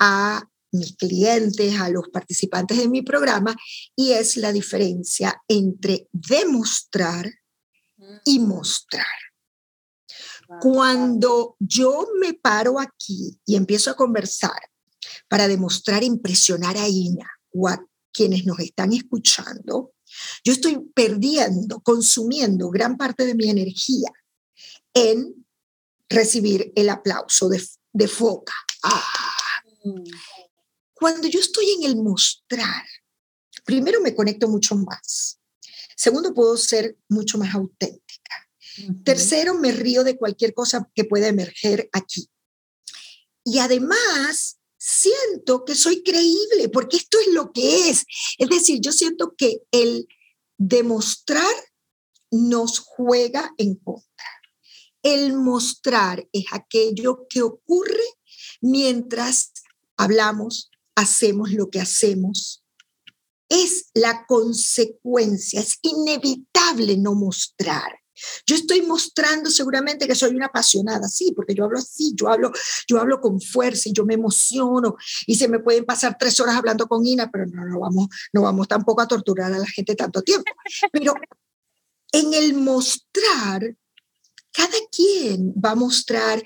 a 0.00 0.42
mis 0.72 0.96
clientes, 0.96 1.78
a 1.78 1.90
los 1.90 2.08
participantes 2.08 2.76
de 2.76 2.88
mi 2.88 3.02
programa, 3.02 3.54
y 3.94 4.10
es 4.10 4.36
la 4.36 4.52
diferencia 4.52 5.40
entre 5.46 6.08
demostrar 6.10 7.30
y 8.24 8.40
mostrar. 8.40 9.06
Cuando 10.60 11.54
yo 11.60 12.08
me 12.18 12.34
paro 12.34 12.80
aquí 12.80 13.38
y 13.46 13.54
empiezo 13.54 13.92
a 13.92 13.96
conversar 13.96 14.60
para 15.28 15.46
demostrar, 15.46 16.02
impresionar 16.02 16.76
a 16.76 16.88
Ina, 16.88 17.30
o 17.54 17.68
a 17.68 17.84
quienes 18.12 18.44
nos 18.44 18.58
están 18.60 18.92
escuchando, 18.92 19.92
yo 20.44 20.52
estoy 20.52 20.78
perdiendo, 20.94 21.80
consumiendo 21.80 22.70
gran 22.70 22.96
parte 22.96 23.26
de 23.26 23.34
mi 23.34 23.48
energía 23.48 24.10
en 24.92 25.46
recibir 26.08 26.72
el 26.76 26.88
aplauso 26.90 27.48
de, 27.48 27.62
de 27.92 28.08
foca. 28.08 28.54
Ah. 28.82 29.02
Cuando 30.94 31.26
yo 31.28 31.40
estoy 31.40 31.70
en 31.72 31.84
el 31.84 31.96
mostrar, 31.96 32.84
primero 33.64 34.00
me 34.00 34.14
conecto 34.14 34.48
mucho 34.48 34.76
más. 34.76 35.40
Segundo, 35.96 36.34
puedo 36.34 36.56
ser 36.56 36.96
mucho 37.08 37.38
más 37.38 37.54
auténtica. 37.54 38.04
Tercero, 39.04 39.54
me 39.54 39.72
río 39.72 40.02
de 40.02 40.16
cualquier 40.16 40.52
cosa 40.52 40.90
que 40.94 41.04
pueda 41.04 41.28
emerger 41.28 41.88
aquí. 41.92 42.28
Y 43.44 43.58
además, 43.58 44.58
siento 44.86 45.64
que 45.64 45.74
soy 45.74 46.02
creíble, 46.02 46.68
porque 46.70 46.98
esto 46.98 47.18
es 47.18 47.28
lo 47.28 47.52
que 47.52 47.88
es. 47.88 48.04
Es 48.36 48.48
decir, 48.50 48.80
yo 48.82 48.92
siento 48.92 49.34
que 49.36 49.62
el 49.70 50.06
demostrar 50.58 51.54
nos 52.30 52.80
juega 52.80 53.54
en 53.56 53.76
contra. 53.76 54.04
El 55.02 55.32
mostrar 55.32 56.28
es 56.32 56.44
aquello 56.52 57.26
que 57.30 57.40
ocurre 57.40 58.04
mientras 58.60 59.52
hablamos, 59.96 60.70
hacemos 60.94 61.50
lo 61.52 61.70
que 61.70 61.80
hacemos. 61.80 62.62
Es 63.48 63.90
la 63.94 64.26
consecuencia, 64.26 65.60
es 65.60 65.78
inevitable 65.80 66.98
no 66.98 67.14
mostrar. 67.14 68.03
Yo 68.46 68.56
estoy 68.56 68.82
mostrando 68.82 69.50
seguramente 69.50 70.06
que 70.06 70.14
soy 70.14 70.34
una 70.34 70.46
apasionada, 70.46 71.08
sí, 71.08 71.32
porque 71.34 71.54
yo 71.54 71.64
hablo 71.64 71.78
así, 71.78 72.12
yo 72.14 72.28
hablo, 72.28 72.52
yo 72.86 72.98
hablo 72.98 73.20
con 73.20 73.40
fuerza 73.40 73.88
y 73.88 73.92
yo 73.92 74.04
me 74.04 74.14
emociono 74.14 74.96
y 75.26 75.34
se 75.34 75.48
me 75.48 75.58
pueden 75.58 75.84
pasar 75.84 76.16
tres 76.18 76.38
horas 76.40 76.56
hablando 76.56 76.86
con 76.86 77.04
Ina, 77.04 77.30
pero 77.30 77.46
no, 77.46 77.64
no 77.64 77.80
vamos, 77.80 78.08
no 78.32 78.42
vamos 78.42 78.68
tampoco 78.68 79.00
a 79.00 79.08
torturar 79.08 79.52
a 79.52 79.58
la 79.58 79.66
gente 79.66 79.94
tanto 79.94 80.22
tiempo. 80.22 80.50
Pero 80.92 81.14
en 82.12 82.34
el 82.34 82.54
mostrar, 82.54 83.76
cada 84.52 84.78
quien 84.90 85.52
va 85.52 85.72
a 85.72 85.74
mostrar 85.74 86.42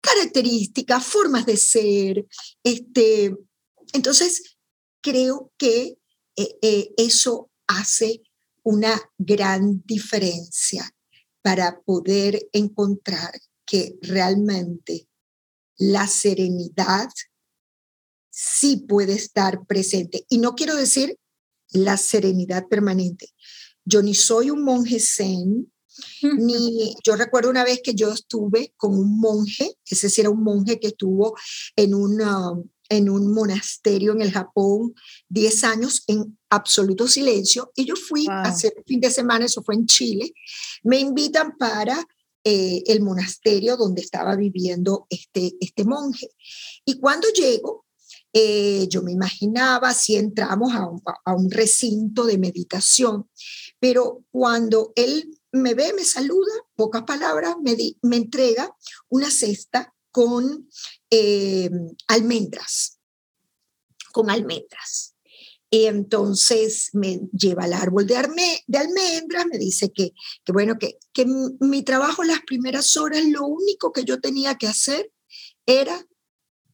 características, 0.00 1.06
formas 1.06 1.46
de 1.46 1.56
ser, 1.56 2.26
este, 2.64 3.36
entonces 3.92 4.56
creo 5.00 5.52
que 5.56 5.96
eh, 6.36 6.58
eh, 6.62 6.90
eso 6.96 7.50
hace 7.66 8.22
una 8.64 9.00
gran 9.18 9.82
diferencia 9.84 10.92
para 11.42 11.80
poder 11.82 12.48
encontrar 12.52 13.32
que 13.66 13.98
realmente 14.02 15.08
la 15.76 16.06
serenidad 16.06 17.08
sí 18.30 18.84
puede 18.88 19.14
estar 19.14 19.66
presente. 19.66 20.24
Y 20.28 20.38
no 20.38 20.54
quiero 20.54 20.74
decir 20.74 21.18
la 21.70 21.96
serenidad 21.96 22.66
permanente. 22.68 23.28
Yo 23.84 24.02
ni 24.02 24.14
soy 24.14 24.50
un 24.50 24.62
monje 24.62 25.00
zen, 25.00 25.72
ni 26.38 26.94
yo 27.04 27.16
recuerdo 27.16 27.50
una 27.50 27.64
vez 27.64 27.80
que 27.82 27.94
yo 27.94 28.12
estuve 28.12 28.72
con 28.76 28.96
un 28.96 29.18
monje, 29.20 29.76
ese 29.84 30.08
sí 30.08 30.20
era 30.20 30.30
un 30.30 30.42
monje 30.42 30.78
que 30.80 30.88
estuvo 30.88 31.36
en 31.76 31.94
una, 31.94 32.52
en 32.88 33.08
un 33.08 33.32
monasterio 33.32 34.12
en 34.12 34.22
el 34.22 34.32
Japón 34.32 34.94
10 35.28 35.64
años 35.64 36.04
en 36.06 36.38
absoluto 36.50 37.08
silencio. 37.08 37.72
Y 37.74 37.84
yo 37.84 37.94
fui 37.96 38.26
a 38.28 38.42
hacer 38.42 38.74
fin 38.86 39.00
de 39.00 39.10
semana, 39.10 39.46
eso 39.46 39.62
fue 39.62 39.74
en 39.74 39.86
Chile, 39.86 40.32
me 40.82 40.98
invitan 40.98 41.56
para 41.56 42.06
eh, 42.44 42.82
el 42.86 43.02
monasterio 43.02 43.76
donde 43.76 44.02
estaba 44.02 44.34
viviendo 44.36 45.06
este, 45.08 45.54
este 45.60 45.84
monje. 45.84 46.28
Y 46.84 46.98
cuando 46.98 47.28
llego, 47.28 47.86
eh, 48.32 48.86
yo 48.88 49.02
me 49.02 49.12
imaginaba 49.12 49.94
si 49.94 50.16
entramos 50.16 50.72
a 50.74 50.88
un, 50.88 51.02
a 51.24 51.34
un 51.34 51.50
recinto 51.50 52.24
de 52.24 52.38
meditación, 52.38 53.28
pero 53.78 54.24
cuando 54.30 54.92
él 54.96 55.38
me 55.52 55.74
ve, 55.74 55.92
me 55.92 56.04
saluda, 56.04 56.52
pocas 56.74 57.02
palabras, 57.02 57.56
me, 57.62 57.76
me 58.02 58.16
entrega 58.16 58.74
una 59.08 59.30
cesta 59.30 59.91
con 60.12 60.68
eh, 61.10 61.70
almendras, 62.06 63.00
con 64.12 64.30
almendras. 64.30 65.16
Y 65.70 65.86
entonces 65.86 66.90
me 66.92 67.22
lleva 67.32 67.64
al 67.64 67.72
árbol 67.72 68.06
de, 68.06 68.14
de 68.66 68.78
almendras, 68.78 69.46
me 69.50 69.56
dice 69.56 69.90
que, 69.90 70.12
que 70.44 70.52
bueno, 70.52 70.78
que, 70.78 70.98
que 71.14 71.24
mi 71.60 71.82
trabajo 71.82 72.22
las 72.24 72.40
primeras 72.42 72.94
horas, 72.98 73.24
lo 73.24 73.46
único 73.46 73.90
que 73.90 74.04
yo 74.04 74.20
tenía 74.20 74.56
que 74.56 74.66
hacer 74.66 75.10
era 75.64 76.06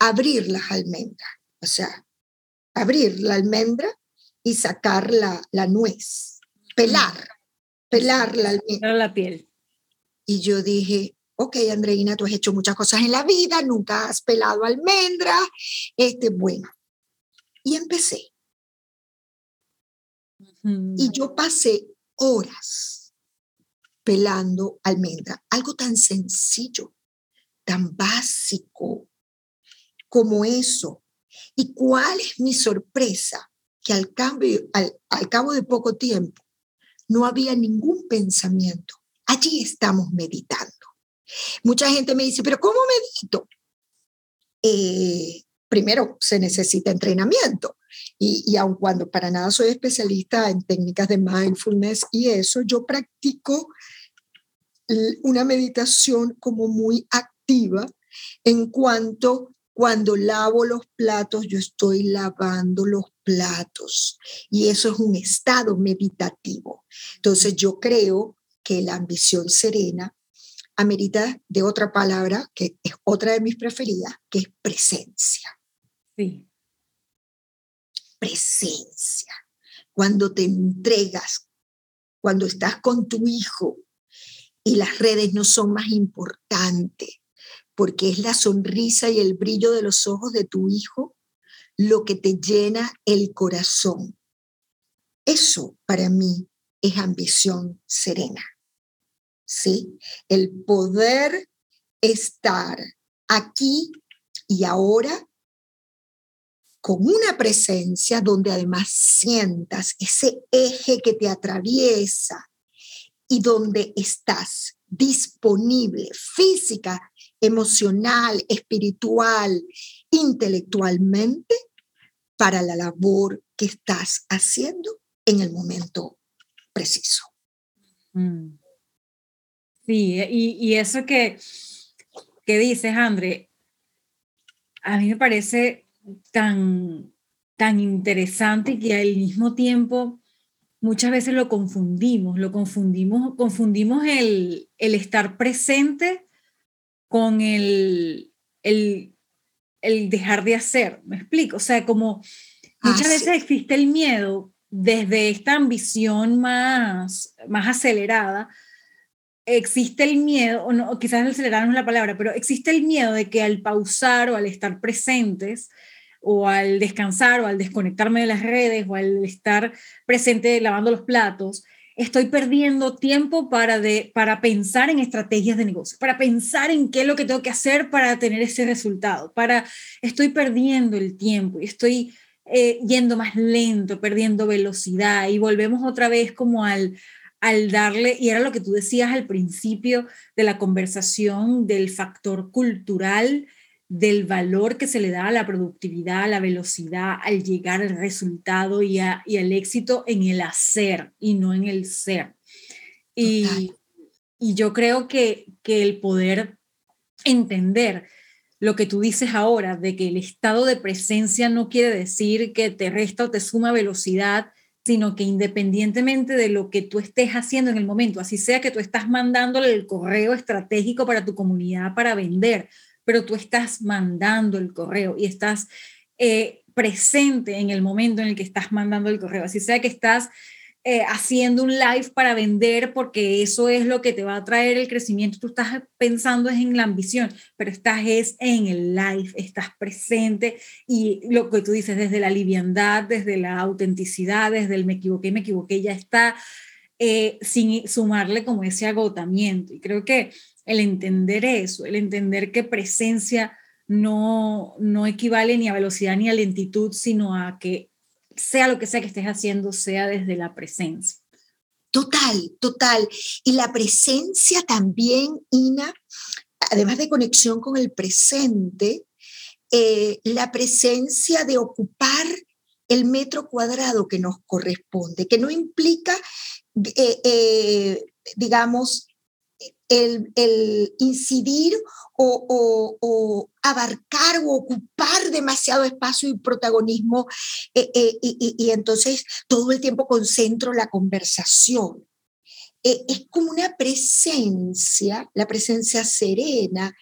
abrir 0.01 0.49
las 0.49 0.71
almendras, 0.73 1.31
o 1.61 1.67
sea, 1.67 2.05
abrir 2.75 3.21
la 3.21 3.35
almendra 3.35 3.89
y 4.43 4.55
sacar 4.55 5.13
la, 5.13 5.43
la 5.53 5.69
nuez, 5.69 6.41
pelar, 6.75 7.29
pelar 7.89 8.37
la 8.37 8.51
almendra. 8.51 8.95
La 8.95 9.15
piel. 9.15 9.49
Y 10.27 10.41
yo 10.41 10.63
dije, 10.63 11.18
ok, 11.41 11.57
Andreina, 11.71 12.17
tú 12.17 12.27
has 12.27 12.33
hecho 12.33 12.53
muchas 12.53 12.75
cosas 12.75 13.01
en 13.01 13.13
la 13.13 13.23
vida, 13.23 13.63
nunca 13.63 14.09
has 14.09 14.23
pelado 14.23 14.65
almendra, 14.65 15.39
este, 15.97 16.31
bueno. 16.31 16.69
Y 17.63 17.77
empecé. 17.77 18.33
Y 20.97 21.11
yo 21.13 21.35
pasé 21.35 21.87
horas 22.17 23.15
pelando 24.03 24.81
almendra, 24.83 25.43
algo 25.51 25.75
tan 25.75 25.97
sencillo, 25.97 26.95
tan 27.65 27.97
básico 27.97 29.09
como 30.09 30.45
eso. 30.45 31.05
¿Y 31.55 31.73
cuál 31.73 32.19
es 32.21 32.41
mi 32.41 32.53
sorpresa? 32.53 33.51
Que 33.83 33.93
al, 33.93 34.13
cambio, 34.13 34.61
al, 34.73 35.29
cabo 35.29 35.53
de 35.53 35.63
poco 35.63 35.97
tiempo 35.97 36.43
no 37.07 37.25
había 37.25 37.55
ningún 37.55 38.09
pensamiento. 38.09 38.97
Allí 39.27 39.63
estamos 39.63 40.11
meditando. 40.13 40.78
Mucha 41.63 41.91
gente 41.91 42.15
me 42.15 42.25
dice, 42.25 42.43
pero 42.43 42.59
¿cómo 42.59 42.79
medito? 42.89 43.49
Eh, 44.63 45.43
primero, 45.69 46.17
se 46.21 46.39
necesita 46.39 46.91
entrenamiento. 46.91 47.77
Y, 48.19 48.45
y 48.47 48.57
aun 48.57 48.75
cuando 48.75 49.11
para 49.11 49.31
nada 49.31 49.51
soy 49.51 49.69
especialista 49.69 50.51
en 50.51 50.63
técnicas 50.63 51.09
de 51.09 51.19
mindfulness 51.19 52.05
y 52.13 52.29
eso, 52.29 52.63
yo 52.63 52.85
practico 52.85 53.69
una 55.23 55.45
meditación 55.45 56.35
como 56.41 56.69
muy 56.69 57.07
activa 57.11 57.87
en 58.45 58.71
cuanto 58.71 59.55
cuando 59.79 60.17
lavo 60.17 60.65
los 60.65 60.81
platos, 60.97 61.47
yo 61.47 61.59
estoy 61.59 62.03
lavando 62.03 62.85
los 62.85 63.05
platos 63.23 64.19
y 64.51 64.69
eso 64.69 64.91
es 64.91 64.99
un 64.99 65.15
estado 65.15 65.77
meditativo. 65.77 66.85
Entonces 67.17 67.55
yo 67.55 67.79
creo 67.79 68.37
que 68.65 68.83
la 68.83 68.97
ambición 68.97 69.49
serena 69.49 70.17
amerita 70.79 71.41
de 71.49 71.63
otra 71.65 71.93
palabra 71.93 72.51
que 72.55 72.79
es 72.83 72.95
otra 73.03 73.33
de 73.33 73.41
mis 73.41 73.57
preferidas, 73.57 74.15
que 74.31 74.39
es 74.39 74.53
presencia. 74.63 75.51
Sí. 76.17 76.49
Presencia. 78.19 79.35
Cuando 79.93 80.33
te 80.33 80.45
entregas, 80.45 81.49
cuando 82.21 82.47
estás 82.47 82.81
con 82.81 83.09
tu 83.09 83.27
hijo 83.27 83.79
y 84.63 84.77
las 84.77 85.01
redes 85.01 85.35
no 85.35 85.43
son 85.43 85.73
más 85.73 85.89
importantes, 85.89 87.21
porque 87.75 88.11
es 88.11 88.21
la 88.21 88.35
sonrisa 88.35 89.11
y 89.11 89.19
el 89.19 89.35
brillo 89.35 89.73
de 89.73 89.83
los 89.83 90.07
ojos 90.07 90.33
de 90.33 90.45
tu 90.45 90.69
hijo 90.69 91.17
lo 91.77 92.05
que 92.05 92.15
te 92.15 92.35
llena 92.35 92.93
el 93.05 93.33
corazón. 93.35 94.17
Eso 95.25 95.77
para 95.87 96.09
mí 96.09 96.49
es 96.83 96.99
ambición 96.99 97.81
serena. 97.87 98.43
¿Sí? 99.51 99.99
El 100.29 100.51
poder 100.67 101.49
estar 102.03 102.79
aquí 103.29 103.91
y 104.47 104.65
ahora 104.65 105.27
con 106.83 106.99
una 107.01 107.37
presencia 107.39 108.21
donde 108.21 108.53
además 108.53 108.89
sientas 108.91 109.95
ese 109.99 110.45
eje 110.53 110.99
que 110.99 111.15
te 111.15 111.29
atraviesa 111.29 112.51
y 113.27 113.41
donde 113.41 113.93
estás 113.97 114.77
disponible 114.87 116.09
física 116.13 117.01
emocional, 117.41 118.45
espiritual, 118.49 119.63
intelectualmente 120.11 121.57
para 122.37 122.61
la 122.63 122.77
labor 122.77 123.43
que 123.57 123.65
estás 123.65 124.27
haciendo 124.29 125.01
en 125.25 125.41
el 125.41 125.53
momento 125.53 126.19
preciso. 126.73 127.25
Mm. 128.13 128.59
Sí, 129.89 130.23
y, 130.29 130.75
eso 130.75 131.07
que, 131.07 131.39
que 132.45 132.59
dices, 132.59 132.95
André, 132.95 133.51
a 134.83 134.99
mí 134.99 135.09
me 135.09 135.17
parece 135.17 135.89
tan, 136.31 137.15
tan 137.57 137.81
interesante 137.81 138.73
y 138.73 138.81
que 138.81 138.95
al 138.95 139.17
mismo 139.17 139.55
tiempo 139.55 140.21
muchas 140.83 141.11
veces 141.11 141.33
lo 141.33 141.49
confundimos, 141.49 142.39
lo 142.39 142.53
confundimos, 142.53 143.35
confundimos 143.35 144.05
el, 144.05 144.69
el 144.77 144.95
estar 144.95 145.39
presente 145.39 146.29
con 147.09 147.41
el, 147.41 148.35
el, 148.63 149.17
el 149.81 150.11
dejar 150.11 150.45
de 150.45 150.55
hacer, 150.55 151.01
¿me 151.07 151.17
explico? 151.17 151.57
O 151.57 151.61
sea, 151.61 151.87
como 151.87 152.23
muchas 152.83 153.07
ah, 153.07 153.09
veces 153.09 153.29
existe 153.29 153.75
el 153.75 153.87
miedo 153.87 154.53
desde 154.69 155.31
esta 155.31 155.55
ambición 155.55 156.39
más, 156.43 157.35
más 157.49 157.69
acelerada, 157.69 158.51
existe 159.57 160.05
el 160.05 160.19
miedo, 160.19 160.65
o 160.65 160.73
no, 160.73 160.99
quizás 160.99 161.27
es 161.27 161.39
la 161.39 161.85
palabra, 161.85 162.17
pero 162.17 162.33
existe 162.33 162.71
el 162.71 162.83
miedo 162.83 163.13
de 163.13 163.31
que 163.31 163.43
al 163.43 163.61
pausar 163.61 164.31
o 164.31 164.37
al 164.37 164.47
estar 164.47 164.81
presentes, 164.81 165.71
o 166.21 166.49
al 166.49 166.79
descansar, 166.79 167.41
o 167.41 167.47
al 167.47 167.59
desconectarme 167.59 168.21
de 168.21 168.27
las 168.27 168.43
redes, 168.43 168.87
o 168.89 168.95
al 168.95 169.25
estar 169.25 169.73
presente 170.07 170.61
lavando 170.61 170.91
los 170.91 171.03
platos, 171.03 171.65
estoy 171.97 172.27
perdiendo 172.27 172.95
tiempo 172.97 173.49
para, 173.49 173.81
de, 173.81 174.13
para 174.15 174.41
pensar 174.41 174.89
en 174.89 175.01
estrategias 175.01 175.57
de 175.57 175.65
negocio, 175.65 175.99
para 175.99 176.17
pensar 176.17 176.71
en 176.71 176.91
qué 176.91 177.01
es 177.01 177.07
lo 177.07 177.17
que 177.17 177.25
tengo 177.25 177.43
que 177.43 177.51
hacer 177.51 177.91
para 177.91 178.19
tener 178.19 178.41
ese 178.41 178.65
resultado, 178.65 179.33
para, 179.33 179.65
estoy 180.01 180.29
perdiendo 180.29 180.97
el 180.97 181.17
tiempo 181.17 181.61
y 181.61 181.65
estoy 181.65 182.15
eh, 182.47 182.79
yendo 182.87 183.17
más 183.17 183.35
lento, 183.35 184.01
perdiendo 184.01 184.47
velocidad 184.47 185.29
y 185.29 185.39
volvemos 185.39 185.83
otra 185.83 186.09
vez 186.09 186.33
como 186.33 186.65
al, 186.65 186.97
al 187.41 187.71
darle, 187.71 188.17
y 188.19 188.31
era 188.31 188.41
lo 188.41 188.53
que 188.53 188.61
tú 188.61 188.73
decías 188.73 189.13
al 189.13 189.27
principio 189.27 190.07
de 190.37 190.45
la 190.45 190.59
conversación 190.59 191.67
del 191.67 191.89
factor 191.91 192.51
cultural 192.51 193.47
del 193.89 194.27
valor 194.27 194.77
que 194.77 194.87
se 194.87 195.01
le 195.01 195.11
da 195.11 195.29
a 195.29 195.33
la 195.33 195.47
productividad, 195.47 196.25
a 196.25 196.29
la 196.29 196.41
velocidad, 196.41 197.17
al 197.23 197.43
llegar 197.43 197.81
al 197.81 197.97
resultado 197.97 198.83
y, 198.83 198.99
al 198.99 199.53
éxito 199.53 200.05
en 200.07 200.25
el 200.25 200.43
hacer 200.43 201.13
y 201.19 201.35
no 201.35 201.55
en 201.55 201.65
el 201.65 201.87
ser. 201.87 202.35
Y, 203.15 203.73
yo 204.41 204.73
creo 204.73 205.09
que, 205.09 205.47
que 205.65 205.83
el 205.83 205.99
poder 205.99 206.59
entender 207.25 208.07
lo 208.61 208.77
que 208.77 208.87
tú 208.87 209.01
dices 209.01 209.35
ahora, 209.35 209.77
de 209.77 209.97
que 209.97 210.07
el 210.07 210.17
estado 210.17 210.65
de 210.65 210.77
presencia 210.77 211.49
no 211.49 211.69
quiere 211.69 211.97
decir 211.97 212.53
que 212.53 212.71
te 212.71 212.89
resta 212.89 213.25
o 213.25 213.31
te 213.33 213.41
suma 213.41 213.73
velocidad, 213.73 214.53
sino 214.89 215.15
que 215.15 215.23
independientemente 215.23 216.35
de 216.35 216.49
lo 216.49 216.71
que 216.71 216.81
tú 216.81 216.99
estés 216.99 217.33
haciendo 217.33 217.71
en 217.71 217.77
el 217.77 217.85
momento, 217.85 218.21
así 218.21 218.39
sea 218.39 218.63
que 218.63 218.71
tú 218.71 218.79
estás 218.79 219.07
mandándole 219.07 219.71
el 219.75 219.85
correo 219.85 220.33
estratégico 220.33 221.05
para 221.05 221.27
tu 221.27 221.35
comunidad 221.35 221.95
para 221.95 222.15
vender, 222.15 222.71
pero 223.05 223.27
tú 223.27 223.35
estás 223.35 223.83
mandando 223.83 224.57
el 224.57 224.73
correo 224.73 225.15
y 225.19 225.27
estás 225.27 225.69
eh, 226.17 226.63
presente 226.73 227.59
en 227.59 227.69
el 227.69 227.83
momento 227.83 228.23
en 228.23 228.29
el 228.29 228.35
que 228.35 228.43
estás 228.43 228.73
mandando 228.73 229.11
el 229.11 229.19
correo. 229.19 229.45
Así 229.45 229.61
sea 229.61 229.79
que 229.79 229.89
estás 229.89 230.31
eh, 230.91 231.03
haciendo 231.07 231.65
un 231.65 231.69
live 231.69 232.09
para 232.15 232.33
vender 232.33 232.95
porque 232.95 233.43
eso 233.43 233.69
es 233.69 233.85
lo 233.85 234.01
que 234.01 234.15
te 234.15 234.25
va 234.25 234.37
a 234.37 234.45
traer 234.45 234.79
el 234.79 234.89
crecimiento. 234.89 235.37
Tú 235.39 235.49
estás 235.49 235.83
pensando 235.99 236.49
en 236.49 236.75
la 236.79 236.85
ambición, 236.85 237.29
pero 237.59 237.71
estás 237.71 238.07
es 238.07 238.37
en 238.39 238.69
el 238.69 238.95
live, 238.95 239.31
estás 239.35 239.67
presente 239.79 240.57
y 240.87 241.21
lo 241.29 241.51
que 241.51 241.61
tú 241.61 241.73
dices 241.73 241.95
desde 241.95 242.21
la 242.21 242.31
liviandad, 242.31 243.03
desde 243.03 243.37
la 243.37 243.59
autenticidad, 243.59 244.51
desde 244.51 244.77
el 244.77 244.87
me 244.87 244.95
equivoqué, 244.95 245.31
me 245.31 245.41
equivoqué, 245.41 245.83
ya 245.83 245.93
está 245.93 246.35
eh, 246.99 247.37
sin 247.43 247.87
sumarle 247.87 248.47
como 248.47 248.65
ese 248.65 248.87
agotamiento. 248.87 249.75
Y 249.75 249.81
creo 249.81 250.07
que 250.07 250.31
el 250.65 250.81
entender 250.81 251.45
eso, 251.45 251.85
el 251.85 251.97
entender 251.97 252.51
que 252.51 252.65
presencia 252.65 253.59
no, 253.89 254.75
no 254.79 255.07
equivale 255.07 255.59
ni 255.59 255.69
a 255.69 255.75
velocidad 255.75 256.17
ni 256.17 256.31
a 256.31 256.33
lentitud, 256.33 256.93
sino 256.93 257.35
a 257.35 257.59
que 257.59 257.91
sea 258.39 258.69
lo 258.69 258.79
que 258.79 258.87
sea 258.87 259.01
que 259.01 259.07
estés 259.07 259.27
haciendo, 259.27 259.73
sea 259.73 260.07
desde 260.07 260.37
la 260.37 260.55
presencia. 260.55 261.19
Total, 261.91 262.53
total. 262.61 263.09
Y 263.45 263.53
la 263.53 263.73
presencia 263.73 264.63
también, 264.63 265.39
Ina, 265.51 265.93
además 266.71 266.99
de 266.99 267.09
conexión 267.09 267.61
con 267.61 267.77
el 267.77 267.91
presente, 267.93 269.05
eh, 269.71 270.21
la 270.25 270.53
presencia 270.53 271.45
de 271.45 271.59
ocupar 271.59 272.27
el 272.89 273.05
metro 273.05 273.49
cuadrado 273.49 274.09
que 274.09 274.19
nos 274.19 274.37
corresponde, 274.47 275.27
que 275.27 275.39
no 275.39 275.51
implica 275.51 276.17
eh, 276.85 277.21
eh, 277.25 278.05
digamos, 278.37 279.08
el, 279.89 280.95
incidir 280.99 281.75
o, 282.17 283.51
abarcar 283.63 284.43
o 284.45 284.55
ocupar 284.55 285.31
demasiado 285.31 285.85
espacio 285.85 286.29
y 286.29 286.39
protagonismo 286.39 287.27
y, 287.75 288.71
entonces 288.71 289.25
todo 289.47 289.73
el 289.73 289.81
tiempo 289.81 290.07
concentro 290.07 290.73
la 290.73 290.89
conversación. 290.89 292.07
es 292.83 293.27
como 293.31 293.51
una 293.51 293.77
presencia, 293.77 295.31
la 295.35 295.47
presencia 295.47 296.05
serena, 296.05 296.95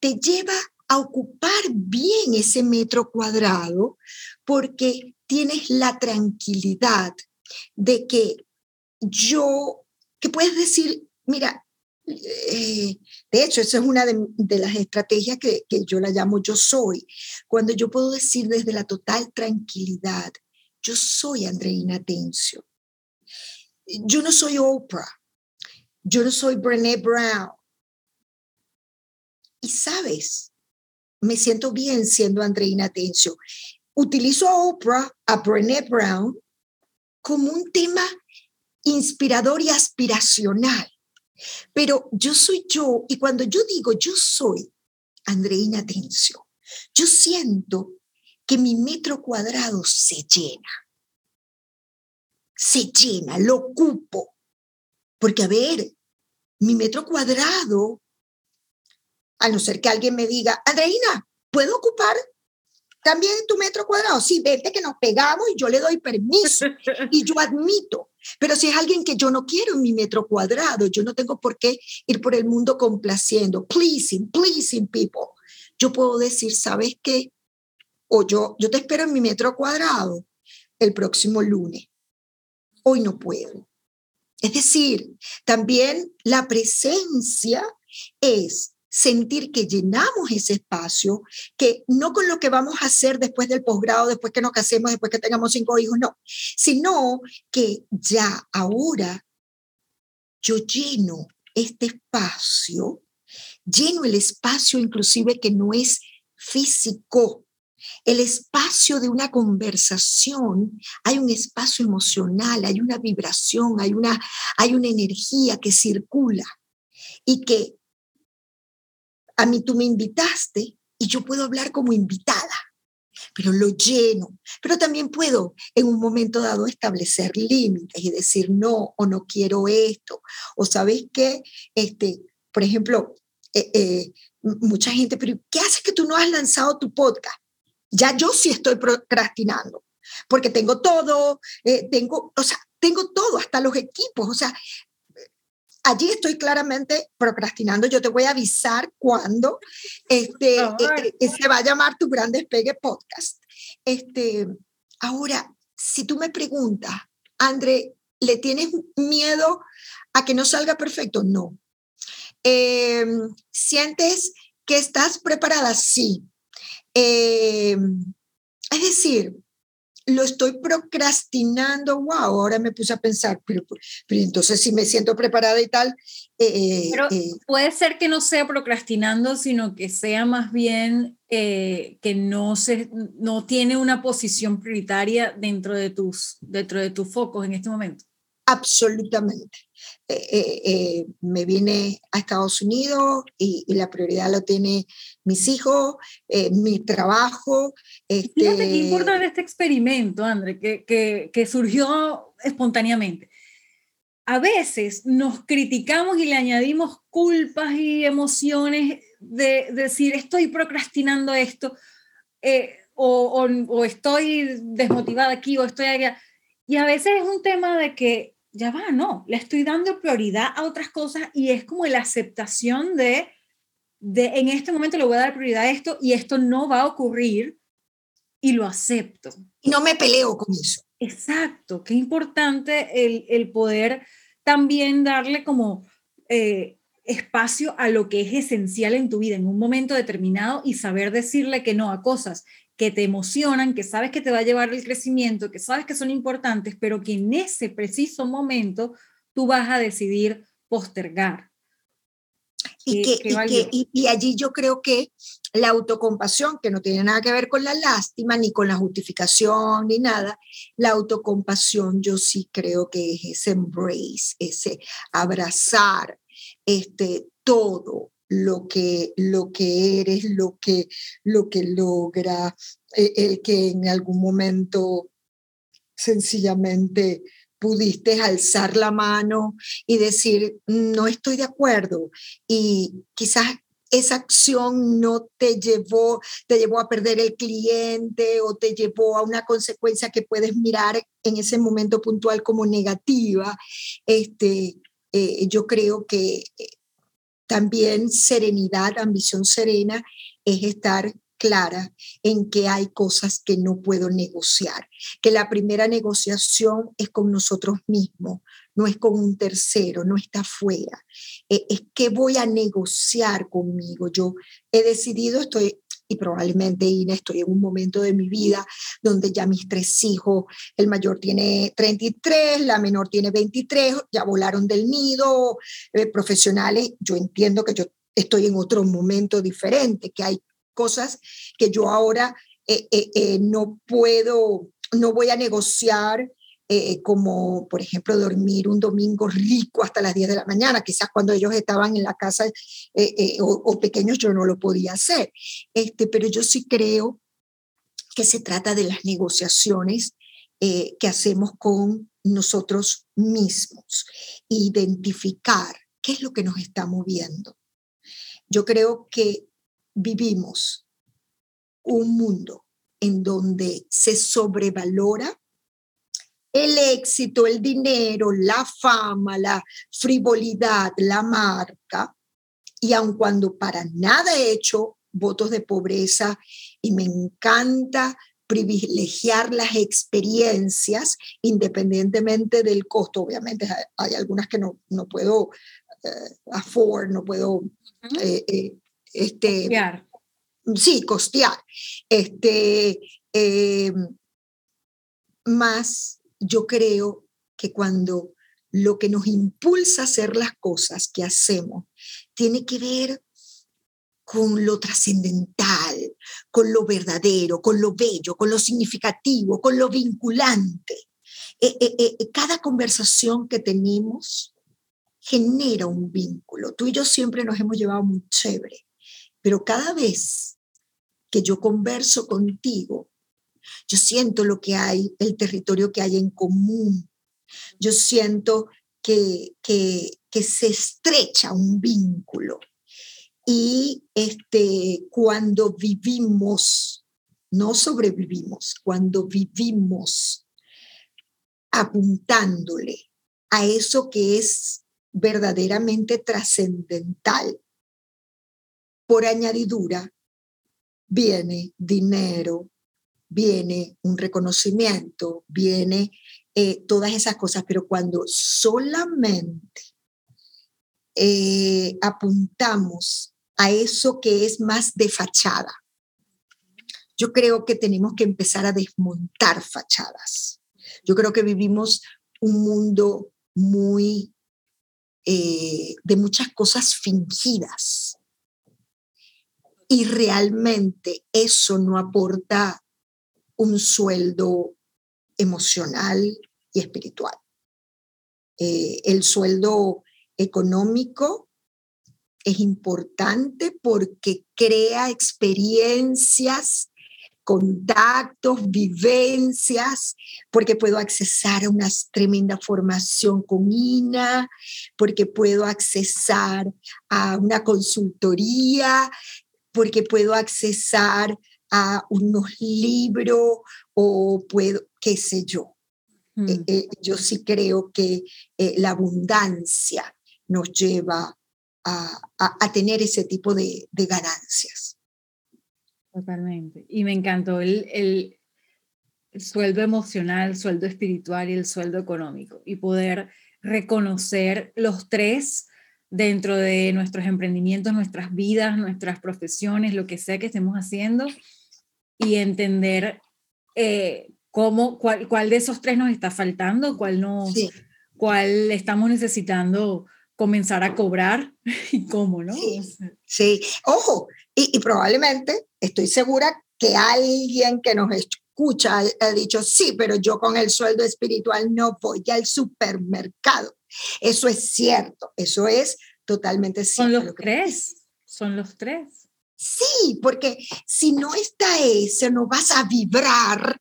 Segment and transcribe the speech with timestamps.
[0.00, 0.54] te lleva
[0.88, 3.96] a ocupar bien ese metro cuadrado
[4.44, 7.14] porque tienes la tranquilidad
[7.74, 8.36] de que
[9.00, 9.84] yo,
[10.20, 11.63] que puedes decir, mira,
[12.06, 12.98] eh,
[13.30, 17.06] de hecho, esa es una de, las estrategias que, que, yo la llamo yo soy,
[17.48, 20.32] cuando yo puedo decir desde la total tranquilidad,
[20.82, 22.66] yo soy Andreina Tencio.
[23.86, 25.08] Yo no soy Oprah,
[26.02, 27.50] yo no soy Brené Brown.
[29.60, 30.52] Y sabes,
[31.22, 33.36] me siento bien siendo Andreina Tencio.
[33.94, 36.38] Utilizo a Oprah, a Brené Brown,
[37.22, 38.04] como un tema
[38.82, 40.93] inspirador y aspiracional.
[41.72, 44.72] Pero yo soy yo, y cuando yo digo yo soy
[45.26, 46.46] Andreina Tencio,
[46.94, 47.92] yo siento
[48.46, 50.68] que mi metro cuadrado se llena.
[52.54, 54.34] Se llena, lo ocupo.
[55.18, 55.92] Porque, a ver,
[56.60, 58.00] mi metro cuadrado,
[59.38, 62.16] a no ser que alguien me diga, Andreina, ¿puedo ocupar
[63.02, 64.20] también tu metro cuadrado?
[64.20, 66.66] Sí, vete que nos pegamos y yo le doy permiso
[67.10, 70.86] y yo admito pero si es alguien que yo no quiero en mi metro cuadrado,
[70.86, 75.28] yo no tengo por qué ir por el mundo complaciendo, pleasing, pleasing people.
[75.78, 77.32] Yo puedo decir, ¿sabes qué?
[78.08, 80.24] O yo, yo te espero en mi metro cuadrado
[80.78, 81.88] el próximo lunes.
[82.82, 83.68] Hoy no puedo.
[84.40, 87.64] Es decir, también la presencia
[88.20, 91.22] es sentir que llenamos ese espacio,
[91.56, 94.92] que no con lo que vamos a hacer después del posgrado, después que nos casemos,
[94.92, 97.20] después que tengamos cinco hijos, no, sino
[97.50, 99.26] que ya ahora
[100.40, 101.26] yo lleno
[101.56, 103.02] este espacio,
[103.64, 106.00] lleno el espacio inclusive que no es
[106.36, 107.46] físico,
[108.04, 114.20] el espacio de una conversación, hay un espacio emocional, hay una vibración, hay una,
[114.56, 116.44] hay una energía que circula
[117.24, 117.74] y que
[119.36, 122.54] a mí tú me invitaste y yo puedo hablar como invitada,
[123.34, 124.38] pero lo lleno.
[124.62, 129.66] Pero también puedo en un momento dado establecer límites y decir no o no quiero
[129.68, 130.22] esto.
[130.56, 131.42] O sabes qué,
[131.74, 132.20] este,
[132.52, 133.14] por ejemplo,
[133.52, 134.12] eh, eh,
[134.42, 137.38] mucha gente, pero ¿qué haces que tú no has lanzado tu podcast?
[137.90, 139.84] Ya yo sí estoy procrastinando,
[140.28, 144.52] porque tengo todo, eh, tengo, o sea, tengo todo, hasta los equipos, o sea,
[145.84, 147.86] allí estoy claramente procrastinando.
[147.86, 149.60] Yo te voy a avisar cuando
[150.08, 153.42] este, eh, eh, se va a llamar tu gran despegue podcast.
[153.84, 154.48] Este,
[155.00, 156.94] ahora, si tú me preguntas,
[157.38, 159.60] André, ¿le tienes miedo
[160.14, 161.22] a que no salga perfecto?
[161.22, 161.56] No.
[162.42, 164.32] Em, ¿Sientes
[164.64, 165.74] que estás preparada?
[165.74, 166.24] Sí.
[166.94, 168.14] Em,
[168.70, 169.34] es decir,
[170.06, 173.64] lo estoy procrastinando, wow, ahora me puse a pensar, pero,
[174.06, 175.94] pero entonces si me siento preparada y tal.
[176.38, 181.98] Eh, pero eh, puede ser que no sea procrastinando, sino que sea más bien eh,
[182.02, 187.44] que no, se, no tiene una posición prioritaria dentro de, tus, dentro de tus focos
[187.46, 188.04] en este momento.
[188.46, 189.63] Absolutamente.
[190.06, 194.86] Eh, eh, eh, me vine a Estados Unidos y, la prioridad lo tiene
[195.24, 195.96] mis hijos,
[196.52, 197.74] mi trabajo.
[198.06, 198.32] Este...
[198.34, 203.30] Fíjate qué importante este experimento, André, que, que, que surgió espontáneamente.
[204.26, 211.76] A veces nos criticamos y le añadimos culpas y emociones de, decir estoy procrastinando esto
[212.94, 216.20] o, o, o estoy desmotivada aquí o estoy allá.
[216.66, 220.48] Y a veces es un tema de que ya va, no, le estoy dando prioridad
[220.54, 223.28] a otras cosas y es como la aceptación de,
[223.98, 226.82] de en este momento le voy a dar prioridad a esto y esto no va
[226.82, 227.58] a ocurrir
[228.40, 229.30] y lo acepto.
[229.60, 230.82] Y no me peleo con eso.
[231.00, 234.06] Exacto, qué importante el, el poder
[234.44, 235.86] también darle como
[236.28, 240.74] eh, espacio a lo que es esencial en tu vida en un momento determinado y
[240.74, 242.44] saber decirle que no a cosas
[242.76, 245.94] que te emocionan, que sabes que te va a llevar el crecimiento, que sabes que
[245.94, 248.94] son importantes, pero que en ese preciso momento
[249.32, 251.50] tú vas a decidir postergar.
[252.86, 255.12] Y, que, y, allí yo creo que
[255.54, 259.86] la autocompasión, que no tiene nada que ver con la lástima, ni con la justificación,
[259.86, 260.38] ni nada,
[260.76, 264.78] la autocompasión yo sí creo que es ese embrace, ese
[265.12, 266.18] abrazar
[266.66, 270.88] este, todo, lo que, lo que eres, lo que,
[271.22, 272.56] lo que logra,
[272.96, 275.10] eh, el que en algún momento
[275.96, 277.22] sencillamente
[277.58, 279.56] pudiste alzar la mano
[279.86, 282.10] y decir, no estoy de acuerdo.
[282.46, 283.46] Y quizás
[283.90, 289.22] esa acción no te llevó, te llevó a perder el cliente o te llevó a
[289.22, 293.56] una consecuencia que puedes mirar en ese momento puntual como negativa,
[294.04, 294.74] este,
[295.12, 296.66] eh, yo creo que eh,
[297.46, 300.02] también serenidad, ambición serena,
[300.44, 301.92] es estar clara
[302.22, 304.88] en que hay cosas que no puedo negociar,
[305.20, 308.40] que la primera negociación es con nosotros mismos,
[308.74, 311.04] no es con un tercero, no está fuera.
[311.48, 314.08] Eh, es que voy a negociar conmigo.
[314.10, 314.34] Yo
[314.72, 315.80] he decidido, estoy
[316.14, 318.66] y probablemente Ina, estoy en un momento de mi vida
[319.02, 320.44] donde ya mis tres hijos,
[320.76, 325.58] el mayor tiene 33, la menor tiene 23, ya volaron del nido,
[325.92, 327.84] eh, profesionales, yo entiendo que yo
[328.14, 330.38] estoy en otro momento diferente, que hay
[330.72, 331.20] cosas
[331.58, 332.34] que yo ahora
[332.66, 336.30] eh, eh, no puedo, no voy a negociar
[336.66, 341.08] eh, como por ejemplo dormir un domingo rico hasta las 10 de la mañana, quizás
[341.12, 342.52] cuando ellos estaban en la casa eh,
[342.94, 345.30] eh, o, pequeños yo no lo podía hacer,
[345.74, 347.20] este, pero yo sí creo
[348.16, 350.14] que se trata de las negociaciones
[350.58, 354.06] que hacemos con nosotros mismos,
[354.48, 357.58] identificar qué es lo que nos está moviendo.
[358.48, 359.46] Yo creo que
[359.94, 360.86] vivimos
[361.82, 362.64] un mundo
[363.00, 365.38] en donde se sobrevalora
[366.54, 372.16] el éxito, el dinero, la fama, la frivolidad, la marca,
[372.80, 376.38] y aun cuando para nada he hecho votos de pobreza
[376.80, 383.22] y me encanta privilegiar las experiencias independientemente del costo.
[383.22, 387.62] Obviamente hay, algunas que no, no puedo uh, afford, no puedo
[388.20, 388.74] eh, eh,
[389.12, 390.06] este, costear.
[390.76, 391.58] Sí, costear.
[392.08, 393.00] Este,
[395.46, 397.26] más yo creo
[397.56, 398.32] que cuando
[398.70, 401.84] lo que nos impulsa a hacer las cosas que hacemos
[402.34, 403.22] tiene que ver
[404.24, 406.16] con lo trascendental,
[406.50, 410.94] con lo verdadero, con lo bello, con lo significativo, con lo vinculante.
[411.60, 414.54] Eh, eh, eh, cada conversación que tenemos
[415.20, 416.74] genera un vínculo.
[416.74, 418.86] Tú y yo siempre nos hemos llevado muy chévere,
[419.40, 420.58] pero cada vez
[421.30, 423.10] que yo converso contigo,
[423.88, 427.08] yo siento lo que hay, el territorio que hay en común.
[427.78, 428.68] Yo siento
[429.02, 430.10] que, que,
[430.42, 432.58] se estrecha un vínculo.
[433.46, 437.06] Y este, cuando vivimos,
[437.50, 440.46] no sobrevivimos, cuando vivimos
[441.70, 443.10] apuntándole
[443.50, 447.60] a eso que es verdaderamente trascendental,
[449.06, 450.12] por añadidura,
[451.06, 452.70] viene dinero,
[453.34, 456.12] viene un reconocimiento, viene
[456.54, 459.82] eh, todas esas cosas, pero cuando solamente
[461.16, 465.72] eh, apuntamos a eso que es más de fachada,
[467.16, 470.60] yo creo que tenemos que empezar a desmontar fachadas.
[471.04, 472.02] Yo creo que vivimos
[472.40, 474.32] un mundo muy
[475.26, 478.16] eh, de muchas cosas fingidas.
[479.88, 482.83] Y realmente eso no aporta
[483.56, 484.74] un sueldo
[485.36, 486.22] emocional
[486.72, 487.34] y espiritual.
[488.58, 490.04] Eh, el sueldo
[490.36, 491.48] económico
[492.44, 496.90] es importante porque crea experiencias,
[497.42, 500.16] contactos, vivencias,
[500.50, 504.48] porque puedo accesar a una tremenda formación con INA,
[504.96, 506.66] porque puedo accesar
[507.08, 509.10] a una consultoría,
[509.72, 511.36] porque puedo accesar
[511.76, 513.58] a unos libros
[513.94, 515.74] o puedo, qué sé yo.
[516.36, 516.48] Mm.
[516.48, 518.22] Eh, eh, yo sí creo que
[518.56, 520.04] eh, la abundancia
[520.46, 521.36] nos lleva
[521.84, 524.98] a, a, tener ese tipo de, de, ganancias.
[526.12, 526.86] Totalmente.
[526.88, 528.38] Y me encantó el, el,
[529.32, 532.62] el sueldo emocional, el sueldo espiritual y el sueldo económico.
[532.64, 535.66] Y poder reconocer los tres
[536.08, 541.26] dentro de nuestros emprendimientos, nuestras vidas, nuestras profesiones, lo que sea que estemos haciendo,
[542.18, 543.20] y entender
[543.74, 547.46] eh, cómo, cuál, cuál, de esos tres nos está faltando, cuál, no,
[548.16, 550.06] cuál estamos necesitando
[550.36, 551.52] comenzar a cobrar
[551.92, 552.54] y cómo, ¿no?
[553.24, 560.16] Sí, ojo, y, probablemente estoy segura que alguien que nos escucha ha dicho, sí, pero
[560.16, 563.76] yo con el sueldo espiritual no voy al supermercado.
[564.20, 567.16] Eso es cierto, eso es totalmente cierto.
[567.16, 569.23] Son los tres, son los tres.
[569.64, 573.80] Sí, porque si no está ese, no vas a vibrar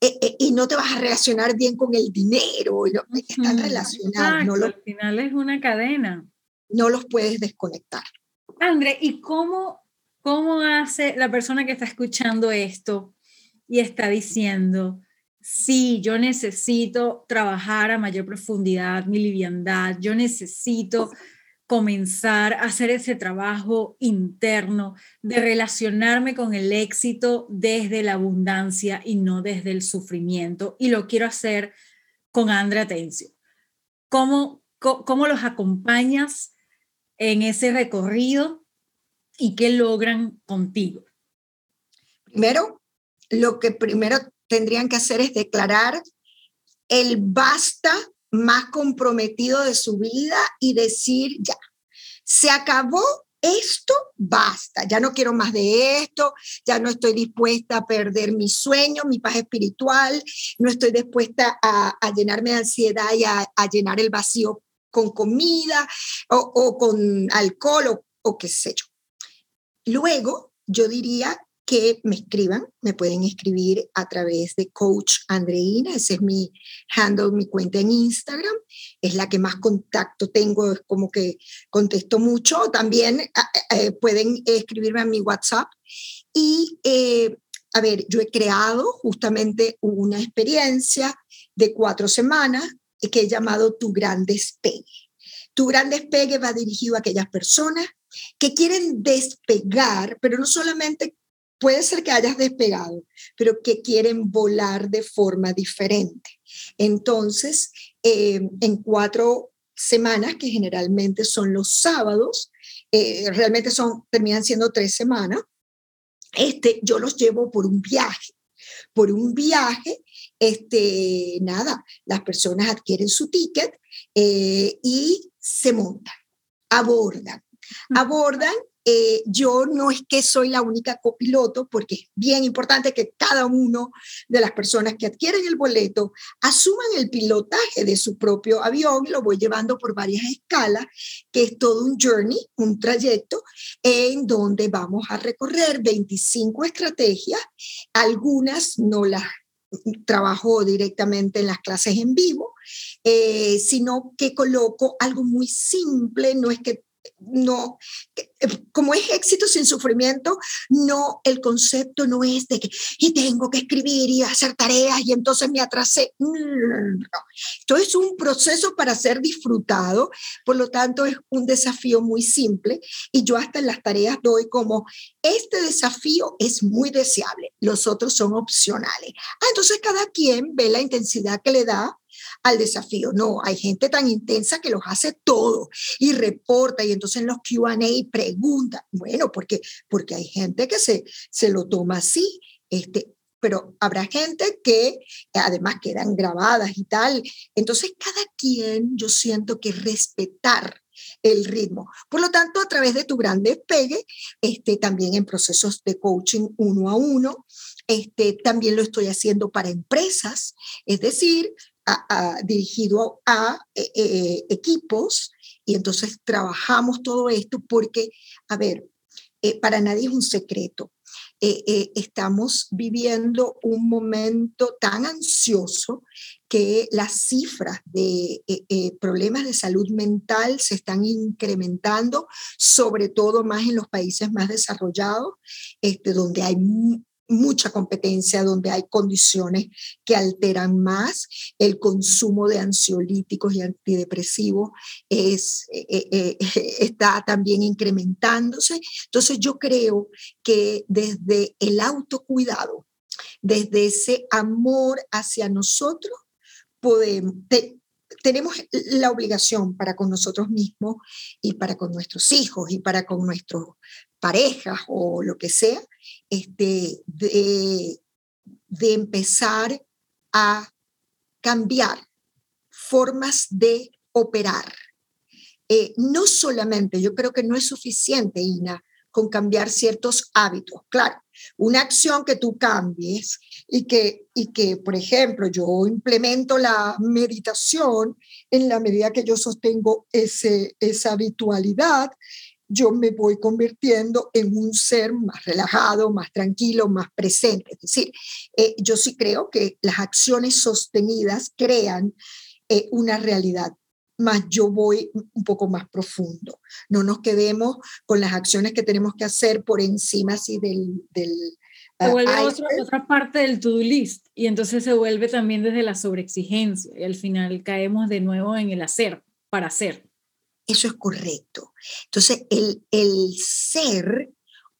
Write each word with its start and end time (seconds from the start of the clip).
eh, 0.00 0.16
eh, 0.22 0.36
y 0.38 0.52
no 0.52 0.68
te 0.68 0.76
vas 0.76 0.92
a 0.92 1.00
relacionar 1.00 1.56
bien 1.56 1.76
con 1.76 1.92
el 1.92 2.12
dinero, 2.12 2.84
están 2.86 3.58
relacionados. 3.58 4.46
No 4.46 4.54
al 4.64 4.80
final 4.84 5.18
es 5.18 5.32
una 5.32 5.60
cadena. 5.60 6.24
No 6.68 6.88
los 6.88 7.06
puedes 7.06 7.40
desconectar. 7.40 8.04
André, 8.60 8.96
¿y 9.00 9.20
cómo, 9.20 9.80
cómo 10.20 10.60
hace 10.60 11.16
la 11.16 11.28
persona 11.28 11.66
que 11.66 11.72
está 11.72 11.86
escuchando 11.86 12.52
esto 12.52 13.12
y 13.66 13.80
está 13.80 14.08
diciendo, 14.08 15.00
sí, 15.40 16.00
yo 16.00 16.16
necesito 16.16 17.24
trabajar 17.26 17.90
a 17.90 17.98
mayor 17.98 18.24
profundidad 18.24 19.06
mi 19.06 19.18
liviandad, 19.18 19.96
yo 19.98 20.14
necesito 20.14 21.10
comenzar 21.68 22.54
a 22.54 22.62
hacer 22.62 22.88
ese 22.88 23.14
trabajo 23.14 23.98
interno 24.00 24.96
de 25.20 25.36
relacionarme 25.36 26.34
con 26.34 26.54
el 26.54 26.72
éxito 26.72 27.46
desde 27.50 28.02
la 28.02 28.14
abundancia 28.14 29.02
y 29.04 29.16
no 29.16 29.42
desde 29.42 29.72
el 29.72 29.82
sufrimiento. 29.82 30.76
Y 30.78 30.88
lo 30.88 31.06
quiero 31.06 31.26
hacer 31.26 31.74
con 32.32 32.48
Andrea 32.48 32.84
Atencio. 32.84 33.28
¿Cómo, 34.08 34.62
¿Cómo 34.78 35.26
los 35.26 35.44
acompañas 35.44 36.54
en 37.18 37.42
ese 37.42 37.70
recorrido 37.70 38.64
y 39.36 39.54
qué 39.54 39.68
logran 39.68 40.40
contigo? 40.46 41.04
Primero, 42.24 42.80
lo 43.28 43.58
que 43.58 43.72
primero 43.72 44.16
tendrían 44.46 44.88
que 44.88 44.96
hacer 44.96 45.20
es 45.20 45.34
declarar 45.34 46.02
el 46.88 47.18
basta 47.20 47.94
más 48.30 48.66
comprometido 48.66 49.62
de 49.64 49.74
su 49.74 49.98
vida 49.98 50.38
y 50.60 50.74
decir, 50.74 51.36
ya, 51.40 51.56
se 52.24 52.50
acabó 52.50 53.02
esto, 53.40 53.94
basta, 54.16 54.86
ya 54.88 55.00
no 55.00 55.12
quiero 55.12 55.32
más 55.32 55.52
de 55.52 56.02
esto, 56.02 56.34
ya 56.66 56.78
no 56.78 56.90
estoy 56.90 57.12
dispuesta 57.12 57.78
a 57.78 57.86
perder 57.86 58.32
mi 58.32 58.48
sueño, 58.48 59.04
mi 59.04 59.20
paz 59.20 59.36
espiritual, 59.36 60.22
no 60.58 60.70
estoy 60.70 60.90
dispuesta 60.90 61.58
a, 61.62 62.12
llenarme 62.14 62.50
de 62.50 62.56
ansiedad 62.56 63.12
y 63.14 63.24
a, 63.24 63.46
llenar 63.70 64.00
el 64.00 64.10
vacío 64.10 64.62
con 64.90 65.10
comida 65.10 65.88
o, 66.30 66.76
con 66.78 67.28
alcohol 67.32 67.86
o, 67.88 68.04
o 68.22 68.38
qué 68.38 68.48
sé 68.48 68.74
yo. 68.74 68.86
Luego, 69.84 70.52
yo 70.66 70.88
diría 70.88 71.38
que 71.68 72.00
me 72.02 72.16
escriban, 72.16 72.66
me 72.80 72.94
pueden 72.94 73.24
escribir 73.24 73.90
a 73.92 74.08
través 74.08 74.56
de 74.56 74.70
Coach 74.70 75.16
Andreina, 75.28 75.96
ese 75.96 76.14
es 76.14 76.22
mi 76.22 76.50
handle, 76.96 77.30
mi 77.30 77.44
cuenta 77.44 77.78
en 77.78 77.90
Instagram, 77.90 78.54
es 79.02 79.14
la 79.14 79.28
que 79.28 79.38
más 79.38 79.56
contacto 79.56 80.30
tengo, 80.30 80.72
es 80.72 80.80
como 80.86 81.10
que 81.10 81.36
contesto 81.68 82.18
mucho, 82.18 82.70
también 82.72 83.20
eh, 83.20 83.30
eh, 83.68 83.92
pueden 83.92 84.42
escribirme 84.46 85.02
a 85.02 85.04
mi 85.04 85.20
WhatsApp 85.20 85.68
y 86.32 86.80
eh, 86.84 87.36
a 87.74 87.82
ver, 87.82 88.06
yo 88.08 88.22
he 88.22 88.30
creado 88.30 88.90
justamente 89.02 89.76
una 89.82 90.18
experiencia 90.18 91.14
de 91.54 91.74
cuatro 91.74 92.08
semanas 92.08 92.64
que 93.12 93.20
he 93.20 93.28
llamado 93.28 93.74
Tu 93.74 93.92
Gran 93.92 94.24
Despegue. 94.24 94.86
Tu 95.52 95.66
Gran 95.66 95.90
Despegue 95.90 96.38
va 96.38 96.54
dirigido 96.54 96.94
a 96.94 97.00
aquellas 97.00 97.28
personas 97.28 97.86
que 98.38 98.54
quieren 98.54 99.02
despegar, 99.02 100.16
pero 100.22 100.38
no 100.38 100.46
solamente 100.46 101.18
puede 101.58 101.82
ser 101.82 102.02
que 102.02 102.10
hayas 102.10 102.38
despegado, 102.38 103.04
pero 103.36 103.60
que 103.62 103.82
quieren 103.82 104.30
volar 104.30 104.88
de 104.88 105.02
forma 105.02 105.52
diferente. 105.52 106.30
Entonces, 106.76 107.72
eh, 108.02 108.40
en 108.60 108.82
cuatro 108.82 109.52
semanas, 109.74 110.36
que 110.36 110.48
generalmente 110.48 111.24
son 111.24 111.52
los 111.52 111.72
sábados, 111.72 112.50
eh, 112.90 113.30
realmente 113.32 113.70
son, 113.70 114.04
terminan 114.10 114.44
siendo 114.44 114.70
tres 114.70 114.94
semanas, 114.94 115.40
este, 116.32 116.80
yo 116.82 116.98
los 116.98 117.16
llevo 117.16 117.50
por 117.50 117.66
un 117.66 117.80
viaje. 117.80 118.32
Por 118.92 119.12
un 119.12 119.34
viaje, 119.34 119.98
este, 120.38 121.38
nada, 121.42 121.84
las 122.04 122.22
personas 122.22 122.68
adquieren 122.68 123.08
su 123.08 123.28
ticket 123.28 123.78
eh, 124.14 124.78
y 124.82 125.30
se 125.38 125.72
montan, 125.72 126.14
abordan. 126.70 127.42
Abordan 127.94 128.54
eh, 128.90 129.22
yo 129.26 129.66
no 129.66 129.90
es 129.90 130.00
que 130.08 130.22
soy 130.22 130.48
la 130.48 130.62
única 130.62 130.96
copiloto, 130.96 131.68
porque 131.68 131.94
es 131.96 132.00
bien 132.14 132.42
importante 132.42 132.94
que 132.94 133.12
cada 133.18 133.44
uno 133.44 133.90
de 134.28 134.40
las 134.40 134.52
personas 134.52 134.94
que 134.98 135.04
adquieren 135.04 135.46
el 135.46 135.56
boleto 135.56 136.12
asuman 136.40 136.86
el 136.96 137.10
pilotaje 137.10 137.84
de 137.84 137.96
su 137.98 138.16
propio 138.16 138.64
avión. 138.64 139.04
Lo 139.10 139.20
voy 139.20 139.36
llevando 139.36 139.76
por 139.76 139.94
varias 139.94 140.24
escalas, 140.24 140.86
que 141.30 141.42
es 141.42 141.58
todo 141.58 141.84
un 141.84 141.98
journey, 142.00 142.38
un 142.56 142.80
trayecto 142.80 143.42
en 143.82 144.26
donde 144.26 144.68
vamos 144.68 145.06
a 145.10 145.18
recorrer 145.18 145.82
25 145.82 146.64
estrategias. 146.64 147.42
Algunas 147.92 148.78
no 148.78 149.04
las 149.04 149.24
trabajo 150.06 150.64
directamente 150.64 151.40
en 151.40 151.48
las 151.48 151.58
clases 151.58 151.98
en 151.98 152.14
vivo, 152.14 152.54
eh, 153.04 153.58
sino 153.58 154.14
que 154.16 154.34
coloco 154.34 154.96
algo 154.98 155.24
muy 155.24 155.46
simple, 155.46 156.34
no 156.34 156.50
es 156.50 156.60
que 156.60 156.84
no, 157.20 157.78
eh, 158.16 158.28
como 158.72 158.94
es 158.94 159.10
éxito 159.10 159.46
sin 159.46 159.66
sufrimiento, 159.66 160.38
no, 160.68 161.20
el 161.24 161.40
concepto 161.40 162.06
no 162.06 162.22
es 162.22 162.46
de 162.48 162.60
que 162.60 162.70
y 162.98 163.12
tengo 163.12 163.50
que 163.50 163.58
escribir 163.58 164.10
y 164.10 164.22
hacer 164.22 164.54
tareas 164.54 165.00
y 165.04 165.12
entonces 165.12 165.50
me 165.50 165.60
atrasé. 165.60 166.12
No, 166.18 166.28
Esto 167.58 167.76
es 167.76 167.94
un 167.94 168.16
proceso 168.16 168.74
para 168.76 168.94
ser 168.94 169.20
disfrutado, 169.20 170.10
por 170.44 170.56
lo 170.56 170.68
tanto 170.68 171.04
es 171.04 171.16
un 171.28 171.46
desafío 171.46 172.00
muy 172.00 172.22
simple 172.22 172.80
y 173.12 173.24
yo 173.24 173.36
hasta 173.36 173.58
en 173.58 173.66
las 173.66 173.82
tareas 173.82 174.18
doy 174.22 174.48
como, 174.48 174.86
este 175.22 175.60
desafío 175.62 176.36
es 176.38 176.62
muy 176.62 176.90
deseable, 176.90 177.52
los 177.60 177.86
otros 177.86 178.14
son 178.14 178.34
opcionales. 178.34 179.12
Ah, 179.16 179.46
entonces 179.50 179.80
cada 179.82 180.06
quien 180.06 180.54
ve 180.54 180.68
la 180.68 180.80
intensidad 180.80 181.40
que 181.42 181.52
le 181.52 181.64
da 181.64 181.98
al 182.48 182.58
desafío. 182.58 183.12
No, 183.12 183.38
hay 183.42 183.56
gente 183.56 183.88
tan 183.88 184.08
intensa 184.08 184.60
que 184.60 184.70
los 184.70 184.82
hace 184.86 185.12
todo 185.24 185.68
y 185.98 186.12
reporta 186.12 186.84
y 186.84 186.92
entonces 186.92 187.22
en 187.22 187.28
los 187.28 187.38
QA 187.38 187.78
pregunta. 188.10 188.86
Bueno, 188.90 189.30
porque, 189.32 189.60
porque 189.88 190.14
hay 190.14 190.24
gente 190.24 190.68
que 190.68 190.78
se, 190.78 191.04
se 191.30 191.48
lo 191.50 191.68
toma 191.68 191.98
así. 191.98 192.40
Este, 192.70 193.14
pero 193.40 193.76
habrá 193.80 194.04
gente 194.04 194.60
que 194.62 194.98
además 195.32 195.76
quedan 195.80 196.16
grabadas 196.16 196.76
y 196.76 196.84
tal. 196.84 197.22
Entonces, 197.54 197.92
cada 197.98 198.26
quien, 198.36 198.96
yo 198.96 199.08
siento 199.08 199.60
que 199.60 199.72
respetar 199.72 200.82
el 201.22 201.44
ritmo. 201.44 201.88
Por 202.08 202.20
lo 202.20 202.30
tanto, 202.30 202.60
a 202.60 202.68
través 202.68 202.94
de 202.94 203.04
tu 203.04 203.16
gran 203.16 203.42
despegue, 203.42 204.04
este, 204.40 204.76
también 204.76 205.14
en 205.14 205.24
procesos 205.24 205.82
de 205.84 205.98
coaching 205.98 206.48
uno 206.56 206.90
a 206.90 206.96
uno, 206.96 207.46
este, 207.86 208.34
también 208.34 208.76
lo 208.76 208.82
estoy 208.82 209.06
haciendo 209.06 209.50
para 209.50 209.70
empresas, 209.70 210.54
es 210.84 211.00
decir, 211.00 211.54
dirigido 212.44 213.20
a 213.26 213.58
eh, 213.74 213.90
eh, 213.94 214.44
equipos 214.48 215.30
y 215.64 215.74
entonces 215.74 216.18
trabajamos 216.24 217.02
todo 217.02 217.28
esto 217.28 217.60
porque, 217.68 218.10
a 218.48 218.56
ver, 218.56 218.84
eh, 219.42 219.60
para 219.60 219.80
nadie 219.80 220.06
es 220.08 220.12
un 220.12 220.22
secreto. 220.22 220.90
estamos 221.40 222.66
viviendo 222.72 223.54
un 223.62 223.88
momento 223.88 224.76
tan 224.80 225.06
ansioso 225.06 226.02
que 226.48 226.88
las 226.90 227.12
cifras 227.12 227.78
de 227.84 228.42
problemas 229.00 229.44
de 229.44 229.52
salud 229.52 229.88
mental 229.90 230.58
se 230.58 230.74
están 230.74 231.04
incrementando, 231.04 232.26
sobre 232.58 233.08
todo 233.08 233.44
más 233.44 233.62
en 233.68 233.76
los 233.76 233.86
países 233.86 234.32
más 234.32 234.48
desarrollados, 234.48 235.34
este, 235.80 236.12
donde 236.12 236.42
hay 236.42 236.56
mucha 237.28 237.70
competencia, 237.70 238.42
donde 238.42 238.70
hay 238.70 238.84
condiciones 238.88 239.66
que 240.04 240.16
alteran 240.16 240.78
más. 240.78 241.28
El 241.58 241.78
consumo 241.78 242.48
de 242.48 242.58
ansiolíticos 242.58 243.54
y 243.54 243.62
antidepresivos 243.62 244.70
es, 245.08 245.66
eh, 245.72 245.86
eh, 245.90 246.08
eh, 246.10 246.38
está 246.80 247.22
también 247.26 247.62
incrementándose. 247.62 248.80
Entonces 249.04 249.38
yo 249.38 249.58
creo 249.58 250.08
que 250.42 250.84
desde 250.88 251.54
el 251.60 251.80
autocuidado, 251.80 252.86
desde 253.42 253.86
ese 253.86 254.26
amor 254.30 255.00
hacia 255.10 255.48
nosotros, 255.48 256.12
tenemos 258.22 258.54
la 258.92 259.10
obligación 259.10 259.76
para 259.76 259.96
con 259.96 260.08
nosotros 260.10 260.48
mismos 260.48 260.96
y 261.42 261.54
para 261.54 261.76
con 261.76 261.92
nuestros 261.92 262.30
hijos 262.32 262.70
y 262.70 262.78
para 262.78 263.04
con 263.04 263.26
nuestras 263.26 263.64
parejas 264.20 264.80
o 264.88 265.22
lo 265.22 265.36
que 265.36 265.48
sea, 265.48 265.80
este, 266.30 267.02
de, 267.06 268.00
empezar 268.80 269.84
a 270.32 270.72
cambiar 271.40 271.98
formas 272.70 273.46
de 273.50 273.90
operar. 274.12 274.72
Eh, 275.68 275.92
no 275.96 276.26
solamente, 276.26 277.00
yo 277.00 277.14
creo 277.14 277.32
que 277.32 277.42
no 277.42 277.56
es 277.56 277.68
suficiente, 277.68 278.40
Ina, 278.40 278.82
con 279.10 279.28
cambiar 279.28 279.68
ciertos 279.68 280.30
hábitos. 280.34 280.82
Claro, 280.88 281.16
una 281.56 281.80
acción 281.80 282.24
que 282.24 282.36
tú 282.36 282.56
cambies 282.56 283.38
y 283.66 283.84
que, 283.84 284.26
y 284.34 284.52
que, 284.52 284.76
por 284.76 284.94
ejemplo, 284.94 285.48
yo 285.48 285.86
implemento 285.86 286.58
la 286.58 286.96
meditación 287.00 288.16
en 288.50 288.68
la 288.68 288.80
medida 288.80 289.12
que 289.12 289.24
yo 289.24 289.36
sostengo 289.36 290.06
ese, 290.12 290.76
esa 290.80 291.12
habitualidad, 291.12 292.10
yo 292.68 292.90
me 292.92 293.10
voy 293.10 293.40
convirtiendo 293.40 294.30
en 294.32 294.56
un 294.56 294.74
ser 294.74 295.12
más 295.12 295.44
relajado, 295.44 296.12
más 296.12 296.30
tranquilo, 296.32 296.88
más 296.88 297.08
presente. 297.14 297.72
Es 297.72 297.80
decir, 297.80 298.12
eh, 298.56 298.74
yo 298.78 298.96
sí 298.96 299.16
creo 299.16 299.48
que 299.50 299.78
las 299.82 299.98
acciones 299.98 300.60
sostenidas 300.60 301.52
crean 301.56 302.14
eh, 302.68 302.88
una 302.92 303.18
realidad 303.18 303.72
más 304.18 304.44
yo 304.48 304.70
voy 304.70 305.10
un 305.14 305.44
poco 305.44 305.68
más 305.68 305.88
profundo. 305.88 306.60
No 306.88 307.02
nos 307.02 307.20
quedemos 307.20 307.76
con 308.04 308.20
las 308.20 308.32
acciones 308.32 308.72
que 308.72 308.82
tenemos 308.82 309.14
que 309.16 309.24
hacer 309.24 309.62
por 309.62 309.80
encima 309.80 310.34
así 310.34 310.58
del... 310.58 311.02
del 311.10 311.32
se 312.00 312.12
vuelve 312.12 312.32
otra, 312.80 313.06
parte 313.08 313.40
del 313.40 313.58
to-do 313.58 313.78
list 313.78 314.28
y 314.32 314.46
entonces 314.46 314.84
se 314.84 314.92
vuelve 314.92 315.26
también 315.26 315.64
desde 315.64 315.82
la 315.82 315.96
sobreexigencia 315.96 316.92
y 316.96 317.02
al 317.02 317.16
final 317.16 317.64
caemos 317.64 318.08
de 318.08 318.20
nuevo 318.20 318.56
en 318.56 318.70
el 318.70 318.82
hacer 318.82 319.24
para 319.50 319.66
hacer. 319.66 320.07
Eso 320.68 320.86
es 320.86 320.94
correcto. 320.94 321.72
Entonces, 322.04 322.46
el, 322.50 322.86
el 322.90 323.34
ser 323.38 324.32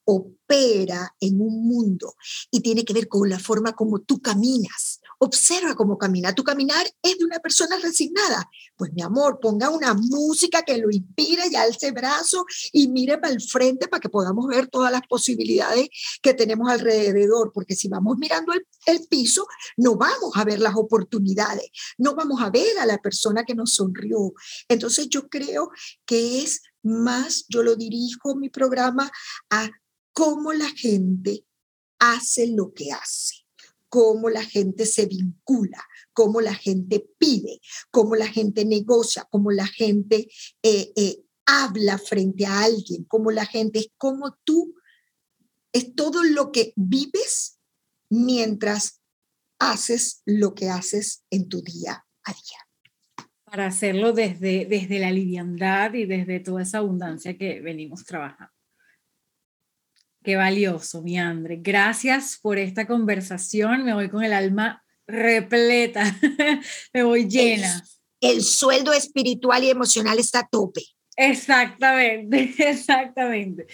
opera 0.05 1.15
en 1.19 1.41
un 1.41 1.67
mundo 1.67 2.15
y 2.49 2.61
tiene 2.61 2.83
que 2.83 2.93
ver 2.93 3.07
con 3.07 3.29
la 3.29 3.39
forma 3.39 3.73
como 3.73 3.99
tú 3.99 4.21
caminas. 4.21 4.98
Observa 5.19 5.75
cómo 5.75 5.97
camina. 5.97 6.33
Tu 6.33 6.43
caminar 6.43 6.85
es 7.01 7.17
de 7.17 7.25
una 7.25 7.39
persona 7.39 7.77
resignada. 7.77 8.49
Pues 8.75 8.91
mi 8.93 9.01
amor, 9.01 9.39
ponga 9.39 9.69
una 9.69 9.93
música 9.93 10.63
que 10.63 10.77
lo 10.77 10.89
inspire 10.89 11.43
y 11.51 11.55
alce 11.55 11.91
brazo 11.91 12.45
y 12.71 12.87
mire 12.87 13.17
para 13.17 13.33
el 13.33 13.41
frente 13.41 13.87
para 13.87 14.01
que 14.01 14.09
podamos 14.09 14.47
ver 14.47 14.67
todas 14.67 14.91
las 14.91 15.01
posibilidades 15.07 15.89
que 16.21 16.33
tenemos 16.33 16.69
alrededor. 16.71 17.51
Porque 17.53 17.75
si 17.75 17.87
vamos 17.87 18.17
mirando 18.17 18.53
el, 18.53 18.65
el 18.85 19.07
piso, 19.07 19.45
no 19.77 19.95
vamos 19.95 20.31
a 20.35 20.45
ver 20.45 20.59
las 20.59 20.75
oportunidades, 20.75 21.69
no 21.97 22.15
vamos 22.15 22.41
a 22.41 22.49
ver 22.49 22.79
a 22.79 22.85
la 22.85 22.97
persona 22.97 23.43
que 23.43 23.55
nos 23.55 23.73
sonrió. 23.73 24.33
Entonces 24.67 25.09
yo 25.09 25.27
creo 25.29 25.69
que 26.05 26.41
es 26.41 26.61
más, 26.83 27.45
yo 27.49 27.63
lo 27.63 27.75
dirijo 27.75 28.35
mi 28.35 28.49
programa 28.49 29.11
a 29.49 29.69
cómo 30.13 30.53
la 30.53 30.69
gente 30.69 31.45
hace 31.99 32.47
lo 32.47 32.73
que 32.73 32.91
hace, 32.91 33.35
cómo 33.89 34.29
la 34.29 34.43
gente 34.43 34.85
se 34.85 35.05
vincula, 35.05 35.83
cómo 36.13 36.41
la 36.41 36.53
gente 36.53 37.05
pide, 37.17 37.59
cómo 37.91 38.15
la 38.15 38.27
gente 38.27 38.63
negocia, 38.65 39.27
cómo 39.29 39.51
la 39.51 39.67
gente 39.67 40.27
eh, 40.63 40.93
eh, 40.95 41.23
habla 41.45 41.97
frente 41.97 42.45
a 42.45 42.61
alguien, 42.61 43.03
cómo 43.05 43.31
la 43.31 43.45
gente 43.45 43.79
es 43.79 43.91
como 43.97 44.37
tú, 44.43 44.75
es 45.73 45.95
todo 45.95 46.23
lo 46.23 46.51
que 46.51 46.73
vives 46.75 47.59
mientras 48.09 49.01
haces 49.59 50.21
lo 50.25 50.53
que 50.53 50.69
haces 50.69 51.25
en 51.29 51.49
tu 51.49 51.61
día 51.61 52.05
a 52.23 52.31
día. 52.31 53.27
Para 53.43 53.65
hacerlo 53.65 54.13
desde, 54.13 54.65
desde 54.65 54.99
la 54.99 55.11
liviandad 55.11 55.93
y 55.93 56.05
desde 56.05 56.39
toda 56.39 56.61
esa 56.61 56.77
abundancia 56.77 57.37
que 57.37 57.59
venimos 57.61 58.05
trabajando. 58.05 58.53
Qué 60.23 60.35
valioso, 60.35 61.01
mi 61.01 61.17
Andre. 61.17 61.57
Gracias 61.61 62.37
por 62.41 62.57
esta 62.57 62.85
conversación. 62.85 63.85
Me 63.85 63.93
voy 63.93 64.09
con 64.09 64.23
el 64.23 64.33
alma 64.33 64.83
repleta. 65.07 66.03
Me 66.93 67.03
voy 67.03 67.27
llena. 67.27 67.83
El, 68.19 68.43
sueldo 68.43 68.91
espiritual 68.91 69.63
y 69.63 69.69
emocional 69.69 70.19
está 70.19 70.39
a 70.39 70.47
tope. 70.49 70.81
Exactamente, 71.15 72.53
exactamente. 72.69 73.67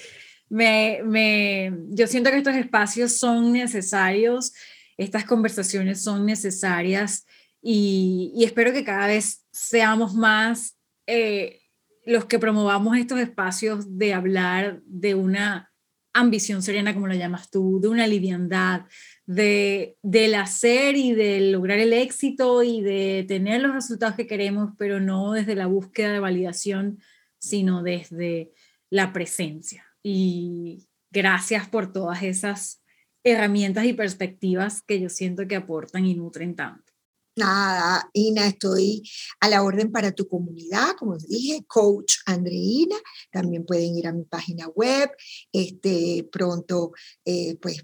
Me, 0.50 1.02
me, 1.04 1.74
yo 1.90 2.06
siento 2.06 2.30
que 2.30 2.38
estos 2.38 2.56
espacios 2.56 3.18
son 3.18 3.52
necesarios, 3.52 4.54
estas 4.98 5.26
conversaciones 5.26 6.04
son 6.04 6.26
necesarias 6.26 7.26
y, 7.62 8.32
y 8.36 8.46
espero 8.46 8.72
que 8.72 8.84
cada 8.84 9.08
vez 9.08 9.44
seamos 9.52 10.14
más 10.14 10.78
eh, 11.08 11.62
los 12.06 12.26
que 12.26 12.38
promovamos 12.38 12.98
estos 12.98 13.20
espacios 13.20 13.98
de 13.98 14.14
hablar 14.14 14.82
de 14.86 15.16
una 15.16 15.72
ambición 16.16 16.64
serena, 16.64 16.94
como 16.94 17.08
lo 17.08 17.14
llamas 17.14 17.52
tú, 17.52 17.80
de 17.82 17.90
una 17.90 18.08
liviandad, 18.08 18.86
de, 19.26 19.98
del 20.02 20.36
hacer 20.36 20.96
y 20.96 21.14
de 21.14 21.52
lograr 21.52 21.78
el 21.78 21.92
éxito 21.92 22.64
y 22.64 22.82
de 22.82 23.26
tener 23.28 23.62
los 23.62 23.74
resultados 23.74 24.16
que 24.16 24.26
queremos, 24.26 24.72
pero 24.78 25.02
no 25.02 25.34
desde 25.34 25.56
la 25.56 25.68
búsqueda 25.68 26.14
de 26.14 26.20
validación, 26.20 27.00
sino 27.38 27.84
desde 27.84 28.54
la 28.90 29.12
presencia. 29.12 29.86
Y 30.02 30.88
gracias 31.12 31.68
por 31.68 31.92
todas 31.92 32.24
esas 32.24 32.82
herramientas 33.24 33.86
y 33.86 33.94
perspectivas 33.94 34.82
que 34.84 35.02
yo 35.02 35.10
siento 35.10 35.48
que 35.48 35.58
aportan 35.58 36.06
y 36.06 36.16
nutren 36.16 36.56
tanto. 36.56 36.85
Nada, 37.36 38.10
Ina, 38.14 38.48
estoy 38.48 39.04
a 39.42 39.50
la 39.50 39.62
orden 39.62 39.92
para 39.92 40.14
tu 40.14 40.28
comunidad, 40.28 40.96
como 40.98 41.18
dije, 41.18 41.66
Coach 41.68 42.16
Andreina. 42.26 42.96
También 43.30 43.66
pueden 43.66 43.98
ir 43.98 44.08
a 44.08 44.14
mi 44.14 44.24
página 44.24 44.68
web. 44.70 45.12
Este, 45.52 46.28
pronto, 46.32 46.94
eh, 47.26 47.58
pues, 47.62 47.84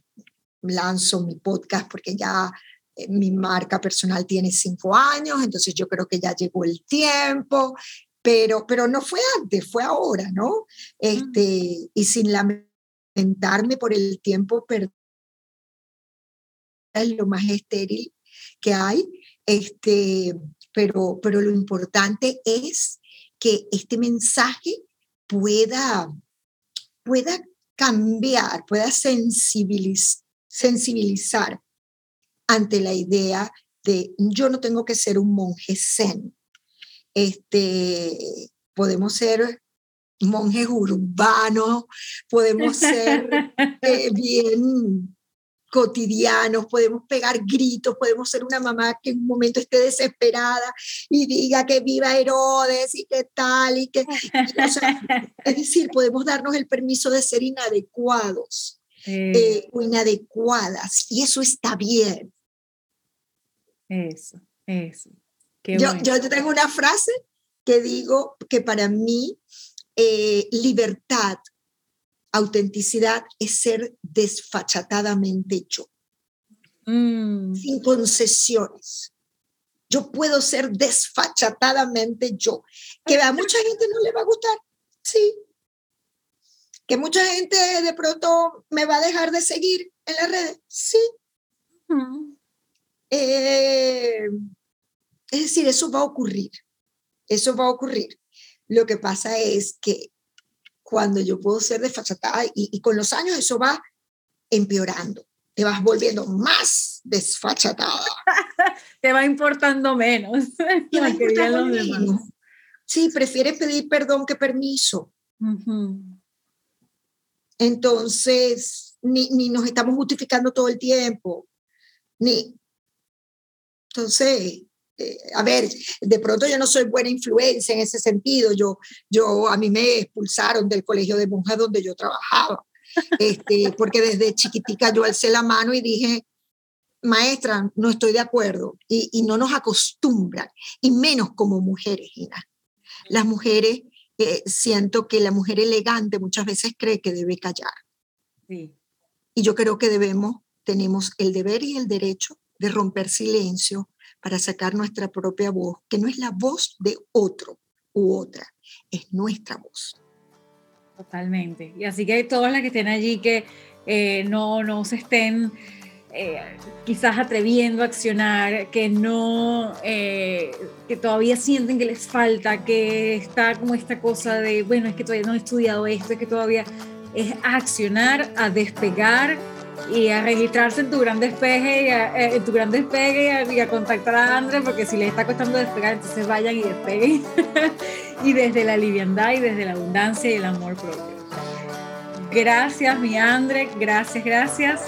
lanzo 0.62 1.26
mi 1.26 1.36
podcast 1.36 1.90
porque 1.92 2.16
ya 2.16 2.52
eh, 2.96 3.08
mi 3.10 3.32
marca 3.32 3.82
personal 3.82 4.26
tiene 4.26 4.52
cinco 4.52 4.96
años, 4.96 5.44
entonces 5.44 5.74
yo 5.74 5.88
creo 5.88 6.08
que 6.08 6.20
ya 6.20 6.36
llegó 6.36 6.64
el 6.64 6.84
tiempo, 6.86 7.76
pero, 8.22 8.66
pero 8.68 8.88
no 8.88 9.02
fue 9.02 9.20
antes, 9.40 9.70
fue 9.70 9.84
ahora, 9.84 10.30
¿no? 10.32 10.66
Este, 11.00 11.90
Y 11.94 12.06
sin 12.06 12.32
lamentarme 12.32 13.78
por 13.78 13.94
el 13.94 14.22
tiempo 14.22 14.66
perdido, 14.66 14.94
es 16.94 17.10
lo 17.16 17.26
más 17.26 17.50
estéril 17.50 18.14
que 18.60 18.74
hay, 18.74 19.06
este, 19.46 20.34
pero, 20.74 21.20
pero 21.22 21.42
lo 21.42 21.52
importante 21.52 22.42
es 22.46 23.00
que 23.40 23.68
este 23.72 23.98
mensaje 23.98 24.76
pueda, 25.28 26.12
pueda 27.04 27.40
cambiar, 27.76 28.66
pueda 28.68 28.92
sensibilizar, 28.92 30.24
sensibilizar 30.48 31.62
ante 32.48 32.82
la 32.82 32.94
idea 32.94 33.52
de 33.84 34.14
yo 34.18 34.50
no 34.50 34.60
tengo 34.60 34.86
que 34.86 34.96
ser 34.96 35.18
un 35.18 35.34
monje 35.34 35.76
zen. 35.76 36.36
Este, 37.14 38.18
podemos 38.74 39.16
ser 39.16 39.62
monjes 40.22 40.68
urbanos, 40.70 41.86
podemos 42.30 42.78
ser 42.78 43.30
eh, 43.82 44.10
bien 44.14 45.16
cotidianos, 45.72 46.68
podemos 46.68 47.04
pegar 47.08 47.40
gritos, 47.46 47.96
podemos 47.98 48.30
ser 48.30 48.44
una 48.44 48.60
mamá 48.60 49.00
que 49.02 49.12
en 49.12 49.20
un 49.20 49.28
momento 49.28 49.60
esté 49.60 49.80
desesperada 49.80 50.74
y 51.10 51.26
diga 51.26 51.66
que 51.66 51.80
viva 51.80 52.18
Herodes 52.18 52.94
y 52.94 53.06
que 53.06 53.24
tal 53.34 53.78
y 53.78 53.88
que... 53.88 54.06
es 55.46 55.56
decir, 55.56 55.90
podemos 55.92 56.26
darnos 56.26 56.56
el 56.56 56.68
permiso 56.68 57.10
de 57.10 57.22
ser 57.22 57.42
inadecuados 57.42 58.82
eh, 59.06 59.68
o 59.72 59.82
inadecuadas 59.82 61.08
y 61.10 61.24
eso 61.24 61.42
está 61.42 61.76
bien. 61.76 62.34
Eso, 63.88 64.40
eso. 64.68 65.10
yo, 65.64 65.98
yo 66.04 66.30
tengo 66.30 66.50
una 66.50 66.68
frase 66.68 67.12
que 67.66 67.82
digo 67.82 68.38
que 68.50 68.62
para 68.62 68.90
mí 68.90 69.38
eh, 69.96 70.48
libertad 70.52 71.38
autenticidad 72.32 73.24
es 73.40 73.60
ser 73.60 73.96
desfachatadamente 74.02 75.66
yo, 75.68 75.90
mm. 76.86 77.56
sin 77.56 77.82
concesiones. 77.82 79.14
Yo 79.90 80.10
puedo 80.10 80.42
ser 80.42 80.72
desfachatadamente 80.72 82.38
yo. 82.38 82.64
Que 83.06 83.22
a 83.22 83.34
mucha 83.34 83.58
gente 83.58 83.88
no 83.90 84.00
le 84.02 84.14
va 84.14 84.22
a 84.22 84.26
gustar, 84.26 84.58
sí. 85.04 85.36
Que 86.88 86.96
mucha 86.96 87.26
gente 87.36 87.58
de 87.58 87.94
pronto 87.94 88.66
me 88.70 88.86
va 88.86 88.98
a 88.98 89.06
dejar 89.06 89.32
de 89.32 89.42
seguir 89.42 89.92
en 90.06 90.16
las 90.16 90.32
redes, 90.32 90.60
sí. 90.68 91.00
Eh, 93.10 94.28
es 95.32 95.42
decir, 95.42 95.68
eso 95.68 95.92
va 95.92 96.00
a 96.00 96.06
ocurrir. 96.06 96.52
Eso 97.28 97.56
va 97.56 97.66
a 97.66 97.72
ocurrir. 97.72 98.20
Lo 98.68 98.86
que 98.86 98.98
pasa 98.98 99.38
es 99.38 99.78
que 99.82 100.11
cuando 100.92 101.22
yo 101.22 101.40
puedo 101.40 101.62
ser 101.62 101.80
desfachatada 101.80 102.44
y, 102.54 102.82
con 102.82 102.98
los 102.98 103.14
años 103.14 103.38
eso 103.38 103.58
va 103.58 103.82
empeorando, 104.50 105.26
te 105.56 105.64
vas 105.64 105.82
volviendo 105.82 106.26
más 106.26 107.00
desfachatada. 107.06 108.04
te 109.02 109.14
va 109.14 109.26
importando 109.26 109.96
menos. 111.66 112.20
Sí, 112.86 113.10
prefiere 113.10 113.54
pedir 113.54 113.88
perdón 113.88 114.26
que 114.26 114.36
permiso. 114.36 115.14
Entonces, 117.58 118.98
ni, 119.02 119.30
ni, 119.30 119.50
nos 119.50 119.66
estamos 119.66 119.96
justificando 119.96 120.52
todo 120.52 120.68
el 120.68 120.78
tiempo, 120.78 121.48
ni... 122.20 122.54
Entonces, 123.96 124.64
eh, 125.02 125.18
a 125.36 125.44
ver, 125.44 125.70
de 126.02 126.20
pronto 126.20 126.48
yo 126.48 126.58
no 126.58 126.68
soy 126.68 126.86
buena 126.86 127.10
influencia 127.10 127.74
en 127.74 127.82
ese 127.82 128.00
sentido. 128.00 128.52
Yo, 128.54 128.78
yo 129.10 129.48
a 129.48 129.58
mí 129.58 129.70
me 129.70 130.00
expulsaron 130.00 130.70
del 130.70 130.84
colegio 130.84 131.18
de 131.18 131.28
monjas 131.28 131.58
donde 131.58 131.82
yo 131.82 131.96
trabajaba, 131.96 132.66
este, 133.20 133.74
porque 133.78 134.02
desde 134.02 134.36
chiquitica 134.36 134.94
yo 134.94 135.04
alcé 135.04 135.30
la 135.30 135.44
mano 135.44 135.74
y 135.74 135.82
dije, 135.82 136.26
maestra, 137.02 137.72
no 137.76 137.90
estoy 137.90 138.14
de 138.14 138.20
acuerdo 138.20 138.78
y, 138.88 139.10
y 139.12 139.24
no 139.24 139.38
nos 139.38 139.54
acostumbran, 139.54 140.48
y 140.82 140.92
menos 140.92 141.30
como 141.36 141.60
mujeres, 141.62 142.12
Las 143.10 143.26
mujeres 143.26 143.82
eh, 144.18 144.44
siento 144.46 145.08
que 145.08 145.20
la 145.20 145.32
mujer 145.32 145.60
elegante 145.60 146.20
muchas 146.20 146.46
veces 146.46 146.74
cree 146.78 147.02
que 147.02 147.14
debe 147.14 147.38
callar. 147.38 147.74
Sí. 148.48 148.76
Y 149.34 149.42
yo 149.42 149.56
creo 149.56 149.78
que 149.78 149.90
debemos, 149.90 150.36
tenemos 150.64 151.12
el 151.18 151.34
deber 151.34 151.64
y 151.64 151.78
el 151.78 151.88
derecho 151.88 152.38
de 152.60 152.70
romper 152.70 153.10
silencio 153.10 153.90
para 154.22 154.40
sacar 154.40 154.74
nuestra 154.76 155.08
propia 155.08 155.52
voz, 155.52 155.78
que 155.90 155.98
no 155.98 156.08
es 156.08 156.18
la 156.18 156.32
voz 156.32 156.76
de 156.80 156.98
otro 157.12 157.60
u 157.94 158.16
otra, 158.16 158.46
es 158.90 159.12
nuestra 159.12 159.58
voz. 159.58 160.00
Totalmente. 160.96 161.74
Y 161.78 161.86
así 161.86 162.06
que 162.06 162.24
todas 162.24 162.52
las 162.52 162.62
que 162.62 162.68
estén 162.68 162.88
allí 162.88 163.18
que 163.18 163.46
eh, 163.86 164.24
no, 164.30 164.64
no 164.64 164.86
se 164.86 164.98
estén 164.98 165.52
eh, 166.14 166.42
quizás 166.86 167.18
atreviendo 167.18 167.82
a 167.82 167.86
accionar, 167.86 168.70
que 168.70 168.90
no, 168.90 169.74
eh, 169.84 170.52
que 170.88 170.98
todavía 170.98 171.38
sienten 171.38 171.80
que 171.80 171.86
les 171.86 172.06
falta, 172.06 172.64
que 172.64 173.16
está 173.16 173.56
como 173.56 173.74
esta 173.74 174.00
cosa 174.00 174.36
de, 174.36 174.64
bueno, 174.64 174.90
es 174.90 174.96
que 174.96 175.04
todavía 175.04 175.26
no 175.26 175.34
he 175.34 175.38
estudiado 175.38 175.88
esto, 175.88 176.14
es 176.14 176.20
que 176.20 176.26
todavía 176.28 176.66
es 177.16 177.34
accionar, 177.44 178.32
a 178.36 178.50
despegar 178.50 179.38
y 179.90 180.10
a 180.10 180.22
registrarse 180.22 180.82
en 180.82 180.92
tu 180.92 181.00
gran 181.00 181.20
despegue, 181.20 181.84
y 181.84 181.90
a, 181.90 182.18
en 182.18 182.44
tu 182.44 182.52
gran 182.52 182.72
despegue 182.72 183.46
y 183.52 183.60
a, 183.60 183.68
contactar 183.68 184.16
a 184.16 184.38
André, 184.38 184.62
porque 184.62 184.86
si 184.86 184.98
les 184.98 185.10
está 185.10 185.26
costando 185.26 185.58
despegar, 185.58 185.94
entonces 185.94 186.28
vayan 186.28 186.56
y 186.56 186.64
despeguen. 186.64 187.24
y 188.24 188.34
desde 188.34 188.64
la 188.64 188.78
liviandad 188.78 189.32
y 189.34 189.40
desde 189.40 189.66
la 189.66 189.74
abundancia 189.74 190.30
y 190.30 190.36
el 190.36 190.46
amor 190.46 190.76
propio. 190.76 191.22
Gracias, 192.32 193.00
mi 193.00 193.18
André, 193.18 193.70
gracias, 193.80 194.24
gracias 194.24 194.82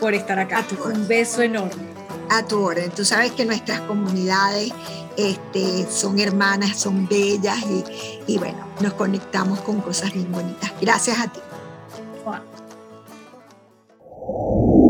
por 0.00 0.14
estar 0.14 0.38
acá. 0.38 0.64
Un 0.84 1.06
beso 1.06 1.42
enorme. 1.42 1.92
A 2.30 2.44
tu 2.46 2.60
orden. 2.60 2.90
Tú 2.90 3.04
sabes 3.04 3.32
que 3.32 3.44
nuestras 3.44 3.80
comunidades 3.82 4.72
este, 5.16 5.86
son 5.90 6.18
hermanas, 6.18 6.78
son 6.78 7.06
bellas 7.06 7.58
y, 7.62 7.84
y 8.26 8.38
bueno, 8.38 8.66
nos 8.80 8.94
conectamos 8.94 9.60
con 9.60 9.80
cosas 9.80 10.12
bien 10.12 10.32
bonitas. 10.32 10.72
Gracias 10.80 11.20
a 11.20 11.28
ti. 11.28 11.40
Oh. 14.34 14.81